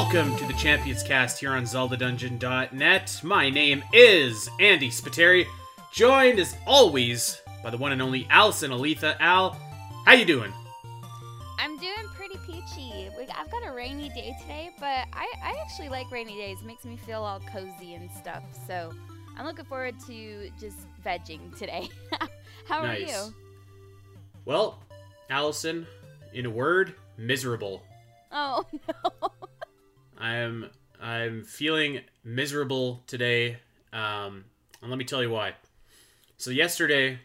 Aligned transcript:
welcome 0.00 0.34
to 0.34 0.46
the 0.46 0.54
Champions 0.54 1.02
Cast 1.02 1.38
here 1.38 1.52
on 1.52 1.64
ZeldaDungeon.net. 1.64 3.20
My 3.22 3.50
name 3.50 3.84
is 3.92 4.48
Andy 4.58 4.88
Spiteri, 4.88 5.44
joined 5.92 6.38
as 6.38 6.56
always 6.66 7.38
by 7.62 7.68
the 7.68 7.76
one 7.76 7.92
and 7.92 8.00
only 8.00 8.24
Alasyn 8.24 8.70
Eletha. 8.70 9.14
Al, 9.20 9.58
how 10.06 10.14
you 10.14 10.24
doing? 10.24 10.50
I'm 11.58 11.76
doing 11.76 11.92
pretty 12.14 12.38
peachy. 12.46 13.10
I've 13.38 13.50
got 13.50 13.62
a 13.66 13.72
rainy 13.72 14.08
day 14.08 14.34
today, 14.40 14.70
but 14.80 15.04
I, 15.12 15.30
I 15.44 15.58
actually 15.60 15.90
like 15.90 16.10
rainy 16.10 16.34
days. 16.34 16.56
It 16.62 16.66
makes 16.66 16.86
me 16.86 16.96
feel 16.96 17.22
all 17.22 17.40
cozy 17.52 17.92
and 17.94 18.10
stuff. 18.12 18.42
So 18.66 18.94
I'm 19.36 19.44
looking 19.44 19.66
forward 19.66 19.96
to 20.06 20.48
just 20.58 20.78
vegging 21.04 21.54
today. 21.58 21.90
How 22.66 22.82
Nice. 22.82 23.02
are 23.02 23.26
you? 23.26 23.34
Well, 24.46 24.82
Allison, 25.28 25.86
in 26.32 26.46
a 26.46 26.50
word, 26.50 26.94
miserable. 27.18 27.82
Oh 28.32 28.64
no. 28.88 29.30
I'm 30.20 30.66
I'm 31.00 31.44
feeling 31.44 32.00
miserable 32.22 33.02
today. 33.06 33.56
Um, 33.92 34.44
and 34.82 34.90
let 34.90 34.98
me 34.98 35.04
tell 35.04 35.22
you 35.22 35.30
why. 35.30 35.54
So 36.36 36.50
yesterday, 36.50 37.18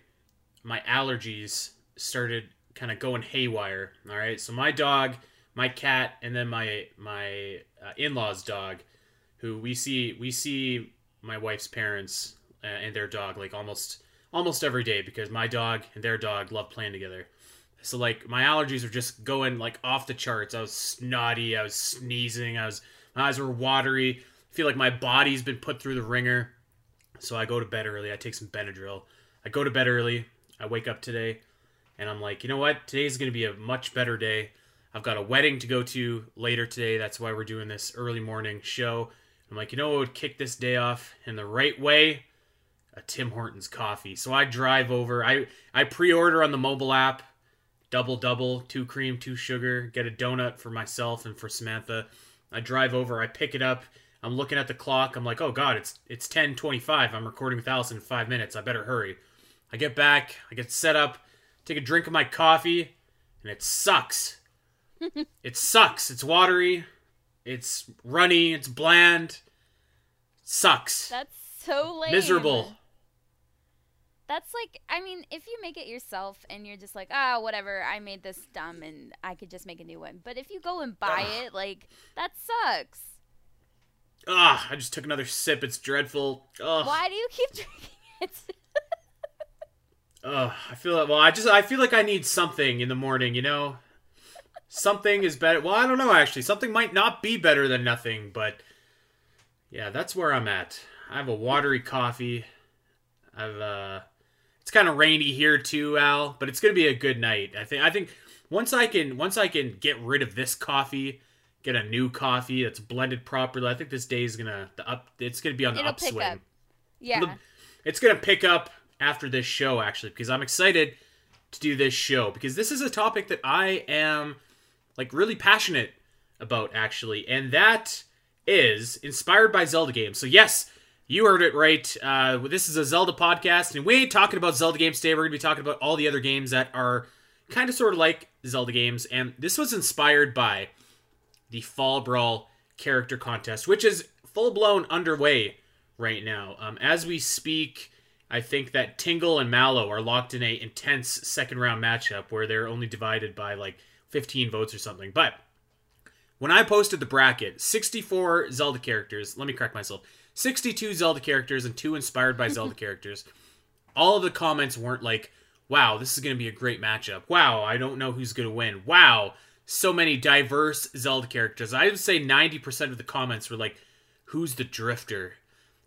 my 0.63 0.81
allergies 0.87 1.71
started 1.97 2.45
kind 2.73 2.91
of 2.91 2.99
going 2.99 3.21
haywire. 3.21 3.91
All 4.09 4.17
right. 4.17 4.39
So 4.39 4.53
my 4.53 4.71
dog, 4.71 5.15
my 5.53 5.69
cat, 5.69 6.13
and 6.21 6.35
then 6.35 6.47
my 6.47 6.87
my 6.97 7.59
uh, 7.85 7.91
in-laws 7.97 8.43
dog, 8.43 8.77
who 9.37 9.57
we 9.57 9.73
see 9.73 10.13
we 10.19 10.31
see 10.31 10.93
my 11.21 11.37
wife's 11.37 11.67
parents 11.67 12.35
uh, 12.63 12.67
and 12.67 12.95
their 12.95 13.07
dog 13.07 13.37
like 13.37 13.53
almost 13.53 14.03
almost 14.33 14.63
every 14.63 14.83
day 14.83 15.01
because 15.01 15.29
my 15.29 15.47
dog 15.47 15.83
and 15.95 16.03
their 16.03 16.17
dog 16.17 16.51
love 16.51 16.69
playing 16.69 16.93
together. 16.93 17.27
So 17.81 17.97
like 17.97 18.27
my 18.27 18.43
allergies 18.43 18.83
were 18.83 18.89
just 18.89 19.23
going 19.23 19.59
like 19.59 19.79
off 19.83 20.07
the 20.07 20.13
charts. 20.13 20.55
I 20.55 20.61
was 20.61 20.71
snotty, 20.71 21.55
I 21.55 21.63
was 21.63 21.75
sneezing, 21.75 22.57
I 22.57 22.65
was 22.65 22.81
eyes 23.15 23.39
were 23.39 23.49
watery. 23.49 24.19
I 24.51 24.55
feel 24.55 24.65
like 24.65 24.75
my 24.75 24.89
body's 24.89 25.41
been 25.41 25.57
put 25.57 25.81
through 25.81 25.95
the 25.95 26.01
ringer. 26.01 26.51
So 27.19 27.35
I 27.35 27.45
go 27.45 27.59
to 27.59 27.65
bed 27.65 27.87
early. 27.87 28.11
I 28.11 28.17
take 28.17 28.33
some 28.33 28.47
Benadryl. 28.49 29.03
I 29.45 29.49
go 29.49 29.63
to 29.63 29.71
bed 29.71 29.87
early. 29.87 30.25
I 30.59 30.65
wake 30.65 30.87
up 30.87 31.01
today 31.01 31.39
and 31.97 32.09
I'm 32.09 32.21
like, 32.21 32.43
you 32.43 32.49
know 32.49 32.57
what? 32.57 32.87
Today's 32.87 33.17
going 33.17 33.31
to 33.31 33.33
be 33.33 33.45
a 33.45 33.53
much 33.53 33.93
better 33.93 34.17
day. 34.17 34.51
I've 34.93 35.03
got 35.03 35.17
a 35.17 35.21
wedding 35.21 35.59
to 35.59 35.67
go 35.67 35.83
to 35.83 36.25
later 36.35 36.65
today. 36.65 36.97
That's 36.97 37.19
why 37.19 37.33
we're 37.33 37.43
doing 37.43 37.67
this 37.67 37.93
early 37.95 38.19
morning 38.19 38.59
show. 38.63 39.09
I'm 39.49 39.57
like, 39.57 39.71
you 39.71 39.77
know 39.77 39.89
what 39.89 39.99
would 39.99 40.13
kick 40.13 40.37
this 40.37 40.55
day 40.55 40.77
off 40.77 41.13
in 41.25 41.35
the 41.35 41.45
right 41.45 41.79
way? 41.79 42.23
A 42.93 43.01
Tim 43.01 43.31
Hortons 43.31 43.67
coffee. 43.67 44.15
So 44.15 44.33
I 44.33 44.45
drive 44.45 44.89
over. 44.89 45.23
I 45.23 45.47
I 45.73 45.83
pre-order 45.83 46.41
on 46.43 46.51
the 46.51 46.57
mobile 46.57 46.93
app 46.93 47.23
double 47.95 48.17
double, 48.17 48.59
two 48.61 48.85
cream, 48.85 49.17
two 49.17 49.35
sugar, 49.35 49.83
get 49.83 50.05
a 50.05 50.11
donut 50.11 50.59
for 50.59 50.69
myself 50.69 51.25
and 51.25 51.37
for 51.37 51.47
Samantha. 51.47 52.07
I 52.55 52.61
drive 52.61 52.93
over, 52.93 53.21
I 53.21 53.27
pick 53.27 53.53
it 53.53 53.61
up. 53.61 53.83
I'm 54.23 54.35
looking 54.35 54.57
at 54.57 54.67
the 54.67 54.73
clock. 54.73 55.15
I'm 55.15 55.25
like, 55.25 55.41
"Oh 55.41 55.51
god, 55.51 55.77
it's 55.77 55.99
it's 56.07 56.27
10:25. 56.27 57.13
I'm 57.13 57.25
recording 57.25 57.57
with 57.57 57.65
Alasyn 57.65 57.91
in 57.93 57.99
5 57.99 58.29
minutes. 58.29 58.55
I 58.55 58.61
better 58.61 58.85
hurry." 58.85 59.17
I 59.71 59.77
get 59.77 59.95
back, 59.95 60.37
I 60.49 60.55
get 60.55 60.71
set 60.71 60.95
up, 60.95 61.17
take 61.65 61.77
a 61.77 61.81
drink 61.81 62.07
of 62.07 62.13
my 62.13 62.23
coffee, 62.23 62.95
and 63.41 63.51
it 63.51 63.61
sucks. 63.61 64.39
it 65.43 65.57
sucks. 65.57 66.09
It's 66.09 66.23
watery. 66.23 66.85
It's 67.43 67.91
runny, 68.03 68.53
it's 68.53 68.67
bland. 68.67 69.41
sucks. 70.43 71.09
That's 71.09 71.35
so 71.59 71.99
lame. 71.99 72.11
Miserable. 72.11 72.73
That's 74.27 74.51
like, 74.53 74.81
I 74.89 75.01
mean, 75.01 75.23
if 75.29 75.45
you 75.45 75.57
make 75.61 75.77
it 75.77 75.87
yourself 75.87 76.45
and 76.49 76.65
you're 76.65 76.77
just 76.77 76.95
like, 76.95 77.09
ah, 77.11 77.39
whatever, 77.39 77.83
I 77.83 77.99
made 77.99 78.23
this 78.23 78.39
dumb 78.53 78.81
and 78.81 79.13
I 79.23 79.35
could 79.35 79.51
just 79.51 79.67
make 79.67 79.79
a 79.79 79.83
new 79.83 79.99
one. 79.99 80.19
But 80.23 80.37
if 80.37 80.49
you 80.49 80.59
go 80.59 80.81
and 80.81 80.99
buy 80.99 81.25
Ugh. 81.27 81.43
it, 81.45 81.53
like, 81.53 81.89
that 82.15 82.31
sucks. 82.35 83.01
Ah, 84.27 84.67
I 84.69 84.75
just 84.75 84.93
took 84.93 85.05
another 85.05 85.25
sip. 85.25 85.63
It's 85.63 85.77
dreadful. 85.77 86.47
Ugh. 86.59 86.85
Why 86.85 87.07
do 87.07 87.13
you 87.13 87.27
keep 87.29 87.51
drinking 87.53 87.89
it? 88.21 88.31
Ugh, 90.23 90.51
I 90.71 90.75
feel 90.75 90.95
like 90.95 91.07
well. 91.07 91.19
I 91.19 91.29
just 91.29 91.47
I 91.47 91.61
feel 91.61 91.79
like 91.79 91.93
I 91.93 92.01
need 92.01 92.25
something 92.25 92.81
in 92.81 92.89
the 92.89 92.95
morning. 92.95 93.35
You 93.35 93.43
know, 93.43 93.77
something 94.67 95.23
is 95.23 95.35
better. 95.35 95.61
Well, 95.61 95.75
I 95.75 95.85
don't 95.85 95.99
know 95.99 96.11
actually. 96.11 96.41
Something 96.41 96.71
might 96.71 96.95
not 96.95 97.21
be 97.21 97.37
better 97.37 97.67
than 97.67 97.83
nothing, 97.83 98.31
but 98.33 98.63
yeah, 99.69 99.91
that's 99.91 100.15
where 100.15 100.33
I'm 100.33 100.47
at. 100.47 100.79
I 101.11 101.17
have 101.17 101.27
a 101.27 101.35
watery 101.35 101.79
coffee. 101.79 102.45
I've 103.37 103.59
uh, 103.59 103.99
it's 104.65 104.71
kind 104.71 104.87
of 104.87 104.97
rainy 104.97 105.31
here 105.31 105.57
too, 105.59 105.95
Al, 105.97 106.35
but 106.39 106.49
it's 106.49 106.59
gonna 106.59 106.73
be 106.73 106.87
a 106.87 106.95
good 106.95 107.19
night. 107.19 107.53
I 107.55 107.63
think. 107.63 107.83
I 107.83 107.91
think 107.91 108.09
once 108.49 108.73
I 108.73 108.87
can 108.87 109.15
once 109.15 109.37
I 109.37 109.47
can 109.47 109.77
get 109.79 109.99
rid 110.01 110.21
of 110.21 110.33
this 110.35 110.55
coffee, 110.55 111.21
get 111.63 111.75
a 111.75 111.83
new 111.83 112.09
coffee 112.09 112.63
that's 112.63 112.79
blended 112.79 113.25
properly. 113.25 113.67
I 113.67 113.75
think 113.75 113.89
this 113.91 114.05
day 114.05 114.23
is 114.23 114.35
gonna 114.35 114.71
the 114.75 114.89
up. 114.89 115.09
It's 115.19 115.39
gonna 115.39 115.55
be 115.55 115.65
on 115.65 115.75
the 115.75 115.81
It'll 115.81 115.93
pick 115.93 116.13
upswing. 116.13 116.33
up. 116.33 116.39
Yeah. 116.99 117.35
It's 117.83 117.99
gonna 117.99 118.15
pick 118.15 118.43
up 118.43 118.71
after 118.99 119.29
this 119.29 119.45
show 119.45 119.81
actually 119.81 120.09
because 120.09 120.29
i'm 120.29 120.41
excited 120.41 120.95
to 121.51 121.59
do 121.59 121.75
this 121.75 121.93
show 121.93 122.31
because 122.31 122.55
this 122.55 122.71
is 122.71 122.81
a 122.81 122.89
topic 122.89 123.27
that 123.27 123.39
i 123.43 123.83
am 123.87 124.35
like 124.97 125.11
really 125.11 125.35
passionate 125.35 125.91
about 126.39 126.71
actually 126.73 127.27
and 127.27 127.51
that 127.51 128.03
is 128.47 128.95
inspired 128.97 129.51
by 129.51 129.65
zelda 129.65 129.91
games 129.91 130.17
so 130.17 130.25
yes 130.25 130.71
you 131.07 131.25
heard 131.25 131.41
it 131.41 131.53
right 131.53 131.95
uh, 132.01 132.37
this 132.37 132.67
is 132.69 132.77
a 132.77 132.85
zelda 132.85 133.13
podcast 133.13 133.75
and 133.75 133.85
we 133.85 133.95
ain't 133.95 134.11
talking 134.11 134.37
about 134.37 134.55
zelda 134.55 134.77
games 134.77 134.99
today 134.99 135.13
we're 135.13 135.23
gonna 135.23 135.31
be 135.31 135.37
talking 135.39 135.61
about 135.61 135.77
all 135.79 135.95
the 135.95 136.07
other 136.07 136.19
games 136.19 136.51
that 136.51 136.69
are 136.73 137.07
kind 137.49 137.69
of 137.69 137.75
sort 137.75 137.93
of 137.93 137.99
like 137.99 138.29
zelda 138.45 138.71
games 138.71 139.05
and 139.05 139.33
this 139.37 139.57
was 139.57 139.73
inspired 139.73 140.33
by 140.33 140.67
the 141.49 141.61
fall 141.61 142.01
brawl 142.01 142.49
character 142.77 143.17
contest 143.17 143.67
which 143.67 143.83
is 143.83 144.07
full 144.35 144.51
blown 144.51 144.85
underway 144.89 145.55
right 145.97 146.23
now. 146.23 146.55
Um, 146.59 146.77
as 146.79 147.05
we 147.05 147.19
speak, 147.19 147.91
I 148.29 148.41
think 148.41 148.71
that 148.73 148.97
Tingle 148.97 149.39
and 149.39 149.49
Mallow 149.49 149.89
are 149.89 150.01
locked 150.01 150.33
in 150.33 150.43
a 150.43 150.59
intense 150.59 151.07
second 151.07 151.59
round 151.59 151.83
matchup 151.83 152.25
where 152.29 152.47
they're 152.47 152.67
only 152.67 152.87
divided 152.87 153.35
by 153.35 153.53
like 153.53 153.77
15 154.09 154.49
votes 154.51 154.73
or 154.73 154.79
something. 154.79 155.11
But 155.11 155.33
when 156.37 156.51
I 156.51 156.63
posted 156.63 156.99
the 156.99 157.05
bracket, 157.05 157.61
64 157.61 158.51
Zelda 158.51 158.79
characters, 158.79 159.37
let 159.37 159.47
me 159.47 159.53
correct 159.53 159.73
myself, 159.73 160.01
62 160.35 160.93
Zelda 160.93 161.19
characters 161.19 161.65
and 161.65 161.75
two 161.75 161.95
inspired 161.95 162.37
by 162.37 162.49
Zelda 162.49 162.75
characters. 162.75 163.23
All 163.95 164.17
of 164.17 164.23
the 164.23 164.29
comments 164.29 164.77
weren't 164.77 165.01
like, 165.01 165.31
wow, 165.69 165.97
this 165.97 166.13
is 166.13 166.23
going 166.23 166.35
to 166.35 166.39
be 166.39 166.49
a 166.49 166.51
great 166.51 166.81
matchup. 166.81 167.23
Wow, 167.27 167.63
I 167.63 167.77
don't 167.77 167.97
know 167.97 168.11
who's 168.11 168.33
going 168.33 168.47
to 168.47 168.53
win. 168.53 168.83
Wow, 168.85 169.33
so 169.65 169.91
many 169.91 170.17
diverse 170.17 170.89
Zelda 170.95 171.27
characters. 171.27 171.73
I 171.73 171.85
would 171.85 171.99
say 171.99 172.19
90% 172.19 172.91
of 172.91 172.97
the 172.97 173.03
comments 173.03 173.49
were 173.49 173.57
like, 173.57 173.77
who's 174.25 174.55
the 174.55 174.65
drifter? 174.65 175.35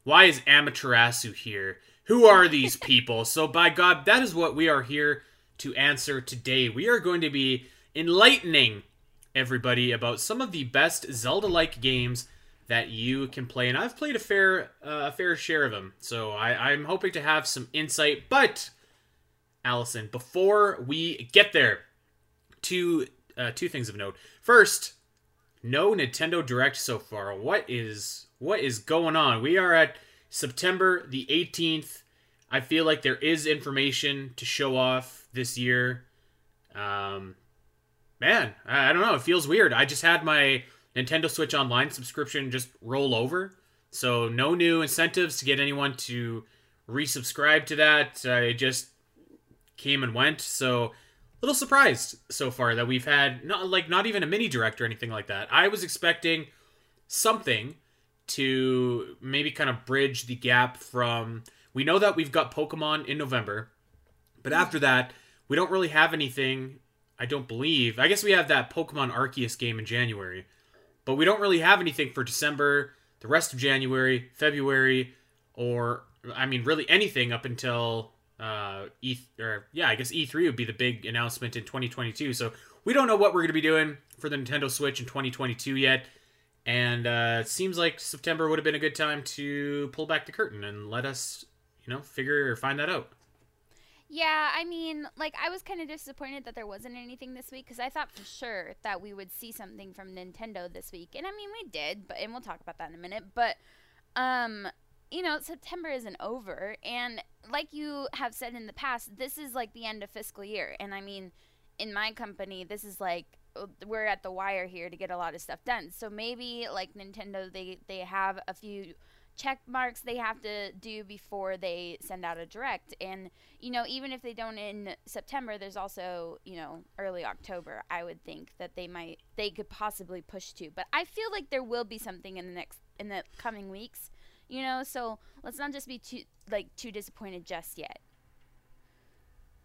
Why 0.02 0.24
is 0.24 0.40
Amaterasu 0.40 1.34
here? 1.34 1.78
Who 2.04 2.24
are 2.24 2.48
these 2.48 2.76
people? 2.78 3.26
so, 3.26 3.46
by 3.46 3.68
God, 3.68 4.06
that 4.06 4.22
is 4.22 4.34
what 4.34 4.56
we 4.56 4.68
are 4.68 4.82
here 4.82 5.22
to 5.58 5.74
answer 5.74 6.20
today. 6.20 6.70
We 6.70 6.88
are 6.88 6.98
going 6.98 7.20
to 7.20 7.30
be 7.30 7.66
enlightening 7.94 8.84
everybody 9.34 9.92
about 9.92 10.20
some 10.20 10.40
of 10.40 10.52
the 10.52 10.64
best 10.64 11.12
Zelda-like 11.12 11.80
games 11.82 12.28
that 12.68 12.88
you 12.88 13.28
can 13.28 13.46
play, 13.46 13.68
and 13.68 13.76
I've 13.76 13.96
played 13.96 14.16
a 14.16 14.20
fair, 14.20 14.70
uh, 14.84 15.08
a 15.08 15.12
fair 15.12 15.36
share 15.36 15.64
of 15.64 15.72
them. 15.72 15.94
So, 15.98 16.32
I, 16.32 16.70
I'm 16.70 16.84
hoping 16.84 17.12
to 17.12 17.22
have 17.22 17.46
some 17.46 17.68
insight. 17.72 18.28
But, 18.28 18.70
Alasyn, 19.64 20.10
before 20.10 20.84
we 20.86 21.28
get 21.32 21.52
there, 21.52 21.80
two 22.62 23.06
uh, 23.36 23.52
two 23.54 23.68
things 23.68 23.88
of 23.88 23.96
note. 23.96 24.16
First, 24.42 24.94
no 25.62 25.92
Nintendo 25.92 26.44
Direct 26.44 26.76
so 26.76 26.98
far. 26.98 27.34
What 27.36 27.64
is 27.68 28.26
what 28.38 28.60
is 28.60 28.78
going 28.78 29.16
on? 29.16 29.42
We 29.42 29.56
are 29.56 29.72
at 29.72 29.96
September 30.28 31.06
the 31.06 31.26
18th. 31.26 32.02
I 32.50 32.60
feel 32.60 32.84
like 32.84 33.02
there 33.02 33.16
is 33.16 33.46
information 33.46 34.32
to 34.36 34.44
show 34.44 34.76
off 34.76 35.26
this 35.32 35.58
year. 35.58 36.04
Um, 36.74 37.36
man, 38.20 38.54
I, 38.66 38.90
I 38.90 38.92
don't 38.92 39.02
know. 39.02 39.14
It 39.14 39.22
feels 39.22 39.48
weird. 39.48 39.72
I 39.72 39.84
just 39.84 40.02
had 40.02 40.24
my 40.24 40.64
Nintendo 40.98 41.30
Switch 41.30 41.54
Online 41.54 41.90
subscription 41.90 42.50
just 42.50 42.68
roll 42.82 43.14
over, 43.14 43.54
so 43.90 44.28
no 44.28 44.54
new 44.54 44.82
incentives 44.82 45.38
to 45.38 45.44
get 45.44 45.60
anyone 45.60 45.94
to 45.96 46.44
resubscribe 46.88 47.66
to 47.66 47.76
that. 47.76 48.22
Uh, 48.26 48.32
it 48.32 48.54
just 48.54 48.88
came 49.76 50.02
and 50.02 50.14
went. 50.14 50.40
So 50.40 50.86
a 50.86 50.90
little 51.40 51.54
surprised 51.54 52.16
so 52.30 52.50
far 52.50 52.74
that 52.74 52.88
we've 52.88 53.04
had 53.04 53.44
not 53.44 53.68
like 53.68 53.88
not 53.88 54.06
even 54.06 54.22
a 54.22 54.26
mini 54.26 54.48
direct 54.48 54.80
or 54.80 54.84
anything 54.84 55.10
like 55.10 55.28
that. 55.28 55.48
I 55.50 55.68
was 55.68 55.84
expecting 55.84 56.46
something 57.06 57.76
to 58.28 59.16
maybe 59.20 59.50
kind 59.50 59.70
of 59.70 59.86
bridge 59.86 60.26
the 60.26 60.34
gap 60.34 60.76
from 60.76 61.44
we 61.72 61.84
know 61.84 61.98
that 61.98 62.16
we've 62.16 62.32
got 62.32 62.52
Pokemon 62.52 63.06
in 63.06 63.18
November, 63.18 63.70
but 64.42 64.52
after 64.52 64.78
that, 64.80 65.12
we 65.46 65.56
don't 65.56 65.70
really 65.70 65.88
have 65.88 66.12
anything, 66.12 66.80
I 67.18 67.26
don't 67.26 67.46
believe. 67.46 67.98
I 67.98 68.08
guess 68.08 68.24
we 68.24 68.32
have 68.32 68.48
that 68.48 68.72
Pokemon 68.72 69.12
Arceus 69.12 69.56
game 69.56 69.78
in 69.78 69.86
January, 69.86 70.46
but 71.08 71.14
we 71.14 71.24
don't 71.24 71.40
really 71.40 71.60
have 71.60 71.80
anything 71.80 72.12
for 72.12 72.22
December, 72.22 72.90
the 73.20 73.28
rest 73.28 73.54
of 73.54 73.58
January, 73.58 74.28
February, 74.34 75.14
or 75.54 76.02
I 76.36 76.44
mean 76.44 76.64
really 76.64 76.88
anything 76.90 77.32
up 77.32 77.46
until 77.46 78.12
uh 78.38 78.88
E 79.00 79.16
or 79.40 79.64
yeah, 79.72 79.88
I 79.88 79.94
guess 79.94 80.12
E3 80.12 80.44
would 80.44 80.54
be 80.54 80.66
the 80.66 80.74
big 80.74 81.06
announcement 81.06 81.56
in 81.56 81.64
2022. 81.64 82.34
So 82.34 82.52
we 82.84 82.92
don't 82.92 83.06
know 83.06 83.16
what 83.16 83.32
we're 83.32 83.40
going 83.40 83.46
to 83.46 83.54
be 83.54 83.62
doing 83.62 83.96
for 84.18 84.28
the 84.28 84.36
Nintendo 84.36 84.70
Switch 84.70 85.00
in 85.00 85.06
2022 85.06 85.76
yet. 85.76 86.04
And 86.66 87.06
uh, 87.06 87.38
it 87.40 87.48
seems 87.48 87.78
like 87.78 88.00
September 88.00 88.46
would 88.50 88.58
have 88.58 88.64
been 88.64 88.74
a 88.74 88.78
good 88.78 88.94
time 88.94 89.22
to 89.22 89.88
pull 89.94 90.04
back 90.04 90.26
the 90.26 90.32
curtain 90.32 90.62
and 90.62 90.90
let 90.90 91.06
us, 91.06 91.42
you 91.86 91.94
know, 91.94 92.02
figure 92.02 92.52
or 92.52 92.56
find 92.56 92.78
that 92.80 92.90
out. 92.90 93.08
Yeah, 94.10 94.50
I 94.56 94.64
mean, 94.64 95.06
like 95.16 95.34
I 95.42 95.50
was 95.50 95.62
kind 95.62 95.82
of 95.82 95.88
disappointed 95.88 96.44
that 96.46 96.54
there 96.54 96.66
wasn't 96.66 96.96
anything 96.96 97.34
this 97.34 97.50
week 97.52 97.66
because 97.66 97.78
I 97.78 97.90
thought 97.90 98.10
for 98.10 98.24
sure 98.24 98.74
that 98.82 99.02
we 99.02 99.12
would 99.12 99.30
see 99.30 99.52
something 99.52 99.92
from 99.92 100.14
Nintendo 100.14 100.72
this 100.72 100.92
week, 100.92 101.10
and 101.14 101.26
I 101.26 101.30
mean 101.30 101.50
we 101.52 101.68
did, 101.68 102.08
but 102.08 102.16
and 102.16 102.32
we'll 102.32 102.40
talk 102.40 102.60
about 102.62 102.78
that 102.78 102.88
in 102.88 102.94
a 102.94 102.98
minute. 102.98 103.24
But, 103.34 103.56
um, 104.16 104.66
you 105.10 105.20
know, 105.20 105.38
September 105.40 105.90
isn't 105.90 106.16
over, 106.20 106.76
and 106.82 107.22
like 107.50 107.74
you 107.74 108.08
have 108.14 108.34
said 108.34 108.54
in 108.54 108.66
the 108.66 108.72
past, 108.72 109.18
this 109.18 109.36
is 109.36 109.54
like 109.54 109.74
the 109.74 109.84
end 109.84 110.02
of 110.02 110.08
fiscal 110.08 110.42
year, 110.42 110.74
and 110.80 110.94
I 110.94 111.02
mean, 111.02 111.32
in 111.78 111.92
my 111.92 112.12
company, 112.12 112.64
this 112.64 112.84
is 112.84 113.02
like 113.02 113.26
uh, 113.56 113.66
we're 113.86 114.06
at 114.06 114.22
the 114.22 114.30
wire 114.30 114.66
here 114.66 114.88
to 114.88 114.96
get 114.96 115.10
a 115.10 115.18
lot 115.18 115.34
of 115.34 115.42
stuff 115.42 115.62
done. 115.66 115.90
So 115.90 116.08
maybe 116.08 116.66
like 116.72 116.94
Nintendo, 116.94 117.52
they 117.52 117.78
they 117.88 117.98
have 117.98 118.38
a 118.48 118.54
few 118.54 118.94
check 119.38 119.60
marks 119.66 120.00
they 120.00 120.16
have 120.16 120.42
to 120.42 120.72
do 120.72 121.02
before 121.04 121.56
they 121.56 121.96
send 122.02 122.24
out 122.24 122.36
a 122.36 122.44
direct. 122.44 122.94
And 123.00 123.30
you 123.60 123.70
know 123.70 123.84
even 123.88 124.12
if 124.12 124.20
they 124.20 124.34
don't 124.34 124.58
in 124.58 124.90
september 125.06 125.58
there's 125.58 125.76
also 125.76 126.38
you 126.44 126.54
know 126.54 126.84
early 126.96 127.24
october 127.24 127.82
i 127.90 128.04
would 128.04 128.22
think 128.24 128.52
that 128.58 128.76
they 128.76 128.86
might 128.86 129.18
they 129.34 129.50
could 129.50 129.70
possibly 129.70 130.20
push 130.20 130.52
to. 130.52 130.70
But 130.70 130.86
i 130.92 131.04
feel 131.04 131.30
like 131.32 131.48
there 131.48 131.62
will 131.62 131.84
be 131.84 131.98
something 131.98 132.36
in 132.36 132.46
the 132.46 132.54
next 132.54 132.80
in 132.98 133.08
the 133.08 133.22
coming 133.38 133.70
weeks 133.70 134.10
you 134.48 134.62
know? 134.62 134.82
So 134.82 135.18
let's 135.42 135.58
not 135.58 135.72
just 135.72 135.86
be 135.86 135.98
too 135.98 136.22
like 136.50 136.74
too 136.76 136.90
disappointed 136.90 137.44
just 137.44 137.78
yet. 137.78 138.00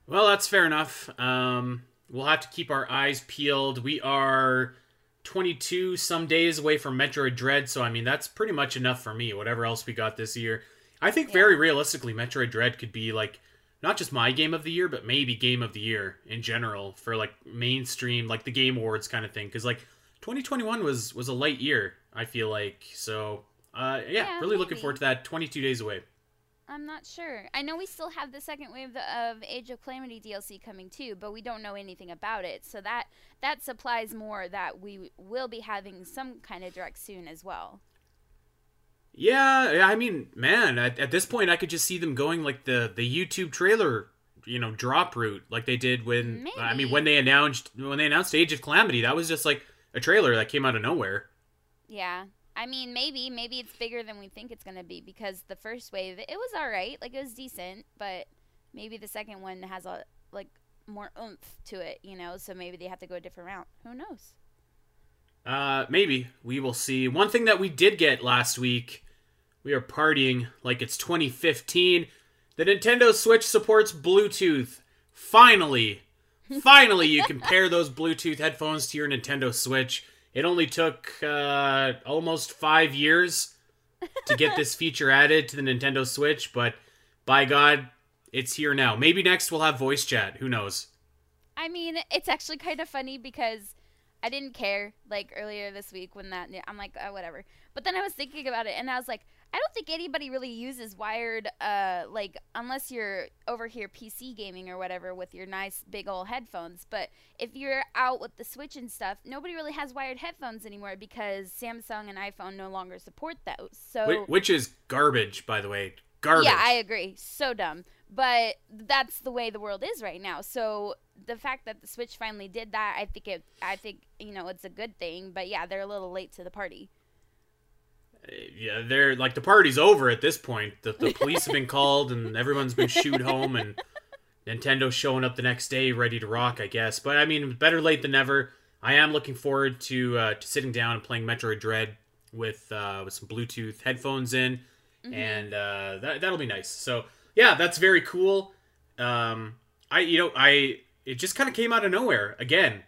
Well 0.06 0.28
that's 0.28 0.48
fair 0.48 0.66
enough. 0.66 1.10
Um 1.18 1.84
we'll 2.10 2.26
have 2.26 2.42
to 2.42 2.50
keep 2.50 2.70
our 2.70 2.90
eyes 2.92 3.24
peeled. 3.28 3.84
We 3.84 4.02
are 4.02 4.76
22 5.24 5.98
some 5.98 6.28
days 6.28 6.60
away 6.60 6.78
from 6.78 6.98
Metroid 6.98 7.36
Dread, 7.36 7.70
so 7.70 7.82
I 7.82 7.90
mean 7.90 8.04
that's 8.04 8.28
pretty 8.28 8.54
much 8.54 8.76
enough 8.76 9.02
for 9.02 9.14
me. 9.14 9.34
Whatever 9.34 9.66
else 9.66 9.86
we 9.86 9.94
got 9.94 10.18
this 10.18 10.36
year, 10.36 10.64
I 11.02 11.12
think 11.12 11.30
yeah. 11.30 11.34
very 11.34 11.56
realistically, 11.56 12.14
Metroid 12.14 12.52
Dread 12.52 12.78
could 12.78 12.92
be 12.92 13.12
like 13.12 13.40
not 13.82 13.98
just 13.98 14.14
my 14.14 14.32
game 14.32 14.54
of 14.54 14.64
the 14.64 14.72
year, 14.72 14.88
but 14.88 15.06
maybe 15.06 15.36
game 15.36 15.62
of 15.62 15.74
the 15.74 15.82
year 15.82 16.18
in 16.26 16.42
general 16.42 16.94
for 16.94 17.16
like 17.16 17.34
mainstream, 17.46 18.28
like 18.28 18.44
the 18.44 18.52
Game 18.52 18.78
Awards 18.78 19.08
kind 19.10 19.26
of 19.26 19.32
thing. 19.32 19.48
Because 19.48 19.66
like 19.66 19.80
2021 20.22 20.84
was 20.84 21.14
was 21.14 21.28
a 21.28 21.34
light 21.34 21.60
year, 21.60 21.94
I 22.14 22.26
feel 22.26 22.50
like. 22.50 22.86
So 22.94 23.44
uh, 23.74 24.02
yeah, 24.08 24.12
yeah 24.12 24.36
really 24.36 24.52
maybe. 24.52 24.60
looking 24.60 24.78
forward 24.78 24.96
to 24.96 25.02
that. 25.02 25.26
22 25.26 25.62
days 25.62 25.82
away. 25.82 26.04
I'm 26.74 26.88
not 26.88 27.06
sure. 27.06 27.48
I 27.54 27.62
know 27.62 27.78
we 27.78 27.86
still 27.86 28.10
have 28.10 28.32
the 28.32 28.42
second 28.42 28.74
wave 28.74 28.98
of 28.98 29.44
Age 29.48 29.70
of 29.70 29.80
Calamity 29.84 30.20
DLC 30.20 30.60
coming 30.60 30.90
too, 30.90 31.16
but 31.16 31.32
we 31.32 31.40
don't 31.40 31.62
know 31.62 31.76
anything 31.76 32.10
about 32.10 32.46
it. 32.46 32.66
So 32.66 32.82
that 32.82 33.06
that 33.42 33.64
supplies 33.64 34.12
more 34.14 34.48
that 34.48 34.82
we 34.82 35.12
will 35.16 35.48
be 35.48 35.60
having 35.60 36.04
some 36.04 36.40
kind 36.40 36.64
of 36.64 36.74
direct 36.74 36.98
soon 36.98 37.28
as 37.28 37.44
well. 37.44 37.80
Yeah, 39.14 39.84
I 39.86 39.96
mean, 39.96 40.30
man, 40.36 40.80
at, 40.80 40.98
at 40.98 41.12
this 41.12 41.28
point, 41.28 41.52
I 41.52 41.58
could 41.58 41.70
just 41.70 41.86
see 41.86 42.00
them 42.00 42.16
going 42.16 42.42
like 42.42 42.66
the 42.66 42.92
the 42.94 43.08
YouTube 43.08 43.52
trailer, 43.52 44.08
you 44.46 44.58
know, 44.58 44.72
drop 44.72 45.16
route, 45.16 45.44
like 45.52 45.68
they 45.68 45.78
did 45.78 46.08
when 46.08 46.44
Maybe. 46.44 46.60
I 46.60 46.74
mean 46.74 46.90
when 46.90 47.04
they 47.04 47.18
announced 47.18 47.70
when 47.78 48.00
they 48.00 48.08
announced 48.08 48.34
Age 48.34 48.52
of 48.52 48.64
Calamity. 48.64 49.02
That 49.02 49.16
was 49.16 49.28
just 49.28 49.46
like 49.46 49.64
a 49.94 50.00
trailer 50.00 50.36
that 50.36 50.50
came 50.50 50.66
out 50.66 50.76
of 50.76 50.82
nowhere. 50.82 51.28
Yeah, 51.88 52.26
I 52.56 52.66
mean, 52.66 52.94
maybe 52.94 53.30
maybe 53.30 53.60
it's 53.60 53.76
bigger 53.76 54.04
than 54.04 54.20
we 54.20 54.30
think 54.30 54.52
it's 54.52 54.64
gonna 54.64 54.84
be 54.84 55.02
because 55.02 55.44
the 55.48 55.56
first 55.56 55.92
wave 55.92 56.20
it 56.20 56.30
was 56.30 56.52
all 56.58 56.70
right, 56.70 56.98
like 57.02 57.14
it 57.14 57.24
was 57.24 57.34
decent, 57.34 57.86
but 57.98 58.28
maybe 58.74 58.98
the 58.98 59.08
second 59.08 59.42
one 59.42 59.64
has 59.64 59.86
a 59.86 60.04
like 60.32 60.48
more 60.88 61.12
oomph 61.22 61.56
to 61.66 61.80
it, 61.80 62.00
you 62.04 62.18
know. 62.18 62.38
So 62.38 62.54
maybe 62.54 62.78
they 62.78 62.88
have 62.88 63.00
to 63.00 63.08
go 63.08 63.16
a 63.16 63.20
different 63.20 63.48
route. 63.48 63.68
Who 63.86 63.96
knows? 63.96 64.34
Uh, 65.46 65.86
maybe 65.90 66.28
we 66.44 66.60
will 66.60 66.74
see. 66.74 67.08
One 67.08 67.30
thing 67.30 67.46
that 67.46 67.60
we 67.60 67.70
did 67.70 67.98
get 67.98 68.24
last 68.24 68.58
week, 68.58 69.04
we 69.64 69.74
are 69.74 69.82
partying 69.82 70.48
like 70.64 70.82
it's 70.82 70.98
2015. 70.98 72.08
The 72.56 72.66
Nintendo 72.66 73.14
Switch 73.14 73.46
supports 73.46 73.92
Bluetooth. 73.92 74.82
Finally, 75.12 76.02
finally, 76.62 77.08
you 77.08 77.24
can 77.24 77.40
pair 77.40 77.68
those 77.68 77.90
Bluetooth 77.90 78.40
headphones 78.40 78.88
to 78.88 78.98
your 78.98 79.08
Nintendo 79.08 79.54
Switch. 79.54 80.06
It 80.34 80.46
only 80.46 80.66
took 80.66 81.12
uh, 81.22 81.94
almost 82.06 82.52
five 82.54 82.96
years 82.96 83.56
to 84.26 84.36
get 84.36 84.56
this 84.56 84.74
feature 84.82 85.12
added 85.12 85.48
to 85.50 85.56
the 85.56 85.62
Nintendo 85.62 86.06
Switch, 86.06 86.54
but 86.54 86.76
by 87.26 87.46
God, 87.46 87.90
it's 88.32 88.56
here 88.56 88.74
now. 88.74 88.96
Maybe 88.96 89.22
next 89.22 89.52
we'll 89.52 89.62
have 89.62 89.78
voice 89.78 90.06
chat. 90.06 90.38
Who 90.38 90.50
knows? 90.50 90.88
I 91.56 91.70
mean, 91.70 91.98
it's 92.12 92.28
actually 92.28 92.58
kind 92.58 92.80
of 92.80 92.90
funny 92.90 93.18
because 93.18 93.76
I 94.24 94.30
didn't 94.30 94.54
care 94.54 94.94
like 95.10 95.34
earlier 95.36 95.72
this 95.72 95.92
week 95.92 96.16
when 96.16 96.32
that 96.32 96.50
I'm 96.68 96.78
like, 96.78 96.98
oh, 97.06 97.14
whatever. 97.14 97.46
But 97.74 97.84
then 97.84 97.96
I 97.96 98.02
was 98.02 98.14
thinking 98.14 98.48
about 98.48 98.66
it 98.66 98.74
and 98.78 98.90
I 98.90 98.98
was 98.98 99.08
like, 99.08 99.22
I 99.54 99.58
don't 99.58 99.74
think 99.74 99.90
anybody 99.92 100.32
really 100.32 100.50
uses 100.50 100.96
wired, 100.98 101.48
uh, 101.62 102.06
like 102.10 102.38
unless 102.56 102.90
you're 102.90 103.28
over 103.48 103.68
here 103.68 103.88
PC 103.88 104.36
gaming 104.36 104.68
or 104.68 104.80
whatever 104.80 105.14
with 105.14 105.36
your 105.36 105.46
nice 105.46 105.84
big 105.88 106.08
old 106.08 106.28
headphones. 106.28 106.88
But 106.90 107.10
if 107.38 107.52
you're 107.54 107.84
out 107.94 108.20
with 108.20 108.36
the 108.38 108.44
Switch 108.44 108.76
and 108.76 108.90
stuff, 108.90 109.20
nobody 109.24 109.54
really 109.54 109.74
has 109.74 109.94
wired 109.94 110.18
headphones 110.18 110.66
anymore 110.66 110.96
because 111.00 111.52
Samsung 111.52 112.10
and 112.10 112.18
iPhone 112.18 112.56
no 112.56 112.70
longer 112.70 112.98
support 112.98 113.38
those. 113.46 113.78
So 113.92 114.26
which 114.26 114.50
is 114.50 114.74
garbage, 114.88 115.46
by 115.46 115.62
the 115.62 115.70
way. 115.70 115.96
Garbage. 116.22 116.46
Yeah, 116.46 116.58
I 116.58 116.72
agree. 116.72 117.14
So 117.18 117.54
dumb. 117.54 117.86
But 118.10 118.56
that's 118.72 119.20
the 119.20 119.32
way 119.32 119.52
the 119.52 119.60
world 119.60 119.84
is 119.84 120.02
right 120.02 120.22
now. 120.22 120.42
So 120.42 120.96
the 121.28 121.36
fact 121.36 121.66
that 121.66 121.82
the 121.82 121.88
Switch 121.88 122.18
finally 122.18 122.48
did 122.48 122.72
that, 122.72 122.96
I 122.98 123.06
think 123.06 123.28
it, 123.28 123.44
I 123.62 123.76
think 123.76 124.04
you 124.20 124.32
know, 124.32 124.48
it's 124.48 124.66
a 124.66 124.70
good 124.70 124.98
thing. 124.98 125.32
But 125.32 125.48
yeah, 125.48 125.68
they're 125.68 125.82
a 125.82 125.86
little 125.86 126.12
late 126.12 126.32
to 126.34 126.44
the 126.44 126.50
party 126.50 126.90
yeah, 128.58 128.82
they're 128.88 129.16
like 129.16 129.34
the 129.34 129.42
party's 129.42 129.78
over 129.78 130.10
at 130.10 130.22
this 130.22 130.38
point. 130.38 130.74
The, 130.82 130.94
the 130.94 131.14
police 131.14 131.46
have 131.46 131.54
been 131.54 131.68
called 131.68 132.12
and 132.12 132.36
everyone's 132.38 132.74
been 132.74 132.88
shooed 132.88 133.22
home, 133.22 133.56
and 133.56 133.80
Nintendo's 134.48 134.94
showing 134.94 135.24
up 135.24 135.36
the 135.36 135.42
next 135.42 135.70
day 135.70 135.92
ready 135.92 136.20
to 136.20 136.28
rock, 136.28 136.60
I 136.62 136.68
guess. 136.68 137.00
But 137.00 137.18
I 137.18 137.26
mean, 137.26 137.54
better 137.54 137.82
late 137.82 138.02
than 138.02 138.12
never. 138.12 138.52
I 138.82 138.96
am 138.96 139.14
looking 139.14 139.36
forward 139.36 139.80
to 139.82 140.18
uh, 140.18 140.34
to 140.36 140.48
sitting 140.48 140.72
down 140.72 140.96
and 140.96 141.04
playing 141.04 141.24
Metroid 141.24 141.60
Dread 141.60 141.98
with 142.34 142.72
uh, 142.72 143.02
with 143.06 143.14
some 143.14 143.28
Bluetooth 143.28 143.82
headphones 143.82 144.34
in, 144.34 144.60
mm-hmm. 145.06 145.14
and 145.14 145.54
uh, 145.54 145.98
that 146.02 146.22
that'll 146.22 146.38
be 146.38 146.46
nice. 146.46 146.70
So 146.70 147.06
yeah, 147.36 147.56
that's 147.56 147.78
very 147.78 148.02
cool. 148.02 148.54
Um, 148.98 149.56
I 149.90 150.02
you 150.02 150.18
know 150.18 150.32
I 150.36 150.80
it 151.06 151.16
just 151.16 151.36
kind 151.36 151.50
of 151.50 151.56
came 151.56 151.72
out 151.72 151.86
of 151.86 151.92
nowhere 151.92 152.36
again, 152.40 152.84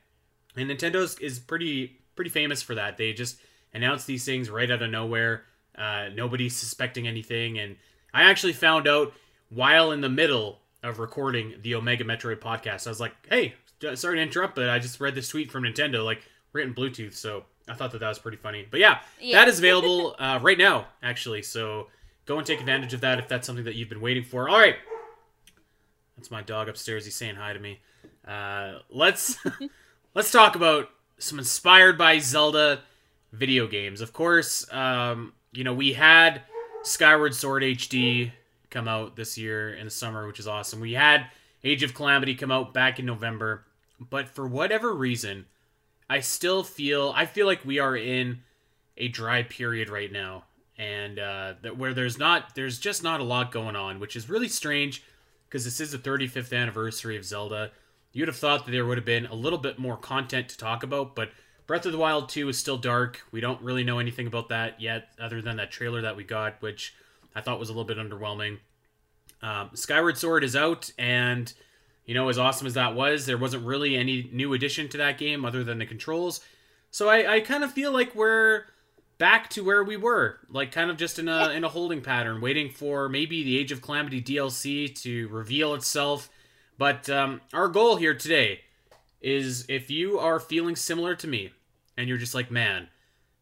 and 0.56 0.70
Nintendo's 0.70 1.18
is 1.20 1.40
pretty 1.40 2.00
pretty 2.16 2.30
famous 2.30 2.62
for 2.62 2.76
that. 2.76 2.98
They 2.98 3.14
just 3.14 3.38
announce 3.76 4.06
these 4.06 4.26
things 4.26 4.50
right 4.50 4.72
out 4.72 4.82
of 4.82 4.90
nowhere. 4.90 5.44
Uh, 5.78 6.08
nobody's 6.16 6.56
suspecting 6.56 7.08
anything. 7.08 7.60
And 7.60 7.76
I 8.14 8.24
actually 8.24 8.54
found 8.54 8.88
out 8.88 9.14
while 9.50 9.92
in 9.92 10.02
the 10.02 10.10
middle 10.10 10.60
of 10.82 11.00
recording 11.00 11.56
the 11.62 11.76
Omega 11.76 12.04
Metroid 12.04 12.40
podcast. 12.40 12.88
I 12.88 12.90
was 12.90 13.00
like, 13.00 13.14
hey, 13.30 13.56
sorry 13.96 14.18
to 14.18 14.22
interrupt, 14.22 14.56
but 14.56 14.70
I 14.70 14.80
just 14.80 15.00
read 15.00 15.14
this 15.14 15.28
tweet 15.28 15.52
from 15.52 15.64
Nintendo. 15.64 16.04
Like, 16.06 16.24
we're 16.54 16.62
getting 16.62 16.74
Bluetooth. 16.74 17.14
So 17.14 17.44
I 17.68 17.74
thought 17.74 17.92
that 17.92 18.00
that 18.00 18.08
was 18.08 18.20
pretty 18.20 18.38
funny. 18.38 18.66
But 18.70 18.80
yeah, 18.80 19.00
yeah. 19.20 19.40
that 19.40 19.50
is 19.50 19.60
available 19.60 20.16
uh, 20.18 20.40
right 20.42 20.58
now, 20.58 20.88
actually. 21.04 21.42
So 21.42 21.88
go 22.26 22.38
and 22.38 22.48
take 22.48 22.62
advantage 22.62 22.94
of 22.94 23.02
that 23.02 23.20
if 23.20 23.28
that's 23.28 23.46
something 23.46 23.66
that 23.66 23.76
you've 23.76 23.90
been 23.90 24.02
waiting 24.02 24.24
for. 24.24 24.48
All 24.48 24.58
right. 24.58 24.76
That's 26.16 26.32
my 26.32 26.42
dog 26.42 26.70
upstairs. 26.70 27.04
He's 27.04 27.16
saying 27.16 27.36
hi 27.36 27.52
to 27.52 27.60
me. 27.60 27.82
Uh, 28.26 28.80
let's 28.90 29.38
let's 30.16 30.32
talk 30.32 30.56
about 30.56 30.90
some 31.18 31.40
inspired 31.40 31.98
by 31.98 32.20
Zelda 32.20 32.82
video 33.36 33.68
games. 33.68 34.02
Of 34.02 34.14
course, 34.14 34.72
um, 34.72 35.34
you 35.52 35.64
know, 35.64 35.74
we 35.74 35.94
had 35.94 36.42
Skyward 36.84 37.34
Sword 37.34 37.64
HD 37.64 38.32
come 38.70 38.88
out 38.88 39.16
this 39.16 39.38
year 39.38 39.74
in 39.74 39.86
the 39.86 39.92
summer, 39.92 40.28
which 40.28 40.40
is 40.40 40.48
awesome. 40.48 40.80
We 40.80 40.94
had 40.94 41.28
Age 41.64 41.84
of 41.84 41.94
Calamity 41.94 42.36
come 42.36 42.52
out 42.52 42.74
back 42.74 43.00
in 43.00 43.06
November, 43.06 43.66
but 44.00 44.28
for 44.30 44.48
whatever 44.48 44.94
reason, 44.94 45.46
I 46.10 46.20
still 46.20 46.64
feel 46.64 47.14
I 47.16 47.26
feel 47.26 47.48
like 47.48 47.66
we 47.66 47.80
are 47.80 47.96
in 47.96 48.42
a 48.98 49.08
dry 49.08 49.44
period 49.44 49.90
right 49.90 50.12
now, 50.12 50.44
and 50.78 51.18
uh, 51.18 51.54
that 51.62 51.78
where 51.78 51.94
there's 51.94 52.20
not 52.20 52.54
there's 52.56 52.78
just 52.78 53.04
not 53.04 53.20
a 53.20 53.24
lot 53.24 53.52
going 53.52 53.76
on, 53.76 54.00
which 54.00 54.16
is 54.16 54.30
really 54.30 54.48
strange 54.48 55.04
because 55.48 55.64
this 55.64 55.80
is 55.80 55.92
the 55.92 55.98
35th 55.98 56.56
anniversary 56.56 57.18
of 57.18 57.26
Zelda. 57.26 57.72
You'd 58.12 58.28
have 58.28 58.38
thought 58.38 58.66
that 58.66 58.72
there 58.72 58.86
would 58.86 58.98
have 58.98 59.06
been 59.06 59.26
a 59.26 59.36
little 59.36 59.60
bit 59.60 59.80
more 59.80 59.98
content 59.98 60.50
to 60.50 60.58
talk 60.58 60.84
about, 60.84 61.16
but 61.16 61.32
Breath 61.68 61.86
of 61.86 61.92
the 61.92 61.98
Wild 61.98 62.30
2 62.30 62.50
is 62.50 62.58
still 62.58 62.78
dark. 62.78 63.22
We 63.32 63.42
don't 63.42 63.62
really 63.62 63.84
know 63.84 64.00
anything 64.00 64.28
about 64.28 64.50
that 64.50 64.80
yet, 64.80 65.10
other 65.20 65.42
than 65.42 65.58
that 65.58 65.72
trailer 65.72 66.02
that 66.02 66.16
we 66.16 66.24
got, 66.24 66.62
which 66.62 66.94
I 67.36 67.42
thought 67.42 67.60
was 67.60 67.70
a 67.70 67.72
little 67.72 67.86
bit 67.86 67.98
underwhelming. 67.98 68.60
Um, 69.42 69.72
Skyward 69.74 70.18
Sword 70.18 70.44
is 70.44 70.56
out, 70.56 70.92
and 70.98 71.52
you 72.06 72.14
know, 72.14 72.30
as 72.30 72.38
awesome 72.38 72.68
as 72.68 72.76
that 72.76 72.94
was, 72.94 73.26
there 73.26 73.38
wasn't 73.38 73.66
really 73.66 73.96
any 73.96 74.30
new 74.32 74.54
addition 74.54 74.90
to 74.90 74.98
that 74.98 75.18
game 75.18 75.44
other 75.44 75.64
than 75.64 75.80
the 75.80 75.86
controls. 75.86 76.40
So 76.92 77.10
I, 77.10 77.36
I 77.36 77.40
kind 77.40 77.64
of 77.64 77.72
feel 77.72 77.92
like 77.92 78.14
we're 78.14 78.66
back 79.18 79.50
to 79.52 79.64
where 79.64 79.84
we 79.84 79.98
were, 79.98 80.40
like 80.50 80.72
kind 80.72 80.92
of 80.92 80.98
just 80.98 81.18
in 81.18 81.28
a 81.28 81.50
in 81.50 81.64
a 81.64 81.70
holding 81.70 82.02
pattern, 82.02 82.42
waiting 82.42 82.70
for 82.70 83.10
maybe 83.10 83.44
the 83.44 83.58
Age 83.58 83.72
of 83.72 83.82
Calamity 83.82 84.22
DLC 84.22 84.94
to 85.02 85.28
reveal 85.30 85.74
itself. 85.74 86.30
But 86.78 87.10
um, 87.10 87.42
our 87.54 87.70
goal 87.70 87.96
here 87.96 88.14
today 88.14 88.62
is 89.26 89.66
if 89.68 89.90
you 89.90 90.20
are 90.20 90.40
feeling 90.40 90.76
similar 90.76 91.16
to 91.16 91.28
me 91.28 91.52
and 91.98 92.08
you're 92.08 92.20
just 92.20 92.36
like, 92.36 92.52
man, 92.52 92.90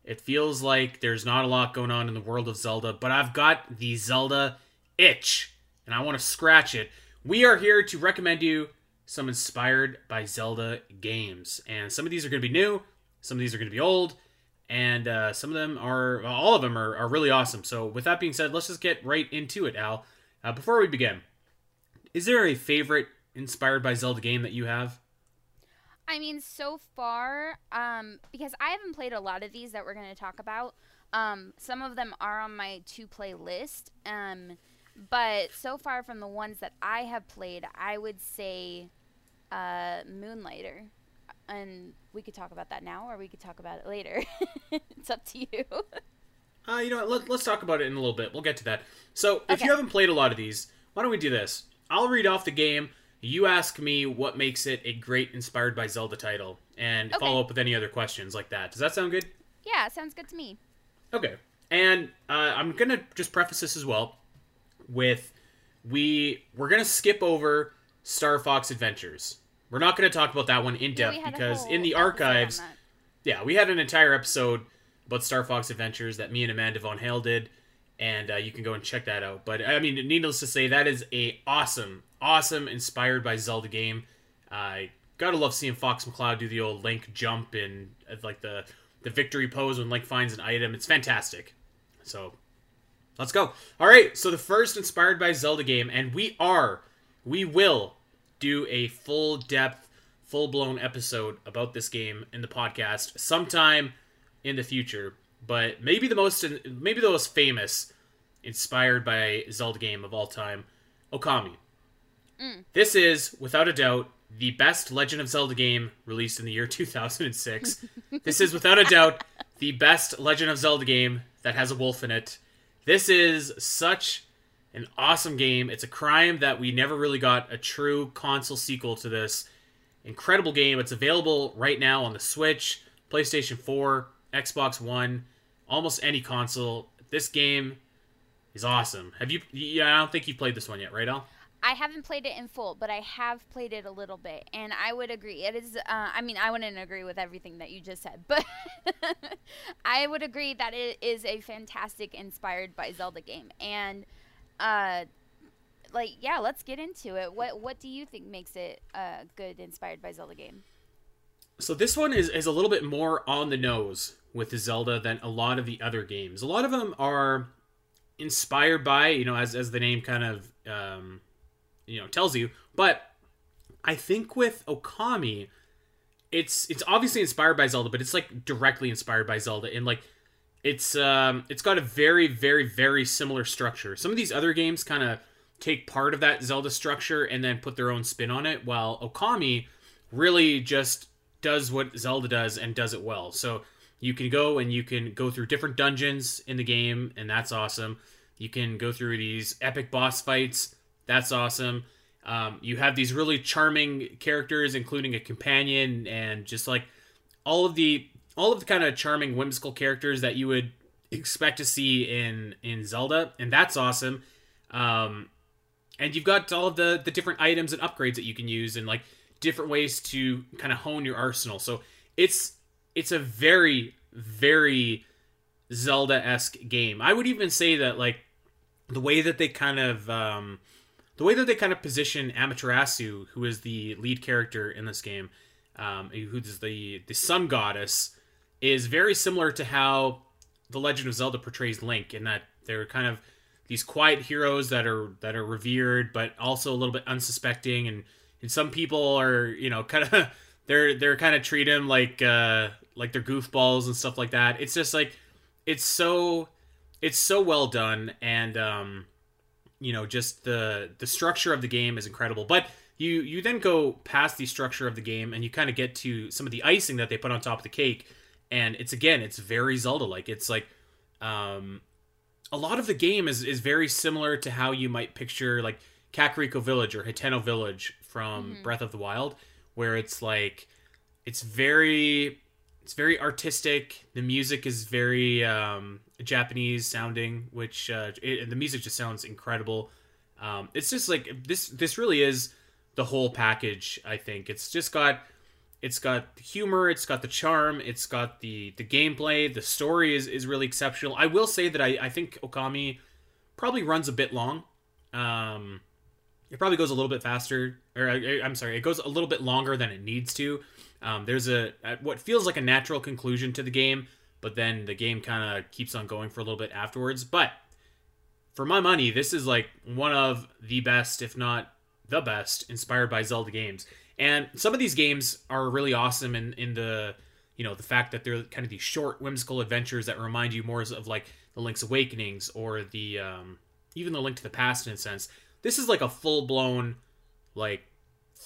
It 0.04 0.20
feels 0.20 0.62
like 0.62 1.00
there's 1.00 1.26
not 1.26 1.46
a 1.46 1.48
lot 1.48 1.74
going 1.74 1.92
on 1.92 2.08
in 2.08 2.14
the 2.14 2.20
world 2.20 2.48
of 2.48 2.58
Zelda, 2.58 2.92
but 2.94 3.12
I've 3.12 3.34
got 3.34 3.78
the 3.78 3.96
Zelda 3.96 4.58
itch, 4.98 5.54
and 5.86 5.96
I 5.96 6.02
want 6.02 6.18
to 6.18 6.24
scratch 6.24 6.76
it. 6.76 6.92
We 7.24 7.46
are 7.46 7.56
here 7.56 7.82
to 7.84 7.98
recommend 7.98 8.42
you 8.44 8.70
some 9.06 9.30
inspired 9.30 10.00
by 10.10 10.26
Zelda 10.26 10.82
games, 11.00 11.62
and 11.68 11.92
some 11.92 12.06
of 12.06 12.12
these 12.12 12.26
are 12.26 12.30
going 12.30 12.42
to 12.42 12.48
be 12.48 12.54
new, 12.54 12.82
some 13.22 13.38
of 13.38 13.40
these 13.40 13.56
are 13.56 13.58
going 13.58 13.70
to 13.70 13.76
be 13.76 13.80
old, 13.80 14.16
and 14.70 15.08
uh, 15.08 15.32
some 15.32 15.50
of 15.50 15.56
them 15.56 15.78
are, 15.78 16.22
well, 16.22 16.34
all 16.34 16.56
of 16.56 16.62
them 16.62 16.78
are, 16.78 16.98
are 16.98 17.08
really 17.08 17.30
awesome. 17.30 17.64
So, 17.64 17.86
with 17.86 18.04
that 18.04 18.20
being 18.20 18.34
said, 18.34 18.54
let's 18.54 18.68
just 18.68 18.82
get 18.82 19.06
right 19.06 19.32
into 19.32 19.66
it, 19.66 19.76
Al. 19.78 20.06
Uh, 20.44 20.52
before 20.52 20.80
we 20.82 20.88
begin, 20.88 21.22
is 22.14 22.26
there 22.26 22.46
a 22.46 22.56
favorite 22.56 23.08
inspired 23.36 23.82
by 23.82 23.94
Zelda 23.94 24.20
game 24.20 24.42
that 24.42 24.52
you 24.52 24.66
have? 24.66 25.00
I 26.08 26.20
mean, 26.20 26.42
so 26.42 26.80
far, 26.96 27.58
um, 27.72 28.20
because 28.32 28.54
I 28.60 28.70
haven't 28.70 28.94
played 28.96 29.14
a 29.14 29.20
lot 29.20 29.44
of 29.44 29.52
these 29.52 29.72
that 29.72 29.86
we're 29.86 29.94
going 29.94 30.10
to 30.10 30.20
talk 30.20 30.40
about. 30.40 30.76
Um, 31.14 31.54
some 31.58 31.82
of 31.82 31.96
them 31.96 32.14
are 32.20 32.40
on 32.42 32.56
my 32.56 32.82
to 32.88 33.08
play 33.08 33.34
list. 33.34 33.92
Um, 34.06 34.58
but 35.10 35.52
so 35.54 35.78
far 35.78 36.04
from 36.04 36.20
the 36.20 36.28
ones 36.28 36.60
that 36.60 36.74
I 36.82 37.02
have 37.02 37.28
played, 37.28 37.66
I 37.76 37.98
would 37.98 38.22
say 38.22 38.90
uh, 39.52 40.02
Moonlighter. 40.10 40.84
And 41.48 41.94
we 42.14 42.22
could 42.22 42.34
talk 42.34 42.52
about 42.52 42.70
that 42.70 42.84
now, 42.84 43.10
or 43.10 43.18
we 43.18 43.28
could 43.28 43.40
talk 43.40 43.60
about 43.60 43.80
it 43.80 43.88
later. 43.88 44.24
it's 44.72 45.10
up 45.10 45.26
to 45.28 45.40
you. 45.40 45.64
Uh, 46.66 46.78
you 46.78 46.90
know 46.90 47.06
what? 47.06 47.28
Let, 47.28 47.30
us 47.30 47.44
talk 47.44 47.62
about 47.62 47.82
it 47.82 47.88
in 47.88 47.94
a 47.94 48.00
little 48.00 48.16
bit. 48.16 48.32
We'll 48.32 48.42
get 48.42 48.56
to 48.56 48.64
that. 48.64 48.84
So, 49.14 49.42
if 49.50 49.56
Okay. 49.56 49.66
you 49.66 49.72
haven't 49.72 49.90
played 49.90 50.08
a 50.08 50.14
lot 50.14 50.32
of 50.32 50.38
these, 50.38 50.72
why 50.94 51.04
don't 51.04 51.12
we 51.12 51.18
do 51.18 51.30
this? 51.30 51.64
I'll 51.90 52.08
read 52.08 52.26
off 52.26 52.46
the 52.46 52.52
game. 52.52 52.90
You 53.24 53.46
ask 53.46 53.80
me 53.80 54.06
what 54.06 54.38
makes 54.38 54.66
it 54.68 54.82
a 54.84 54.94
great 54.94 55.32
inspired 55.34 55.76
by 55.76 55.88
Zelda 55.88 56.18
title, 56.18 56.60
and 56.78 57.10
Okay. 57.14 57.20
follow 57.20 57.40
up 57.42 57.48
with 57.48 57.58
any 57.58 57.74
other 57.74 57.88
questions 57.88 58.36
like 58.36 58.50
that. 58.50 58.72
Does 58.72 58.80
that 58.80 58.94
sound 58.94 59.12
good? 59.12 59.26
yeah, 59.66 59.88
sounds 59.88 60.14
good 60.14 60.28
to 60.28 60.36
me. 60.36 60.58
Okay. 61.14 61.36
And 61.72 62.10
uh, 62.30 62.54
I'm 62.56 62.74
gonna 62.74 63.00
just 63.16 63.32
preface 63.32 63.62
this 63.62 63.78
as 63.78 63.86
well 63.86 64.18
with 64.90 65.32
we 65.90 66.44
we're 66.58 66.68
gonna 66.68 66.84
skip 66.84 67.24
over 67.24 67.74
Star 68.04 68.40
Fox 68.40 68.72
Adventures. 68.72 69.38
We're 69.70 69.80
not 69.80 69.96
gonna 69.96 70.10
talk 70.10 70.34
about 70.34 70.48
that 70.48 70.64
one 70.66 70.76
in 70.76 70.94
depth 70.94 71.18
a 71.26 71.32
because 71.32 71.66
in 71.68 71.82
the 71.82 71.96
archives, 71.96 72.62
yeah, 73.24 73.42
we 73.44 73.56
had 73.56 73.70
an 73.70 73.80
entire 73.80 74.14
episode 74.14 74.62
about 75.08 75.24
Star 75.24 75.44
Fox 75.46 75.70
Adventures 75.70 76.18
that 76.18 76.32
me 76.32 76.44
and 76.44 76.52
Amanda 76.52 76.80
Von 76.82 76.98
Hale 76.98 77.22
did, 77.22 77.50
and 78.00 78.30
uh, 78.32 78.36
you 78.36 78.52
can 78.52 78.64
go 78.64 78.74
and 78.74 78.84
check 78.84 79.06
that 79.06 79.24
out. 79.24 79.46
But 79.46 79.66
I 79.66 79.80
mean, 79.80 79.96
needless 80.08 80.42
to 80.42 80.48
say, 80.48 80.68
that 80.68 80.88
is 80.88 81.06
a 81.14 81.40
awesome, 81.48 82.04
awesome, 82.24 82.68
inspired 82.68 83.24
by 83.24 83.36
Zelda 83.36 83.68
game. 83.68 84.04
I 84.50 84.92
gotta 85.18 85.38
love 85.38 85.54
seeing 85.54 85.76
Fox 85.76 86.06
McCloud 86.06 86.40
do 86.40 86.48
the 86.48 86.62
old 86.62 86.84
Link 86.84 87.14
jump 87.14 87.54
and 87.54 87.92
uh, 88.12 88.16
like 88.24 88.42
the 88.42 88.66
the 89.04 89.10
victory 89.10 89.48
pose 89.48 89.78
when 89.78 89.90
Link 89.90 90.06
finds 90.06 90.34
an 90.34 90.40
item. 90.40 90.74
It's 90.74 90.86
fantastic. 90.86 91.54
So 92.04 92.34
let's 93.20 93.32
go. 93.32 93.52
All 93.80 93.88
right, 93.88 94.18
so 94.18 94.32
the 94.32 94.38
first 94.38 94.78
inspired 94.78 95.20
by 95.20 95.34
Zelda 95.34 95.64
game, 95.64 95.90
and 95.92 96.14
we 96.14 96.36
are, 96.40 96.82
we 97.26 97.46
will 97.46 97.96
do 98.40 98.66
a 98.70 98.88
full 98.88 99.38
depth, 99.38 99.90
full 100.24 100.48
blown 100.48 100.80
episode 100.80 101.38
about 101.46 101.74
this 101.74 101.90
game 101.90 102.26
in 102.34 102.42
the 102.42 102.48
podcast 102.48 103.20
sometime 103.20 103.94
in 104.44 104.56
the 104.56 104.64
future. 104.64 105.16
But 105.46 105.84
maybe 105.84 106.08
the 106.08 106.16
most, 106.16 106.46
maybe 106.66 107.02
the 107.02 107.10
most 107.10 107.36
famous 107.36 107.92
inspired 108.44 109.04
by 109.04 109.44
Zelda 109.52 109.80
game 109.80 110.06
of 110.06 110.14
all 110.14 110.28
time, 110.28 110.64
Okami. 111.12 111.56
Hmm. 112.44 112.60
This 112.74 112.94
is, 112.94 113.36
without 113.40 113.70
a 113.70 113.74
doubt, 113.74 114.10
the 114.38 114.52
best 114.52 114.92
Legend 114.92 115.22
of 115.22 115.30
Zelda 115.30 115.56
game 115.56 115.92
released 116.06 116.40
in 116.40 116.46
the 116.46 116.52
year 116.52 116.68
2006. 116.68 117.86
this 118.24 118.42
is, 118.42 118.54
without 118.54 118.78
a 118.78 118.84
doubt, 118.84 119.24
the 119.60 119.72
best 119.72 120.20
Legend 120.20 120.52
of 120.52 120.58
Zelda 120.58 120.84
game 120.84 121.22
that 121.44 121.56
has 121.56 121.72
a 121.72 121.76
wolf 121.76 122.04
in 122.04 122.12
it. 122.12 122.40
This 122.86 123.08
is 123.08 123.54
such 123.58 124.26
an 124.74 124.88
awesome 124.98 125.38
game. 125.38 125.70
It's 125.70 125.86
a 125.86 125.88
crime 125.88 126.40
that 126.40 126.60
we 126.60 126.74
never 126.74 126.98
really 126.98 127.20
got 127.20 127.52
a 127.52 127.58
true 127.58 128.12
console 128.14 128.58
sequel 128.58 128.98
to 128.98 129.08
this. 129.08 129.48
Incredible 130.04 130.52
game. 130.52 130.80
It's 130.80 130.92
available 130.92 131.54
right 131.56 131.80
now 131.80 132.04
on 132.04 132.12
the 132.12 132.20
Switch, 132.20 132.82
PlayStation 133.10 133.58
4, 133.58 134.08
Xbox 134.34 134.82
One, 134.82 135.24
almost 135.70 136.04
any 136.04 136.20
console. 136.20 136.90
This 137.10 137.30
game 137.30 137.78
is 138.54 138.66
awesome. 138.66 139.14
Have 139.20 139.32
you? 139.32 139.40
Yeah, 139.54 139.96
I 139.96 140.00
don't 140.00 140.12
think 140.12 140.28
you've 140.28 140.38
played 140.38 140.56
this 140.56 140.68
one 140.68 140.82
yet, 140.82 140.92
right, 140.92 141.08
Al? 141.08 141.26
I 141.64 141.74
haven't 141.74 142.04
played 142.04 142.26
it 142.26 142.38
in 142.38 142.50
full, 142.50 142.76
but 142.76 142.90
I 142.90 143.00
have 143.00 143.50
played 143.50 143.72
it 143.72 143.86
a 143.86 143.92
little 143.92 144.18
bit, 144.18 144.50
and 144.54 144.74
I 144.74 144.92
would 144.92 145.10
agree. 145.10 145.46
It 145.46 145.56
is. 145.56 145.78
Uh, 145.78 145.82
I 145.88 146.22
mean, 146.22 146.36
I 146.38 146.52
wouldn't 146.52 146.78
agree 146.78 147.06
with 147.06 147.18
everything 147.18 147.60
that 147.60 147.72
you 147.72 147.80
just 147.80 148.04
said, 148.04 148.24
but 148.28 148.46
I 149.86 150.06
would 150.06 150.24
agree 150.24 150.54
that 150.56 150.74
it 150.74 150.98
is 151.02 151.24
a 151.24 151.40
fantastic 151.40 152.14
inspired 152.14 152.76
by 152.76 152.92
Zelda 152.92 153.22
game, 153.22 153.50
and 153.62 154.06
uh, 154.60 155.06
like, 155.94 156.10
yeah, 156.20 156.40
let's 156.40 156.64
get 156.64 156.80
into 156.80 157.16
it. 157.16 157.34
What 157.34 157.62
What 157.62 157.80
do 157.80 157.88
you 157.88 158.06
think 158.06 158.26
makes 158.28 158.56
it 158.56 158.82
a 158.94 159.26
good 159.36 159.60
inspired 159.60 160.02
by 160.02 160.12
Zelda 160.12 160.36
game? 160.36 160.64
So 161.60 161.74
this 161.74 161.96
one 161.96 162.14
is, 162.14 162.30
is 162.30 162.46
a 162.46 162.52
little 162.52 162.70
bit 162.70 162.84
more 162.84 163.28
on 163.30 163.50
the 163.50 163.58
nose 163.58 164.16
with 164.34 164.58
Zelda 164.58 165.00
than 165.00 165.20
a 165.22 165.30
lot 165.30 165.60
of 165.60 165.66
the 165.66 165.80
other 165.82 166.04
games. 166.04 166.42
A 166.42 166.48
lot 166.48 166.66
of 166.66 166.72
them 166.72 166.96
are 166.98 167.50
inspired 168.18 168.84
by, 168.84 169.10
you 169.10 169.24
know, 169.24 169.36
as, 169.36 169.56
as 169.56 169.72
the 169.72 169.80
name 169.80 170.02
kind 170.02 170.24
of, 170.24 170.52
um, 170.68 171.22
you 171.86 172.00
know, 172.00 172.08
tells 172.08 172.36
you. 172.36 172.50
But 172.76 173.02
I 173.84 173.96
think 173.96 174.36
with 174.36 174.66
Okami, 174.66 175.50
it's 176.32 176.70
it's 176.70 176.84
obviously 176.88 177.22
inspired 177.22 177.56
by 177.56 177.68
Zelda, 177.68 177.90
but 177.90 178.02
it's 178.02 178.14
like 178.14 178.46
directly 178.46 178.90
inspired 178.90 179.28
by 179.28 179.38
Zelda, 179.38 179.74
and 179.74 179.86
like 179.86 180.02
it's 180.64 180.96
um 180.96 181.46
it's 181.50 181.62
got 181.62 181.78
a 181.78 181.82
very 181.82 182.28
very 182.28 182.68
very 182.68 183.06
similar 183.06 183.46
structure. 183.46 183.96
Some 183.96 184.12
of 184.12 184.18
these 184.18 184.32
other 184.32 184.54
games 184.54 184.84
kind 184.84 185.04
of 185.04 185.20
take 185.60 185.88
part 185.88 186.14
of 186.14 186.20
that 186.22 186.44
Zelda 186.44 186.70
structure 186.70 187.24
and 187.24 187.44
then 187.44 187.60
put 187.60 187.76
their 187.76 187.92
own 187.92 188.04
spin 188.04 188.32
on 188.32 188.46
it, 188.46 188.66
while 188.66 189.00
Okami 189.00 189.68
really 190.12 190.60
just 190.60 191.08
does 191.42 191.72
what 191.72 191.98
Zelda 191.98 192.28
does 192.28 192.58
and 192.58 192.74
does 192.74 192.94
it 192.94 193.02
well. 193.02 193.32
So 193.32 193.62
you 194.00 194.14
can 194.14 194.30
go 194.30 194.58
and 194.60 194.74
you 194.74 194.84
can 194.84 195.14
go 195.14 195.30
through 195.32 195.46
different 195.46 195.78
dungeons 195.78 196.42
in 196.48 196.58
the 196.58 196.64
game, 196.64 197.14
and 197.16 197.30
that's 197.30 197.52
awesome. 197.52 197.98
You 198.38 198.50
can 198.50 198.78
go 198.78 198.92
through 198.92 199.18
these 199.18 199.56
epic 199.62 199.92
boss 199.92 200.22
fights. 200.22 200.76
That's 201.06 201.32
awesome. 201.32 201.84
Um, 202.26 202.60
you 202.62 202.78
have 202.78 202.96
these 202.96 203.14
really 203.14 203.40
charming 203.40 204.18
characters, 204.20 204.76
including 204.76 205.16
a 205.16 205.20
companion, 205.20 206.08
and 206.08 206.46
just 206.46 206.68
like 206.68 206.84
all 207.46 207.66
of 207.66 207.76
the 207.76 208.08
all 208.36 208.52
of 208.52 208.60
the 208.60 208.66
kind 208.66 208.84
of 208.84 208.96
charming, 208.96 209.36
whimsical 209.36 209.72
characters 209.72 210.22
that 210.22 210.36
you 210.36 210.48
would 210.48 210.72
expect 211.12 211.58
to 211.58 211.66
see 211.66 212.04
in 212.04 212.56
in 212.64 212.86
Zelda, 212.86 213.34
and 213.40 213.52
that's 213.52 213.76
awesome. 213.76 214.24
Um, 214.72 215.30
and 216.00 216.16
you've 216.16 216.24
got 216.24 216.52
all 216.52 216.68
of 216.68 216.76
the 216.76 217.02
the 217.04 217.12
different 217.12 217.42
items 217.42 217.74
and 217.74 217.82
upgrades 217.82 218.16
that 218.16 218.24
you 218.24 218.34
can 218.34 218.48
use, 218.48 218.78
and 218.78 218.88
like 218.88 219.02
different 219.40 219.70
ways 219.70 220.00
to 220.00 220.46
kind 220.58 220.72
of 220.72 220.80
hone 220.80 221.04
your 221.04 221.18
arsenal. 221.18 221.60
So 221.60 221.82
it's 222.16 222.54
it's 222.96 223.12
a 223.12 223.20
very 223.20 223.96
very 224.14 225.06
Zelda 225.74 226.26
esque 226.26 226.58
game. 226.68 227.02
I 227.02 227.14
would 227.14 227.28
even 227.28 227.50
say 227.50 227.78
that 227.78 227.98
like 227.98 228.18
the 228.88 229.00
way 229.00 229.22
that 229.22 229.38
they 229.38 229.48
kind 229.48 229.80
of 229.80 230.10
um, 230.10 230.60
the 231.18 231.24
way 231.24 231.34
that 231.36 231.46
they 231.46 231.56
kind 231.56 231.72
of 231.72 231.82
position 231.82 232.32
Amaterasu, 232.36 233.28
who 233.30 233.46
is 233.46 233.62
the 233.62 233.96
lead 233.96 234.22
character 234.22 234.72
in 234.72 234.86
this 234.86 235.02
game, 235.02 235.30
um, 235.76 236.10
who's 236.10 236.60
the 236.60 237.02
the 237.08 237.14
sun 237.14 237.48
goddess, 237.48 238.16
is 238.62 238.88
very 238.88 239.14
similar 239.14 239.52
to 239.52 239.66
how 239.66 240.24
the 240.70 240.80
Legend 240.80 241.08
of 241.08 241.14
Zelda 241.14 241.38
portrays 241.38 241.84
Link, 241.84 242.14
in 242.14 242.24
that 242.24 242.44
they're 242.66 242.86
kind 242.86 243.08
of 243.08 243.20
these 243.68 243.84
quiet 243.84 244.24
heroes 244.24 244.70
that 244.70 244.88
are 244.88 245.12
that 245.22 245.36
are 245.36 245.46
revered, 245.46 246.14
but 246.14 246.34
also 246.40 246.72
a 246.72 246.76
little 246.76 246.94
bit 246.94 247.04
unsuspecting, 247.08 247.88
and 247.88 248.04
and 248.42 248.52
some 248.52 248.72
people 248.72 249.16
are 249.16 249.48
you 249.48 249.70
know 249.70 249.84
kind 249.84 250.12
of 250.12 250.28
they're 250.66 250.98
they're 250.98 251.18
kind 251.18 251.36
of 251.36 251.44
treat 251.44 251.68
him 251.68 251.88
like 251.88 252.22
uh, 252.22 252.70
like 252.96 253.12
they're 253.12 253.22
goofballs 253.22 253.86
and 253.86 253.96
stuff 253.96 254.18
like 254.18 254.32
that. 254.32 254.60
It's 254.62 254.74
just 254.74 254.94
like 254.94 255.18
it's 255.66 255.84
so 255.84 256.50
it's 257.02 257.20
so 257.20 257.42
well 257.42 257.68
done 257.68 258.14
and 258.22 258.58
um 258.58 259.06
you 259.84 259.92
know 259.92 260.06
just 260.06 260.44
the 260.44 260.90
the 260.98 261.08
structure 261.08 261.54
of 261.54 261.62
the 261.62 261.68
game 261.68 261.98
is 261.98 262.08
incredible. 262.08 262.46
But 262.46 262.68
you 262.98 263.22
you 263.22 263.42
then 263.42 263.60
go 263.60 263.94
past 264.04 264.38
the 264.38 264.46
structure 264.46 264.88
of 264.88 264.96
the 264.96 265.02
game 265.02 265.34
and 265.34 265.44
you 265.44 265.50
kind 265.50 265.70
of 265.70 265.76
get 265.76 265.94
to 265.96 266.32
some 266.32 266.48
of 266.48 266.52
the 266.52 266.64
icing 266.64 266.96
that 266.98 267.10
they 267.10 267.18
put 267.18 267.32
on 267.32 267.42
top 267.42 267.60
of 267.60 267.64
the 267.64 267.70
cake. 267.70 268.08
And 268.50 268.76
it's 268.76 268.94
again 268.94 269.22
it's 269.22 269.38
very 269.38 269.78
zelda 269.78 270.06
like 270.06 270.30
it's 270.30 270.50
like 270.50 270.68
um 271.22 271.82
a 272.52 272.58
lot 272.58 272.80
of 272.80 272.86
the 272.86 272.94
game 272.94 273.28
is 273.28 273.44
is 273.44 273.60
very 273.60 273.88
similar 273.88 274.38
to 274.38 274.52
how 274.52 274.72
you 274.72 274.90
might 274.90 275.16
picture 275.16 275.62
like 275.62 275.80
kakariko 276.14 276.62
village 276.62 276.96
or 276.96 277.04
hateno 277.04 277.42
village 277.42 277.94
from 278.02 278.58
breath 278.62 278.82
of 278.82 278.92
the 278.92 278.98
wild 278.98 279.36
where 279.74 279.98
it's 279.98 280.22
like 280.22 280.68
it's 281.26 281.42
very 281.42 282.40
it's 282.84 282.94
very 282.94 283.20
artistic 283.20 284.06
the 284.14 284.22
music 284.22 284.66
is 284.66 284.84
very 284.84 285.44
um 285.44 286.00
japanese 286.22 286.86
sounding 286.86 287.48
which 287.52 287.90
uh 287.90 288.12
it, 288.22 288.50
the 288.50 288.56
music 288.56 288.82
just 288.82 288.96
sounds 288.96 289.24
incredible 289.24 289.90
um 290.42 290.70
it's 290.74 290.90
just 290.90 291.10
like 291.10 291.30
this 291.48 291.70
this 291.70 291.98
really 291.98 292.22
is 292.22 292.54
the 292.96 293.06
whole 293.06 293.30
package 293.30 294.00
i 294.06 294.18
think 294.18 294.50
it's 294.50 294.70
just 294.70 294.92
got 294.92 295.22
it's 295.84 296.00
got 296.00 296.38
the 296.38 296.42
humor, 296.42 296.90
it's 296.90 297.06
got 297.06 297.22
the 297.22 297.28
charm, 297.28 297.82
it's 297.82 298.06
got 298.06 298.40
the 298.40 298.74
the 298.78 298.86
gameplay, 298.86 299.54
the 299.54 299.62
story 299.62 300.16
is, 300.16 300.28
is 300.28 300.48
really 300.48 300.66
exceptional. 300.66 301.14
I 301.18 301.26
will 301.26 301.46
say 301.46 301.68
that 301.68 301.82
I, 301.82 301.98
I 302.02 302.10
think 302.10 302.40
Okami 302.42 303.00
probably 303.58 303.84
runs 303.84 304.08
a 304.08 304.14
bit 304.14 304.34
long. 304.34 304.64
Um, 305.12 305.82
it 306.50 306.58
probably 306.58 306.78
goes 306.78 306.90
a 306.90 306.94
little 306.94 307.10
bit 307.10 307.22
faster, 307.22 307.82
or 307.98 308.10
I, 308.10 308.40
I'm 308.42 308.56
sorry, 308.56 308.78
it 308.78 308.82
goes 308.82 309.00
a 309.00 309.10
little 309.10 309.28
bit 309.28 309.42
longer 309.42 309.76
than 309.76 309.90
it 309.90 310.02
needs 310.02 310.34
to. 310.36 310.62
Um, 311.04 311.26
there's 311.26 311.50
a, 311.50 311.74
what 312.02 312.20
feels 312.20 312.46
like 312.46 312.58
a 312.58 312.62
natural 312.62 313.00
conclusion 313.00 313.54
to 313.54 313.64
the 313.64 313.72
game, 313.72 314.08
but 314.42 314.56
then 314.56 314.86
the 314.86 314.96
game 314.96 315.22
kind 315.22 315.58
of 315.58 315.70
keeps 315.72 315.96
on 315.96 316.08
going 316.08 316.30
for 316.30 316.40
a 316.40 316.44
little 316.44 316.58
bit 316.58 316.72
afterwards. 316.74 317.24
But 317.24 317.52
for 318.54 318.66
my 318.66 318.80
money, 318.80 319.12
this 319.12 319.34
is 319.34 319.46
like 319.46 319.68
one 319.86 320.14
of 320.14 320.48
the 320.62 320.80
best, 320.82 321.22
if 321.22 321.38
not 321.38 321.74
the 322.08 322.22
best, 322.22 322.70
inspired 322.70 323.10
by 323.10 323.22
Zelda 323.22 323.52
games. 323.52 323.86
And 324.18 324.50
some 324.56 324.74
of 324.74 324.80
these 324.80 324.96
games 324.96 325.40
are 325.50 325.70
really 325.70 325.94
awesome 325.94 326.36
in, 326.36 326.54
in 326.54 326.74
the 326.74 327.16
you 327.58 327.64
know 327.64 327.76
the 327.76 327.84
fact 327.84 328.12
that 328.12 328.24
they're 328.24 328.44
kind 328.44 328.66
of 328.66 328.70
these 328.70 328.82
short 328.82 329.22
whimsical 329.22 329.62
adventures 329.62 330.08
that 330.08 330.20
remind 330.20 330.54
you 330.54 330.64
more 330.64 330.82
of 330.82 331.08
like 331.08 331.26
the 331.54 331.62
Link's 331.62 331.84
Awakenings 331.84 332.50
or 332.56 332.84
the 332.84 333.20
um, 333.20 333.60
even 333.96 334.14
the 334.14 334.22
Link 334.22 334.38
to 334.38 334.44
the 334.44 334.50
Past 334.50 334.88
in 334.88 334.94
a 334.94 334.98
sense. 334.98 335.30
This 335.62 335.80
is 335.80 335.88
like 335.88 336.02
a 336.02 336.10
full 336.10 336.46
blown 336.46 336.96
like 337.56 337.84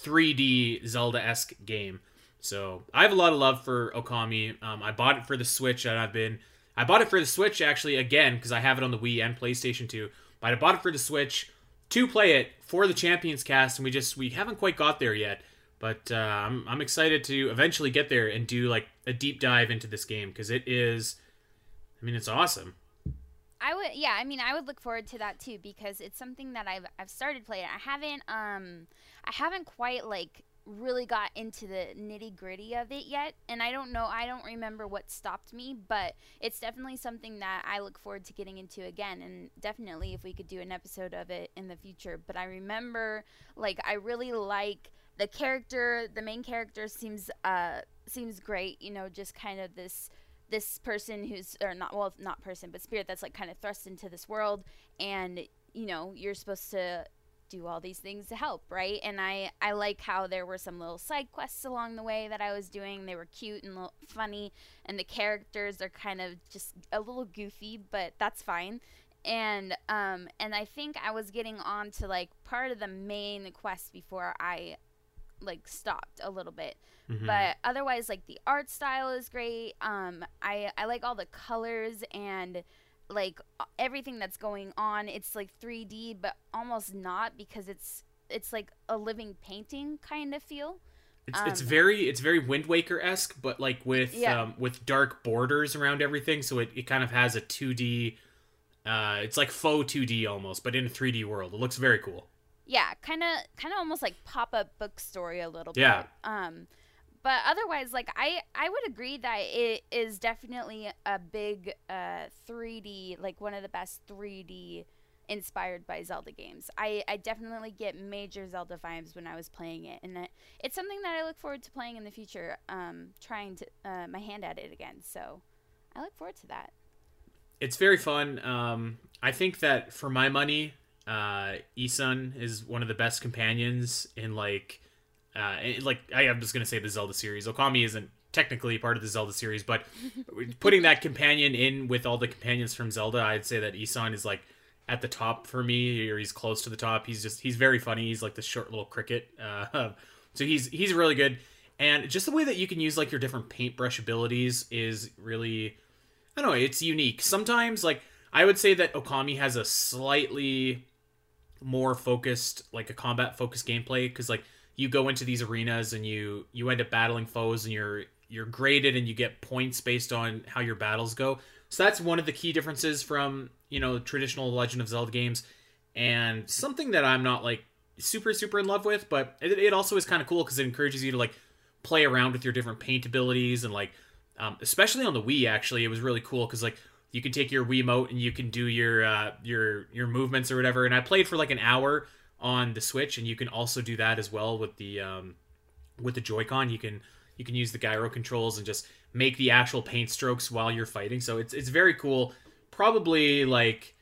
3D 0.03 0.85
Zelda 0.87 1.23
esque 1.23 1.53
game. 1.65 1.99
So 2.39 2.83
I 2.93 3.03
have 3.03 3.11
a 3.11 3.15
lot 3.15 3.33
of 3.33 3.39
love 3.39 3.63
for 3.63 3.91
Okami. 3.91 4.61
Um, 4.63 4.83
I 4.83 4.91
bought 4.91 5.17
it 5.17 5.27
for 5.27 5.37
the 5.37 5.45
Switch, 5.45 5.85
and 5.85 5.97
I've 5.97 6.13
been 6.13 6.39
I 6.75 6.83
bought 6.83 7.01
it 7.01 7.09
for 7.09 7.19
the 7.19 7.25
Switch 7.25 7.61
actually 7.61 7.95
again 7.95 8.35
because 8.35 8.51
I 8.51 8.59
have 8.59 8.77
it 8.77 8.83
on 8.83 8.91
the 8.91 8.99
Wii 8.99 9.23
and 9.25 9.37
PlayStation 9.37 9.89
2. 9.89 10.09
But 10.39 10.51
I 10.51 10.55
bought 10.55 10.75
it 10.75 10.81
for 10.83 10.91
the 10.91 10.99
Switch 10.99 11.51
to 11.89 12.07
play 12.07 12.37
it 12.37 12.51
for 12.61 12.85
the 12.87 12.93
Champions 12.93 13.43
Cast, 13.43 13.79
and 13.79 13.83
we 13.83 13.91
just 13.91 14.17
we 14.17 14.29
haven't 14.29 14.57
quite 14.57 14.77
got 14.77 14.99
there 14.99 15.13
yet. 15.13 15.41
But 15.79 16.11
uh, 16.11 16.15
I'm 16.15 16.65
I'm 16.67 16.81
excited 16.81 17.23
to 17.25 17.49
eventually 17.49 17.89
get 17.89 18.09
there 18.09 18.27
and 18.27 18.45
do 18.45 18.67
like 18.67 18.87
a 19.05 19.13
deep 19.13 19.39
dive 19.39 19.71
into 19.71 19.87
this 19.87 20.05
game 20.05 20.29
because 20.29 20.49
it 20.49 20.67
is, 20.67 21.15
I 22.01 22.05
mean, 22.05 22.15
it's 22.15 22.27
awesome. 22.27 22.75
I 23.59 23.73
would, 23.73 23.91
yeah. 23.93 24.15
I 24.17 24.23
mean, 24.23 24.39
I 24.39 24.53
would 24.53 24.67
look 24.67 24.79
forward 24.79 25.07
to 25.07 25.17
that 25.17 25.39
too 25.39 25.57
because 25.61 25.99
it's 25.99 26.17
something 26.17 26.53
that 26.53 26.67
I've 26.67 26.85
I've 26.99 27.09
started 27.09 27.45
playing. 27.45 27.65
I 27.65 27.79
haven't 27.79 28.21
um 28.27 28.87
I 29.25 29.33
haven't 29.33 29.65
quite 29.65 30.05
like 30.05 30.43
really 30.67 31.05
got 31.05 31.31
into 31.35 31.65
the 31.65 31.87
nitty 31.97 32.35
gritty 32.35 32.75
of 32.75 32.91
it 32.91 33.05
yet, 33.05 33.33
and 33.47 33.63
I 33.63 33.71
don't 33.71 33.91
know. 33.91 34.05
I 34.05 34.25
don't 34.25 34.43
remember 34.43 34.85
what 34.85 35.09
stopped 35.09 35.53
me, 35.53 35.75
but 35.87 36.13
it's 36.39 36.59
definitely 36.59 36.97
something 36.97 37.39
that 37.39 37.63
I 37.65 37.79
look 37.79 37.97
forward 37.97 38.25
to 38.25 38.33
getting 38.33 38.57
into 38.57 38.83
again, 38.83 39.21
and 39.21 39.49
definitely 39.59 40.13
if 40.13 40.23
we 40.23 40.33
could 40.33 40.47
do 40.47 40.59
an 40.59 40.71
episode 40.71 41.13
of 41.13 41.29
it 41.29 41.51
in 41.55 41.67
the 41.67 41.75
future. 41.75 42.19
But 42.25 42.35
I 42.35 42.45
remember, 42.45 43.23
like, 43.55 43.79
I 43.83 43.93
really 43.93 44.33
like 44.33 44.91
the 45.17 45.27
character. 45.27 46.07
The 46.13 46.21
main 46.21 46.43
character 46.43 46.87
seems 46.87 47.31
uh 47.43 47.81
seems 48.05 48.39
great. 48.39 48.81
You 48.81 48.91
know, 48.91 49.09
just 49.09 49.33
kind 49.33 49.59
of 49.59 49.75
this 49.75 50.09
this 50.49 50.79
person 50.79 51.25
who's 51.25 51.57
or 51.61 51.73
not 51.73 51.93
well 51.95 52.13
not 52.17 52.41
person 52.41 52.71
but 52.71 52.81
spirit 52.81 53.05
that's 53.07 53.21
like 53.21 53.33
kind 53.33 53.51
of 53.51 53.57
thrust 53.57 53.85
into 53.85 54.07
this 54.07 54.29
world 54.29 54.63
and 54.97 55.41
you 55.73 55.85
know 55.85 56.13
you're 56.15 56.33
supposed 56.33 56.71
to 56.71 57.05
do 57.49 57.65
all 57.67 57.79
these 57.79 57.99
things 57.99 58.27
to 58.27 58.35
help 58.35 58.63
right? 58.69 58.99
And 59.03 59.19
i 59.21 59.51
i 59.61 59.71
like 59.71 60.01
how 60.01 60.27
there 60.27 60.45
were 60.45 60.57
some 60.57 60.79
little 60.79 60.97
side 60.97 61.31
quests 61.31 61.65
along 61.65 61.95
the 61.95 62.03
way 62.03 62.27
that 62.27 62.41
i 62.41 62.53
was 62.53 62.69
doing. 62.69 63.05
They 63.05 63.15
were 63.15 63.25
cute 63.25 63.63
and 63.63 63.77
funny 64.07 64.53
and 64.85 64.97
the 64.97 65.03
characters 65.03 65.81
are 65.81 65.89
kind 65.89 66.21
of 66.21 66.35
just 66.49 66.73
a 66.91 66.99
little 66.99 67.25
goofy 67.25 67.79
but 67.91 68.13
that's 68.17 68.41
fine. 68.41 68.81
And 69.25 69.77
um 69.89 70.27
and 70.39 70.53
i 70.55 70.65
think 70.65 70.97
i 71.03 71.11
was 71.11 71.31
getting 71.31 71.59
on 71.59 71.91
to 71.91 72.07
like 72.07 72.29
part 72.43 72.71
of 72.71 72.79
the 72.79 72.87
main 72.87 73.51
quest 73.51 73.91
before 73.91 74.33
i 74.39 74.77
like 75.41 75.67
stopped 75.67 76.19
a 76.23 76.29
little 76.31 76.51
bit. 76.51 76.75
Mm-hmm. 77.09 77.25
but 77.25 77.55
otherwise 77.63 78.09
like 78.09 78.25
the 78.27 78.37
art 78.45 78.69
style 78.69 79.09
is 79.09 79.29
great. 79.29 79.73
Um 79.81 80.25
i 80.41 80.71
i 80.77 80.85
like 80.85 81.05
all 81.05 81.15
the 81.15 81.25
colors 81.25 82.03
and 82.11 82.63
like 83.09 83.39
everything 83.79 84.19
that's 84.19 84.37
going 84.37 84.73
on 84.77 85.07
it's 85.07 85.35
like 85.35 85.49
3d 85.59 86.17
but 86.21 86.35
almost 86.53 86.93
not 86.93 87.37
because 87.37 87.67
it's 87.69 88.03
it's 88.29 88.51
like 88.51 88.71
a 88.89 88.97
living 88.97 89.35
painting 89.41 89.97
kind 90.01 90.35
of 90.35 90.43
feel 90.43 90.77
it's, 91.27 91.39
um, 91.39 91.47
it's 91.47 91.61
very 91.61 92.09
it's 92.09 92.19
very 92.19 92.39
wind 92.39 92.65
waker 92.65 93.01
esque 93.01 93.35
but 93.41 93.59
like 93.59 93.79
with 93.85 94.13
yeah. 94.13 94.41
um, 94.41 94.53
with 94.57 94.85
dark 94.85 95.23
borders 95.23 95.75
around 95.75 96.01
everything 96.01 96.41
so 96.41 96.59
it, 96.59 96.69
it 96.75 96.83
kind 96.83 97.03
of 97.03 97.11
has 97.11 97.35
a 97.35 97.41
2d 97.41 98.17
uh, 98.85 99.19
it's 99.21 99.37
like 99.37 99.51
faux 99.51 99.93
2d 99.93 100.29
almost 100.29 100.63
but 100.63 100.75
in 100.75 100.85
a 100.85 100.89
3d 100.89 101.23
world 101.25 101.53
it 101.53 101.59
looks 101.59 101.77
very 101.77 101.99
cool 101.99 102.27
yeah 102.65 102.93
kind 103.01 103.23
of 103.23 103.29
kind 103.55 103.73
of 103.73 103.79
almost 103.79 104.01
like 104.01 104.15
pop-up 104.25 104.77
book 104.79 104.99
story 104.99 105.39
a 105.39 105.49
little 105.49 105.73
yeah. 105.75 106.01
bit 106.01 106.09
um 106.23 106.67
but 107.27 107.41
otherwise 107.45 107.91
like 107.91 108.09
i 108.15 108.39
i 108.55 108.69
would 108.69 108.87
agree 108.87 109.17
that 109.17 109.39
it 109.39 109.83
is 109.91 110.17
definitely 110.17 110.89
a 111.05 111.19
big 111.19 111.73
uh 111.89 112.23
3d 112.47 113.21
like 113.21 113.41
one 113.41 113.53
of 113.53 113.61
the 113.61 113.67
best 113.67 113.99
3d 114.07 114.85
inspired 115.27 115.85
by 115.85 116.01
zelda 116.03 116.31
games. 116.31 116.71
I 116.77 117.03
i 117.05 117.17
definitely 117.17 117.71
get 117.71 117.97
major 117.97 118.47
zelda 118.47 118.79
vibes 118.81 119.13
when 119.13 119.27
i 119.27 119.35
was 119.35 119.49
playing 119.49 119.83
it 119.83 119.99
and 120.03 120.17
it, 120.19 120.29
it's 120.63 120.73
something 120.73 121.01
that 121.01 121.17
i 121.21 121.25
look 121.25 121.37
forward 121.37 121.63
to 121.63 121.71
playing 121.71 121.97
in 121.97 122.05
the 122.05 122.11
future 122.11 122.59
um 122.69 123.09
trying 123.19 123.57
to 123.57 123.65
uh, 123.83 124.07
my 124.07 124.19
hand 124.19 124.45
at 124.45 124.57
it 124.57 124.71
again. 124.71 125.01
So 125.03 125.41
i 125.97 125.99
look 125.99 126.15
forward 126.15 126.37
to 126.37 126.47
that. 126.47 126.71
It's 127.59 127.75
very 127.75 127.97
fun. 127.97 128.39
Um 128.39 128.99
i 129.21 129.33
think 129.33 129.59
that 129.59 129.91
for 129.91 130.09
my 130.09 130.29
money 130.29 130.75
uh 131.05 131.55
Issun 131.77 132.41
is 132.41 132.63
one 132.63 132.81
of 132.81 132.87
the 132.87 132.93
best 132.93 133.21
companions 133.21 134.07
in 134.15 134.33
like 134.33 134.79
uh, 135.37 135.57
like 135.81 135.99
I 136.13 136.23
am 136.23 136.41
just 136.41 136.53
gonna 136.53 136.65
say 136.65 136.79
the 136.79 136.89
Zelda 136.89 137.13
series. 137.13 137.47
Okami 137.47 137.85
isn't 137.85 138.09
technically 138.31 138.77
part 138.77 138.97
of 138.97 139.03
the 139.03 139.09
Zelda 139.09 139.33
series, 139.33 139.63
but 139.63 139.83
putting 140.59 140.81
that 140.81 141.01
companion 141.01 141.55
in 141.55 141.87
with 141.87 142.05
all 142.05 142.17
the 142.17 142.27
companions 142.27 142.73
from 142.73 142.91
Zelda, 142.91 143.19
I'd 143.19 143.45
say 143.45 143.59
that 143.59 143.73
Issun 143.73 144.13
is 144.13 144.25
like 144.25 144.41
at 144.89 145.01
the 145.01 145.07
top 145.07 145.47
for 145.47 145.63
me, 145.63 146.09
or 146.09 146.17
he's 146.17 146.31
close 146.31 146.63
to 146.63 146.69
the 146.69 146.75
top. 146.75 147.05
He's 147.05 147.21
just 147.21 147.41
he's 147.41 147.55
very 147.55 147.79
funny. 147.79 148.07
He's 148.07 148.23
like 148.23 148.35
the 148.35 148.41
short 148.41 148.69
little 148.71 148.85
cricket. 148.85 149.29
Uh, 149.41 149.89
so 150.33 150.43
he's 150.45 150.67
he's 150.67 150.93
really 150.93 151.15
good, 151.15 151.37
and 151.79 152.09
just 152.09 152.25
the 152.25 152.31
way 152.31 152.43
that 152.43 152.55
you 152.55 152.67
can 152.67 152.79
use 152.79 152.97
like 152.97 153.11
your 153.11 153.19
different 153.19 153.49
paintbrush 153.49 153.99
abilities 153.99 154.65
is 154.71 155.11
really, 155.17 155.77
I 156.35 156.41
don't 156.41 156.51
know, 156.51 156.57
it's 156.57 156.81
unique. 156.81 157.21
Sometimes 157.21 157.83
like 157.83 158.01
I 158.33 158.45
would 158.45 158.57
say 158.57 158.73
that 158.75 158.93
Okami 158.93 159.37
has 159.37 159.55
a 159.55 159.65
slightly 159.65 160.85
more 161.61 161.95
focused, 161.95 162.63
like 162.71 162.89
a 162.89 162.93
combat 162.93 163.37
focused 163.37 163.67
gameplay, 163.67 164.07
because 164.07 164.29
like 164.29 164.43
you 164.77 164.87
go 164.87 165.09
into 165.09 165.25
these 165.25 165.41
arenas 165.41 165.91
and 165.91 166.05
you 166.05 166.45
you 166.53 166.69
end 166.69 166.79
up 166.79 166.89
battling 166.89 167.25
foes 167.25 167.65
and 167.65 167.73
you're 167.73 168.03
you're 168.29 168.45
graded 168.45 168.95
and 168.95 169.07
you 169.07 169.13
get 169.13 169.41
points 169.41 169.81
based 169.81 170.13
on 170.13 170.43
how 170.47 170.61
your 170.61 170.75
battles 170.75 171.13
go. 171.13 171.39
So 171.69 171.83
that's 171.83 171.99
one 171.99 172.19
of 172.19 172.25
the 172.25 172.31
key 172.31 172.53
differences 172.53 173.03
from 173.03 173.49
you 173.69 173.81
know 173.81 173.99
traditional 173.99 174.51
Legend 174.53 174.81
of 174.81 174.87
Zelda 174.87 175.11
games, 175.11 175.43
and 175.95 176.49
something 176.49 176.91
that 176.91 177.03
I'm 177.03 177.23
not 177.23 177.43
like 177.43 177.65
super 177.97 178.31
super 178.31 178.59
in 178.59 178.67
love 178.67 178.85
with, 178.85 179.09
but 179.09 179.35
it, 179.41 179.51
it 179.51 179.73
also 179.73 179.97
is 179.97 180.05
kind 180.05 180.21
of 180.21 180.27
cool 180.27 180.43
because 180.43 180.59
it 180.59 180.65
encourages 180.65 181.03
you 181.03 181.11
to 181.11 181.17
like 181.17 181.33
play 181.83 182.05
around 182.05 182.31
with 182.31 182.43
your 182.43 182.53
different 182.53 182.79
paint 182.79 183.05
abilities 183.05 183.63
and 183.63 183.73
like 183.73 183.91
um, 184.39 184.57
especially 184.61 185.05
on 185.05 185.13
the 185.13 185.21
Wii 185.21 185.49
actually 185.49 185.83
it 185.83 185.87
was 185.87 185.99
really 185.99 186.21
cool 186.21 186.45
because 186.45 186.61
like 186.61 186.77
you 187.11 187.21
can 187.21 187.31
take 187.31 187.51
your 187.51 187.65
Wii 187.65 187.83
Wiimote 187.83 188.09
and 188.09 188.19
you 188.19 188.31
can 188.31 188.49
do 188.49 188.65
your 188.65 189.03
uh, 189.03 189.31
your 189.43 189.87
your 189.91 190.07
movements 190.07 190.51
or 190.51 190.55
whatever. 190.55 190.85
And 190.85 190.93
I 190.93 191.01
played 191.01 191.27
for 191.27 191.37
like 191.37 191.51
an 191.51 191.59
hour 191.59 192.07
on 192.39 192.73
the 192.73 192.81
Switch, 192.81 193.17
and 193.17 193.27
you 193.27 193.35
can 193.35 193.47
also 193.47 193.81
do 193.81 193.97
that 193.97 194.19
as 194.19 194.31
well 194.31 194.57
with 194.57 194.75
the 194.77 195.01
um, 195.01 195.35
with 196.01 196.15
the 196.15 196.21
Joy-Con. 196.21 196.69
You 196.69 196.77
can 196.77 197.01
you 197.37 197.45
can 197.45 197.55
use 197.55 197.71
the 197.71 197.77
gyro 197.77 198.09
controls 198.09 198.57
and 198.57 198.65
just 198.65 198.87
make 199.13 199.37
the 199.37 199.51
actual 199.51 199.81
paint 199.81 200.09
strokes 200.09 200.51
while 200.51 200.71
you're 200.71 200.85
fighting. 200.85 201.21
So 201.21 201.37
it's 201.37 201.53
it's 201.53 201.69
very 201.69 201.93
cool. 201.93 202.33
Probably 202.71 203.45
like 203.45 203.95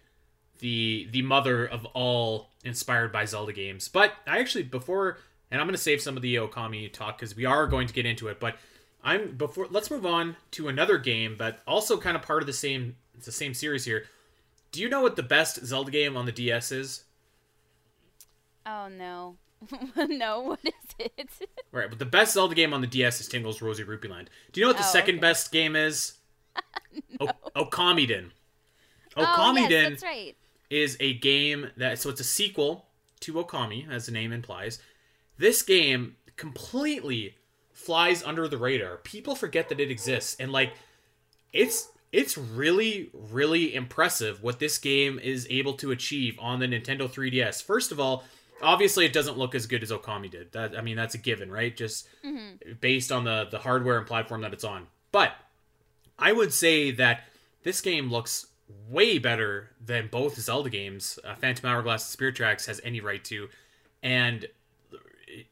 the 0.60 1.08
the 1.12 1.22
mother 1.22 1.66
of 1.66 1.86
all 1.94 2.50
inspired 2.64 3.12
by 3.12 3.26
Zelda 3.26 3.54
games. 3.54 3.88
But 3.88 4.14
I 4.28 4.40
actually 4.40 4.64
before 4.64 5.20
and 5.52 5.62
I'm 5.62 5.68
going 5.68 5.76
to 5.76 5.82
save 5.82 6.02
some 6.02 6.18
of 6.18 6.24
the 6.24 6.36
Okami 6.36 6.92
talk 6.92 7.18
because 7.18 7.36
we 7.36 7.46
are 7.46 7.68
going 7.68 7.88
to 7.88 7.94
get 7.94 8.06
into 8.06 8.28
it. 8.28 8.40
But 8.40 8.58
I'm 9.04 9.38
before 9.38 9.68
let's 9.70 9.92
move 9.92 10.06
on 10.06 10.36
to 10.52 10.68
another 10.68 10.98
game, 10.98 11.36
but 11.38 11.60
also 11.68 11.98
kind 11.98 12.18
of 12.18 12.24
part 12.24 12.42
of 12.42 12.48
the 12.48 12.54
same 12.54 12.96
it's 13.16 13.26
the 13.26 13.32
same 13.32 13.54
series 13.54 13.86
here. 13.86 14.06
Do 14.72 14.82
you 14.82 14.90
know 14.90 15.02
what 15.02 15.16
the 15.16 15.24
best 15.24 15.66
Zelda 15.66 15.92
game 15.92 16.18
on 16.18 16.26
the 16.26 16.34
DS 16.34 16.72
is? 16.72 17.05
Oh 18.66 18.88
no. 18.88 19.38
no, 20.10 20.42
what 20.42 20.60
is 20.64 20.74
it? 21.00 21.30
right, 21.72 21.90
but 21.90 22.00
the 22.00 22.06
best 22.06 22.34
Zelda 22.34 22.56
game 22.56 22.74
on 22.74 22.82
the 22.82 22.88
DS 22.88 23.22
is 23.22 23.28
Tingle's 23.28 23.62
Rosy 23.62 23.84
Rupee 23.84 24.08
Land. 24.08 24.30
Do 24.52 24.60
you 24.60 24.66
know 24.66 24.70
what 24.70 24.78
the 24.78 24.84
oh, 24.84 24.92
second 24.92 25.16
okay. 25.16 25.22
best 25.22 25.52
game 25.52 25.76
is? 25.76 26.14
no. 27.20 27.28
O- 27.56 27.66
Okamiden. 27.66 28.32
Okamiden 29.18 29.66
oh, 29.66 29.70
yes, 29.70 29.90
that's 29.90 30.04
right. 30.04 30.36
is 30.70 30.98
a 31.00 31.14
game 31.16 31.70
that 31.78 32.00
so 32.00 32.10
it's 32.10 32.20
a 32.20 32.26
sequel 32.26 32.86
to 33.22 33.34
Okami, 33.34 33.90
as 33.90 34.06
the 34.06 34.12
name 34.12 34.32
implies. 34.32 34.80
This 35.38 35.62
game 35.62 36.16
completely 36.36 37.36
flies 37.72 38.24
under 38.24 38.48
the 38.48 38.58
radar. 38.58 38.98
People 38.98 39.36
forget 39.36 39.70
that 39.70 39.80
it 39.80 39.90
exists, 39.90 40.36
and 40.40 40.52
like 40.52 40.74
it's 41.54 41.90
it's 42.12 42.38
really 42.38 43.10
really 43.14 43.74
impressive 43.74 44.44
what 44.44 44.60
this 44.60 44.78
game 44.78 45.18
is 45.20 45.48
able 45.50 45.74
to 45.74 45.92
achieve 45.92 46.38
on 46.40 46.60
the 46.60 46.68
Nintendo 46.68 47.10
3DS. 47.10 47.64
First 47.64 47.92
of 47.92 48.00
all, 48.00 48.26
obviously 48.62 49.06
it 49.06 49.14
doesn't 49.14 49.38
look 49.38 49.56
as 49.56 49.66
good 49.68 49.84
as 49.84 49.92
Okami 49.92 50.30
did. 50.30 50.52
That 50.54 50.78
I 50.78 50.82
mean 50.82 50.96
that's 50.96 51.16
a 51.16 51.20
given, 51.20 51.52
right? 51.52 51.76
Just 51.76 52.08
Mm-hmm. 52.26 52.74
based 52.82 53.12
on 53.12 53.24
the 53.24 53.48
the 53.50 53.60
hardware 53.60 53.98
and 53.98 54.08
platform 54.08 54.42
that 54.42 54.54
it's 54.54 54.64
on. 54.64 54.88
But 55.12 55.34
I 56.18 56.32
would 56.32 56.54
say 56.54 56.92
that 56.92 57.24
this 57.64 57.82
game 57.82 58.10
looks 58.12 58.48
way 58.90 59.20
better 59.20 59.70
than 59.84 60.08
both 60.08 60.40
Zelda 60.40 60.70
games, 60.70 61.20
uh, 61.24 61.36
Phantom 61.36 61.68
Hourglass 61.70 62.04
and 62.04 62.12
Spirit 62.12 62.36
Tracks 62.36 62.66
has 62.66 62.82
any 62.84 63.00
right 63.02 63.24
to, 63.26 63.50
and 64.02 64.48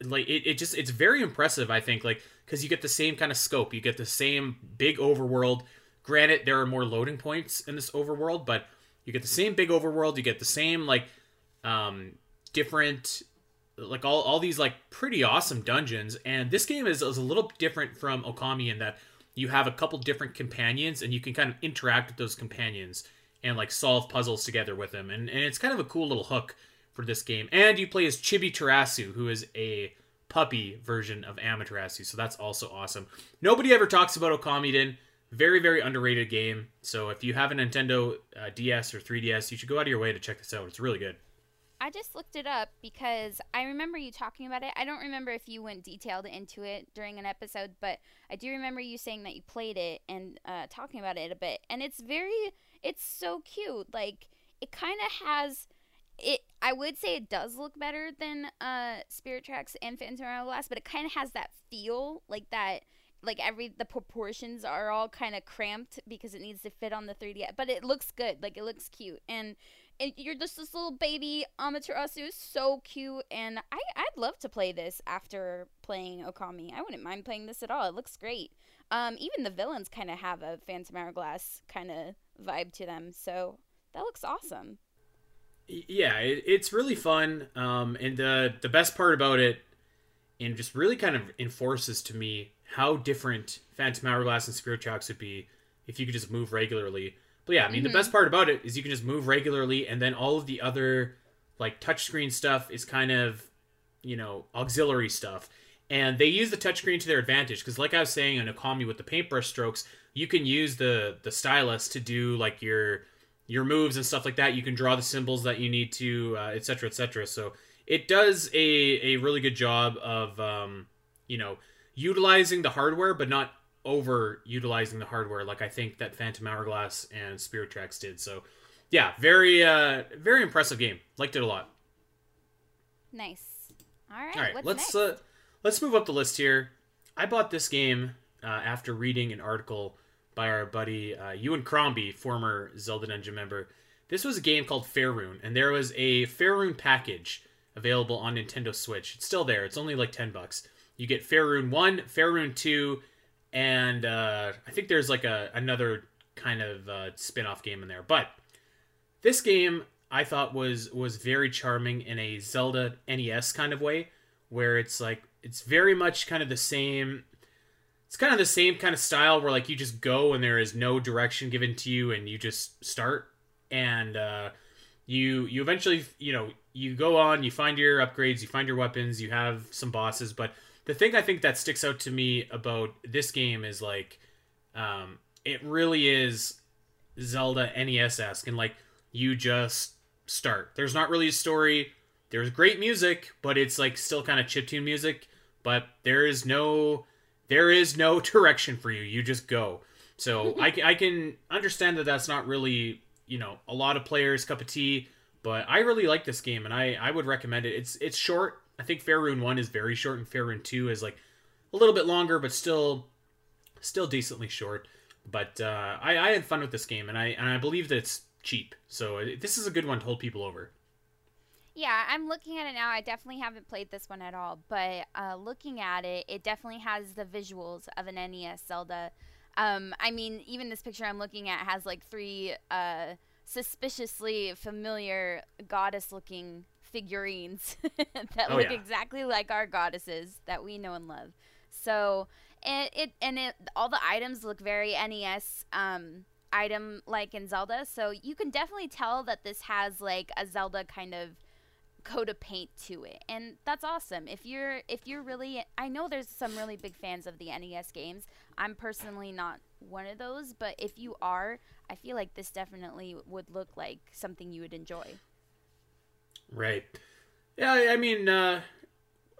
like 0.02 0.26
it, 0.28 0.48
it 0.48 0.58
just 0.58 0.76
it's 0.76 0.90
very 0.90 1.22
impressive. 1.22 1.70
I 1.70 1.80
think 1.80 2.04
like 2.04 2.22
because 2.44 2.62
you 2.62 2.68
get 2.68 2.82
the 2.82 2.88
same 2.88 3.16
kind 3.16 3.30
of 3.30 3.38
scope, 3.38 3.72
you 3.74 3.80
get 3.80 3.96
the 3.96 4.06
same 4.06 4.56
big 4.78 4.98
overworld. 4.98 5.62
Granted, 6.02 6.42
there 6.44 6.60
are 6.60 6.66
more 6.66 6.84
loading 6.84 7.16
points 7.16 7.60
in 7.60 7.74
this 7.76 7.90
overworld, 7.92 8.44
but 8.46 8.66
you 9.04 9.12
get 9.12 9.22
the 9.22 9.28
same 9.28 9.54
big 9.54 9.68
overworld. 9.70 10.16
You 10.16 10.22
get 10.22 10.38
the 10.38 10.44
same 10.44 10.86
like 10.86 11.04
um 11.62 12.12
different 12.54 13.22
like 13.76 14.04
all, 14.04 14.22
all 14.22 14.38
these 14.38 14.58
like 14.58 14.74
pretty 14.88 15.22
awesome 15.22 15.60
dungeons 15.60 16.16
and 16.24 16.50
this 16.50 16.64
game 16.64 16.86
is, 16.86 17.02
is 17.02 17.18
a 17.18 17.22
little 17.22 17.50
different 17.58 17.96
from 17.96 18.22
okami 18.22 18.70
in 18.70 18.78
that 18.78 18.96
you 19.34 19.48
have 19.48 19.66
a 19.66 19.72
couple 19.72 19.98
different 19.98 20.34
companions 20.34 21.02
and 21.02 21.12
you 21.12 21.20
can 21.20 21.34
kind 21.34 21.50
of 21.50 21.56
interact 21.60 22.10
with 22.10 22.16
those 22.16 22.34
companions 22.34 23.04
and 23.42 23.56
like 23.56 23.70
solve 23.70 24.08
puzzles 24.08 24.44
together 24.44 24.74
with 24.74 24.92
them 24.92 25.10
and, 25.10 25.28
and 25.28 25.40
it's 25.40 25.58
kind 25.58 25.74
of 25.74 25.80
a 25.80 25.84
cool 25.84 26.08
little 26.08 26.24
hook 26.24 26.54
for 26.92 27.04
this 27.04 27.22
game. 27.22 27.48
And 27.50 27.76
you 27.78 27.88
play 27.88 28.06
as 28.06 28.16
chibiterasu 28.16 29.12
who 29.12 29.28
is 29.28 29.46
a 29.56 29.92
puppy 30.28 30.80
version 30.84 31.24
of 31.24 31.36
amaterasu 31.36 32.06
so 32.06 32.16
that's 32.16 32.36
also 32.36 32.70
awesome. 32.72 33.06
Nobody 33.42 33.74
ever 33.74 33.86
talks 33.86 34.16
about 34.16 34.40
Okami, 34.40 34.72
okamiden 34.72 34.96
very 35.32 35.58
very 35.58 35.80
underrated 35.80 36.30
game 36.30 36.68
so 36.82 37.08
if 37.08 37.24
you 37.24 37.34
have 37.34 37.50
a 37.50 37.54
nintendo 37.56 38.14
uh, 38.40 38.50
ds 38.54 38.94
or 38.94 39.00
3ds 39.00 39.50
you 39.50 39.56
should 39.56 39.68
go 39.68 39.78
out 39.78 39.82
of 39.82 39.88
your 39.88 39.98
way 39.98 40.12
to 40.12 40.20
check 40.20 40.38
this 40.38 40.54
out. 40.54 40.68
It's 40.68 40.78
really 40.78 41.00
good 41.00 41.16
I 41.84 41.90
just 41.90 42.14
looked 42.14 42.34
it 42.34 42.46
up 42.46 42.70
because 42.80 43.42
I 43.52 43.64
remember 43.64 43.98
you 43.98 44.10
talking 44.10 44.46
about 44.46 44.62
it. 44.62 44.72
I 44.74 44.86
don't 44.86 45.00
remember 45.00 45.32
if 45.32 45.50
you 45.50 45.62
went 45.62 45.84
detailed 45.84 46.24
into 46.24 46.62
it 46.62 46.88
during 46.94 47.18
an 47.18 47.26
episode, 47.26 47.72
but 47.78 47.98
I 48.30 48.36
do 48.36 48.48
remember 48.48 48.80
you 48.80 48.96
saying 48.96 49.22
that 49.24 49.36
you 49.36 49.42
played 49.42 49.76
it 49.76 50.00
and 50.08 50.40
uh, 50.46 50.64
talking 50.70 50.98
about 50.98 51.18
it 51.18 51.30
a 51.30 51.36
bit. 51.36 51.60
And 51.68 51.82
it's 51.82 52.00
very, 52.00 52.54
it's 52.82 53.04
so 53.04 53.42
cute. 53.44 53.92
Like 53.92 54.28
it 54.62 54.72
kind 54.72 54.98
of 55.04 55.26
has 55.26 55.68
it. 56.18 56.40
I 56.62 56.72
would 56.72 56.96
say 56.96 57.16
it 57.16 57.28
does 57.28 57.56
look 57.56 57.78
better 57.78 58.08
than 58.18 58.46
uh, 58.62 59.00
Spirit 59.10 59.44
Tracks 59.44 59.76
and 59.82 59.98
Phantom 59.98 60.24
Hourglass, 60.24 60.68
but 60.68 60.78
it 60.78 60.86
kind 60.86 61.04
of 61.04 61.12
has 61.12 61.32
that 61.32 61.50
feel, 61.70 62.22
like 62.28 62.48
that. 62.50 62.80
Like 63.22 63.46
every 63.46 63.68
the 63.68 63.84
proportions 63.84 64.64
are 64.64 64.90
all 64.90 65.10
kind 65.10 65.34
of 65.34 65.44
cramped 65.44 66.00
because 66.08 66.34
it 66.34 66.40
needs 66.40 66.62
to 66.62 66.70
fit 66.70 66.94
on 66.94 67.04
the 67.04 67.14
3D, 67.14 67.44
but 67.58 67.68
it 67.68 67.84
looks 67.84 68.10
good. 68.10 68.42
Like 68.42 68.56
it 68.56 68.64
looks 68.64 68.88
cute, 68.88 69.20
and 69.28 69.56
and 70.00 70.12
you're 70.16 70.34
just 70.34 70.56
this 70.56 70.74
little 70.74 70.92
baby 70.92 71.44
Amaterasu, 71.58 72.28
so 72.32 72.80
cute, 72.84 73.24
and 73.30 73.58
I 73.70 73.78
I'd 73.96 74.16
love 74.16 74.38
to 74.40 74.48
play 74.48 74.72
this 74.72 75.00
after 75.06 75.68
playing 75.82 76.24
Okami. 76.24 76.72
I 76.72 76.82
wouldn't 76.82 77.02
mind 77.02 77.24
playing 77.24 77.46
this 77.46 77.62
at 77.62 77.70
all. 77.70 77.88
It 77.88 77.94
looks 77.94 78.16
great. 78.16 78.52
Um, 78.90 79.16
even 79.18 79.44
the 79.44 79.50
villains 79.50 79.88
kind 79.88 80.10
of 80.10 80.18
have 80.18 80.42
a 80.42 80.58
Phantom 80.66 80.96
Hourglass 80.96 81.62
kind 81.68 81.90
of 81.90 82.14
vibe 82.44 82.72
to 82.74 82.86
them, 82.86 83.12
so 83.12 83.58
that 83.94 84.00
looks 84.00 84.24
awesome. 84.24 84.78
yeah 85.66 86.18
it, 86.18 86.42
it's 86.46 86.72
really 86.72 86.94
fun 86.94 87.48
um, 87.56 87.96
and 88.00 88.16
the 88.16 88.54
the 88.60 88.68
best 88.68 88.94
part 88.96 89.14
about 89.14 89.38
it 89.38 89.62
and 90.40 90.56
just 90.56 90.74
really 90.74 90.96
kind 90.96 91.16
of 91.16 91.22
enforces 91.38 92.02
to 92.02 92.14
me 92.16 92.52
how 92.76 92.96
different 92.96 93.60
phantom 93.72 94.08
hourglass 94.08 94.46
and 94.46 94.54
spirit 94.54 94.80
tracks 94.80 95.08
would 95.08 95.18
be 95.18 95.48
if 95.86 95.98
you 95.98 96.06
could 96.06 96.12
just 96.12 96.30
move 96.30 96.52
regularly 96.52 97.14
but 97.46 97.54
yeah 97.54 97.66
i 97.66 97.70
mean 97.70 97.80
Mhm. 97.80 97.84
the 97.88 97.92
best 97.92 98.12
part 98.12 98.26
about 98.26 98.48
it 98.48 98.60
is 98.64 98.76
you 98.76 98.82
can 98.82 98.90
just 98.90 99.04
move 99.04 99.26
regularly 99.26 99.86
and 99.86 100.00
then 100.00 100.14
all 100.14 100.36
of 100.38 100.46
the 100.46 100.60
other 100.60 101.16
like 101.58 101.80
touchscreen 101.80 102.32
stuff 102.32 102.70
is 102.70 102.84
kind 102.84 103.10
of 103.12 103.42
you 104.02 104.16
know 104.16 104.46
auxiliary 104.54 105.08
stuff 105.08 105.48
and 105.90 106.18
they 106.18 106.26
use 106.26 106.50
the 106.50 106.56
touchscreen 106.56 106.98
to 107.00 107.06
their 107.06 107.18
advantage 107.18 107.60
because 107.60 107.78
like 107.78 107.94
i 107.94 108.00
was 108.00 108.10
saying 108.10 108.38
in 108.38 108.46
okami 108.46 108.86
with 108.86 108.96
the 108.96 109.04
paintbrush 109.04 109.46
strokes 109.48 109.84
you 110.14 110.26
can 110.26 110.46
use 110.46 110.76
the 110.76 111.16
the 111.22 111.30
stylus 111.32 111.88
to 111.88 112.00
do 112.00 112.36
like 112.36 112.62
your 112.62 113.02
your 113.46 113.64
moves 113.64 113.96
and 113.96 114.06
stuff 114.06 114.24
like 114.24 114.36
that. 114.36 114.54
You 114.54 114.62
can 114.62 114.74
draw 114.74 114.96
the 114.96 115.02
symbols 115.02 115.42
that 115.42 115.58
you 115.58 115.68
need 115.68 115.92
to, 115.92 116.34
uh, 116.38 116.46
etc. 116.54 116.64
cetera, 116.64 116.88
et 116.88 116.94
cetera. 116.94 117.26
So 117.26 117.52
it 117.86 118.08
does 118.08 118.48
a, 118.54 118.58
a 118.58 119.16
really 119.18 119.40
good 119.40 119.54
job 119.54 119.96
of, 120.02 120.40
um, 120.40 120.86
you 121.26 121.36
know, 121.36 121.58
utilizing 121.94 122.62
the 122.62 122.70
hardware, 122.70 123.12
but 123.12 123.28
not 123.28 123.52
over 123.84 124.40
utilizing 124.44 124.98
the 124.98 125.04
hardware 125.04 125.44
like 125.44 125.60
I 125.60 125.68
think 125.68 125.98
that 125.98 126.16
Phantom 126.16 126.46
Hourglass 126.46 127.06
and 127.14 127.40
Spirit 127.40 127.70
Tracks 127.70 127.98
did. 127.98 128.18
So 128.18 128.42
yeah, 128.90 129.12
very, 129.18 129.64
uh, 129.64 130.04
very 130.18 130.42
impressive 130.42 130.78
game. 130.78 131.00
Liked 131.18 131.36
it 131.36 131.42
a 131.42 131.46
lot. 131.46 131.70
Nice. 133.12 133.72
All 134.10 134.24
right. 134.24 134.36
All 134.36 134.42
right, 134.42 134.64
let's 134.64 134.94
uh, 134.94 135.16
let's 135.62 135.82
move 135.82 135.94
up 135.94 136.06
the 136.06 136.12
list 136.12 136.36
here. 136.36 136.70
I 137.16 137.26
bought 137.26 137.50
this 137.50 137.68
game 137.68 138.12
uh, 138.42 138.46
after 138.46 138.92
reading 138.92 139.32
an 139.32 139.40
article 139.40 139.96
by 140.34 140.48
our 140.48 140.66
buddy 140.66 141.16
uh, 141.16 141.32
Ewan 141.32 141.62
Crombie, 141.62 142.12
former 142.12 142.70
Zelda 142.78 143.06
Dungeon 143.06 143.34
member. 143.34 143.68
This 144.08 144.24
was 144.24 144.36
a 144.36 144.40
game 144.40 144.64
called 144.64 144.84
Fairune, 144.84 145.38
and 145.42 145.56
there 145.56 145.72
was 145.72 145.92
a 145.96 146.26
Fairune 146.26 146.76
package 146.76 147.42
available 147.76 148.18
on 148.18 148.36
Nintendo 148.36 148.74
Switch. 148.74 149.16
It's 149.16 149.26
still 149.26 149.44
there. 149.44 149.64
It's 149.64 149.76
only 149.76 149.94
like 149.94 150.12
ten 150.12 150.30
bucks. 150.30 150.68
You 150.96 151.06
get 151.06 151.28
Fairune 151.28 151.70
One, 151.70 152.02
Fairune 152.02 152.54
Two, 152.54 153.02
and 153.54 154.04
uh, 154.04 154.52
I 154.66 154.70
think 154.72 154.88
there's 154.88 155.08
like 155.08 155.24
a 155.24 155.48
another 155.54 156.04
kind 156.34 156.60
of 156.60 156.88
uh, 156.88 157.10
spin-off 157.14 157.62
game 157.62 157.82
in 157.82 157.88
there. 157.88 158.02
But 158.02 158.26
this 159.22 159.40
game 159.40 159.84
I 160.10 160.24
thought 160.24 160.52
was 160.52 160.90
was 160.92 161.16
very 161.16 161.48
charming 161.48 162.02
in 162.02 162.18
a 162.18 162.40
Zelda 162.40 162.96
NES 163.08 163.52
kind 163.52 163.72
of 163.72 163.80
way, 163.80 164.08
where 164.48 164.76
it's 164.76 165.00
like 165.00 165.22
it's 165.42 165.62
very 165.62 165.94
much 165.94 166.26
kind 166.26 166.42
of 166.42 166.48
the 166.48 166.56
same. 166.56 167.24
It's 168.08 168.16
kind 168.16 168.32
of 168.32 168.38
the 168.38 168.44
same 168.44 168.76
kind 168.76 168.92
of 168.92 169.00
style 169.00 169.40
where 169.40 169.50
like 169.50 169.68
you 169.68 169.76
just 169.76 170.00
go 170.00 170.34
and 170.34 170.44
there 170.44 170.58
is 170.58 170.74
no 170.74 171.00
direction 171.00 171.48
given 171.48 171.74
to 171.76 171.90
you 171.90 172.12
and 172.12 172.28
you 172.28 172.38
just 172.38 172.84
start 172.84 173.28
and 173.70 174.16
uh, 174.16 174.50
you 175.06 175.46
you 175.46 175.62
eventually 175.62 176.04
you 176.18 176.32
know 176.32 176.48
you 176.72 176.94
go 176.94 177.16
on 177.16 177.42
you 177.42 177.50
find 177.50 177.76
your 177.76 177.98
upgrades 177.98 178.40
you 178.40 178.46
find 178.46 178.68
your 178.68 178.76
weapons 178.76 179.20
you 179.20 179.30
have 179.30 179.66
some 179.70 179.90
bosses 179.90 180.32
but 180.32 180.52
the 180.86 180.94
thing 180.94 181.14
I 181.14 181.22
think 181.22 181.42
that 181.42 181.58
sticks 181.58 181.84
out 181.84 182.00
to 182.00 182.10
me 182.10 182.48
about 182.50 182.94
this 183.04 183.30
game 183.30 183.64
is 183.64 183.80
like 183.80 184.18
um, 184.74 185.18
it 185.44 185.62
really 185.62 186.08
is 186.08 186.60
Zelda 187.20 187.70
NES 187.76 188.20
esque 188.20 188.46
and 188.46 188.56
like 188.56 188.74
you 189.12 189.36
just 189.36 189.92
start. 190.26 190.72
There's 190.74 190.94
not 190.94 191.10
really 191.10 191.28
a 191.28 191.32
story. 191.32 191.92
There's 192.30 192.50
great 192.50 192.80
music, 192.80 193.32
but 193.42 193.56
it's 193.56 193.78
like 193.78 193.96
still 193.96 194.22
kind 194.22 194.40
of 194.40 194.46
chiptune 194.46 194.82
music. 194.84 195.28
But 195.62 195.86
there 196.02 196.26
is 196.26 196.44
no 196.44 197.06
there 197.48 197.70
is 197.70 197.96
no 197.96 198.20
direction 198.32 198.76
for 198.76 198.90
you. 198.90 199.02
You 199.02 199.22
just 199.22 199.46
go. 199.48 199.80
So 200.16 200.56
I, 200.60 200.72
I 200.84 200.94
can 200.94 201.36
understand 201.50 201.96
that 201.98 202.04
that's 202.04 202.28
not 202.28 202.46
really 202.46 203.02
you 203.26 203.38
know 203.38 203.58
a 203.68 203.74
lot 203.74 203.96
of 203.96 204.04
players' 204.04 204.44
cup 204.44 204.60
of 204.60 204.66
tea. 204.66 205.08
But 205.42 205.66
I 205.68 205.80
really 205.80 206.06
like 206.06 206.24
this 206.24 206.40
game, 206.40 206.64
and 206.64 206.72
I, 206.72 206.94
I 206.94 207.10
would 207.10 207.26
recommend 207.26 207.66
it. 207.66 207.74
It's 207.74 207.96
it's 207.96 208.16
short. 208.16 208.62
I 208.78 208.82
think 208.82 209.04
Fairune 209.04 209.40
One 209.40 209.58
is 209.58 209.68
very 209.68 209.94
short, 209.94 210.18
and 210.18 210.28
Fairune 210.28 210.62
Two 210.62 210.88
is 210.88 211.02
like 211.02 211.16
a 211.72 211.76
little 211.76 211.94
bit 211.94 212.06
longer, 212.06 212.38
but 212.38 212.52
still 212.52 213.06
still 213.80 214.06
decently 214.06 214.48
short. 214.48 214.88
But 215.30 215.60
uh, 215.60 215.96
I, 216.02 216.18
I 216.18 216.30
had 216.32 216.44
fun 216.44 216.60
with 216.60 216.70
this 216.70 216.86
game, 216.86 217.08
and 217.08 217.16
I 217.18 217.26
and 217.28 217.48
I 217.48 217.58
believe 217.58 217.88
that 217.88 217.98
it's 217.98 218.22
cheap. 218.42 218.74
So 218.88 219.18
it, 219.18 219.40
this 219.40 219.58
is 219.58 219.66
a 219.66 219.70
good 219.70 219.86
one 219.86 219.98
to 219.98 220.04
hold 220.04 220.18
people 220.18 220.42
over. 220.42 220.70
Yeah, 221.74 222.04
I'm 222.08 222.28
looking 222.28 222.58
at 222.58 222.66
it 222.68 222.74
now. 222.74 222.88
I 222.88 223.00
definitely 223.00 223.40
haven't 223.40 223.66
played 223.66 223.90
this 223.90 224.08
one 224.08 224.22
at 224.22 224.32
all, 224.32 224.60
but 224.68 225.06
uh, 225.16 225.34
looking 225.34 225.80
at 225.80 226.04
it, 226.04 226.24
it 226.28 226.44
definitely 226.44 226.78
has 226.80 227.14
the 227.14 227.24
visuals 227.24 227.88
of 227.96 228.06
an 228.06 228.14
NES 228.14 228.62
Zelda. 228.66 229.10
Um, 229.56 229.92
I 229.98 230.12
mean, 230.12 230.40
even 230.46 230.68
this 230.68 230.82
picture 230.82 231.04
I'm 231.04 231.18
looking 231.18 231.48
at 231.48 231.66
has 231.66 231.84
like 231.84 232.06
three 232.06 232.54
uh, 232.70 233.14
suspiciously 233.44 234.54
familiar 234.54 235.42
goddess-looking 235.66 236.64
figurines 236.94 237.76
that 238.36 238.50
Oh, 238.50 238.56
look 238.56 238.70
yeah. 238.70 238.72
exactly 238.72 239.24
like 239.24 239.50
our 239.50 239.66
goddesses 239.66 240.40
that 240.46 240.64
we 240.64 240.78
know 240.78 240.94
and 240.94 241.08
love. 241.08 241.32
So 241.70 242.28
it, 242.62 242.90
it 242.94 243.12
and 243.20 243.38
it 243.38 243.54
all 243.76 243.88
the 243.90 244.00
items 244.08 244.44
look 244.44 244.60
very 244.60 244.92
NES 244.92 245.64
um, 245.72 246.24
item 246.52 247.02
like 247.06 247.34
in 247.34 247.48
Zelda. 247.48 247.84
So 247.84 248.10
you 248.10 248.34
can 248.34 248.50
definitely 248.50 248.88
tell 248.88 249.22
that 249.24 249.44
this 249.44 249.62
has 249.62 250.00
like 250.00 250.30
a 250.36 250.46
Zelda 250.46 250.84
kind 250.84 251.14
of 251.14 251.30
coat 252.04 252.28
of 252.28 252.38
paint 252.38 252.70
to 252.86 253.02
it 253.04 253.24
and 253.30 253.54
that's 253.64 253.82
awesome 253.82 254.28
if 254.28 254.44
you're 254.44 254.82
if 254.88 255.06
you're 255.06 255.22
really 255.22 255.64
i 255.78 255.88
know 255.88 256.06
there's 256.06 256.28
some 256.28 256.54
really 256.56 256.76
big 256.76 256.94
fans 256.94 257.26
of 257.26 257.38
the 257.38 257.46
nes 257.46 257.90
games 257.92 258.26
i'm 258.58 258.74
personally 258.74 259.32
not 259.32 259.58
one 259.78 260.06
of 260.06 260.18
those 260.18 260.52
but 260.52 260.74
if 260.78 260.98
you 260.98 261.14
are 261.22 261.58
i 261.88 261.94
feel 261.94 262.14
like 262.14 262.34
this 262.34 262.50
definitely 262.50 263.16
would 263.26 263.48
look 263.48 263.70
like 263.76 264.00
something 264.12 264.52
you 264.52 264.60
would 264.60 264.74
enjoy 264.74 265.18
Right. 266.54 266.84
Yeah, 267.56 267.88
I 267.90 267.96
mean, 267.96 268.28
uh, 268.28 268.62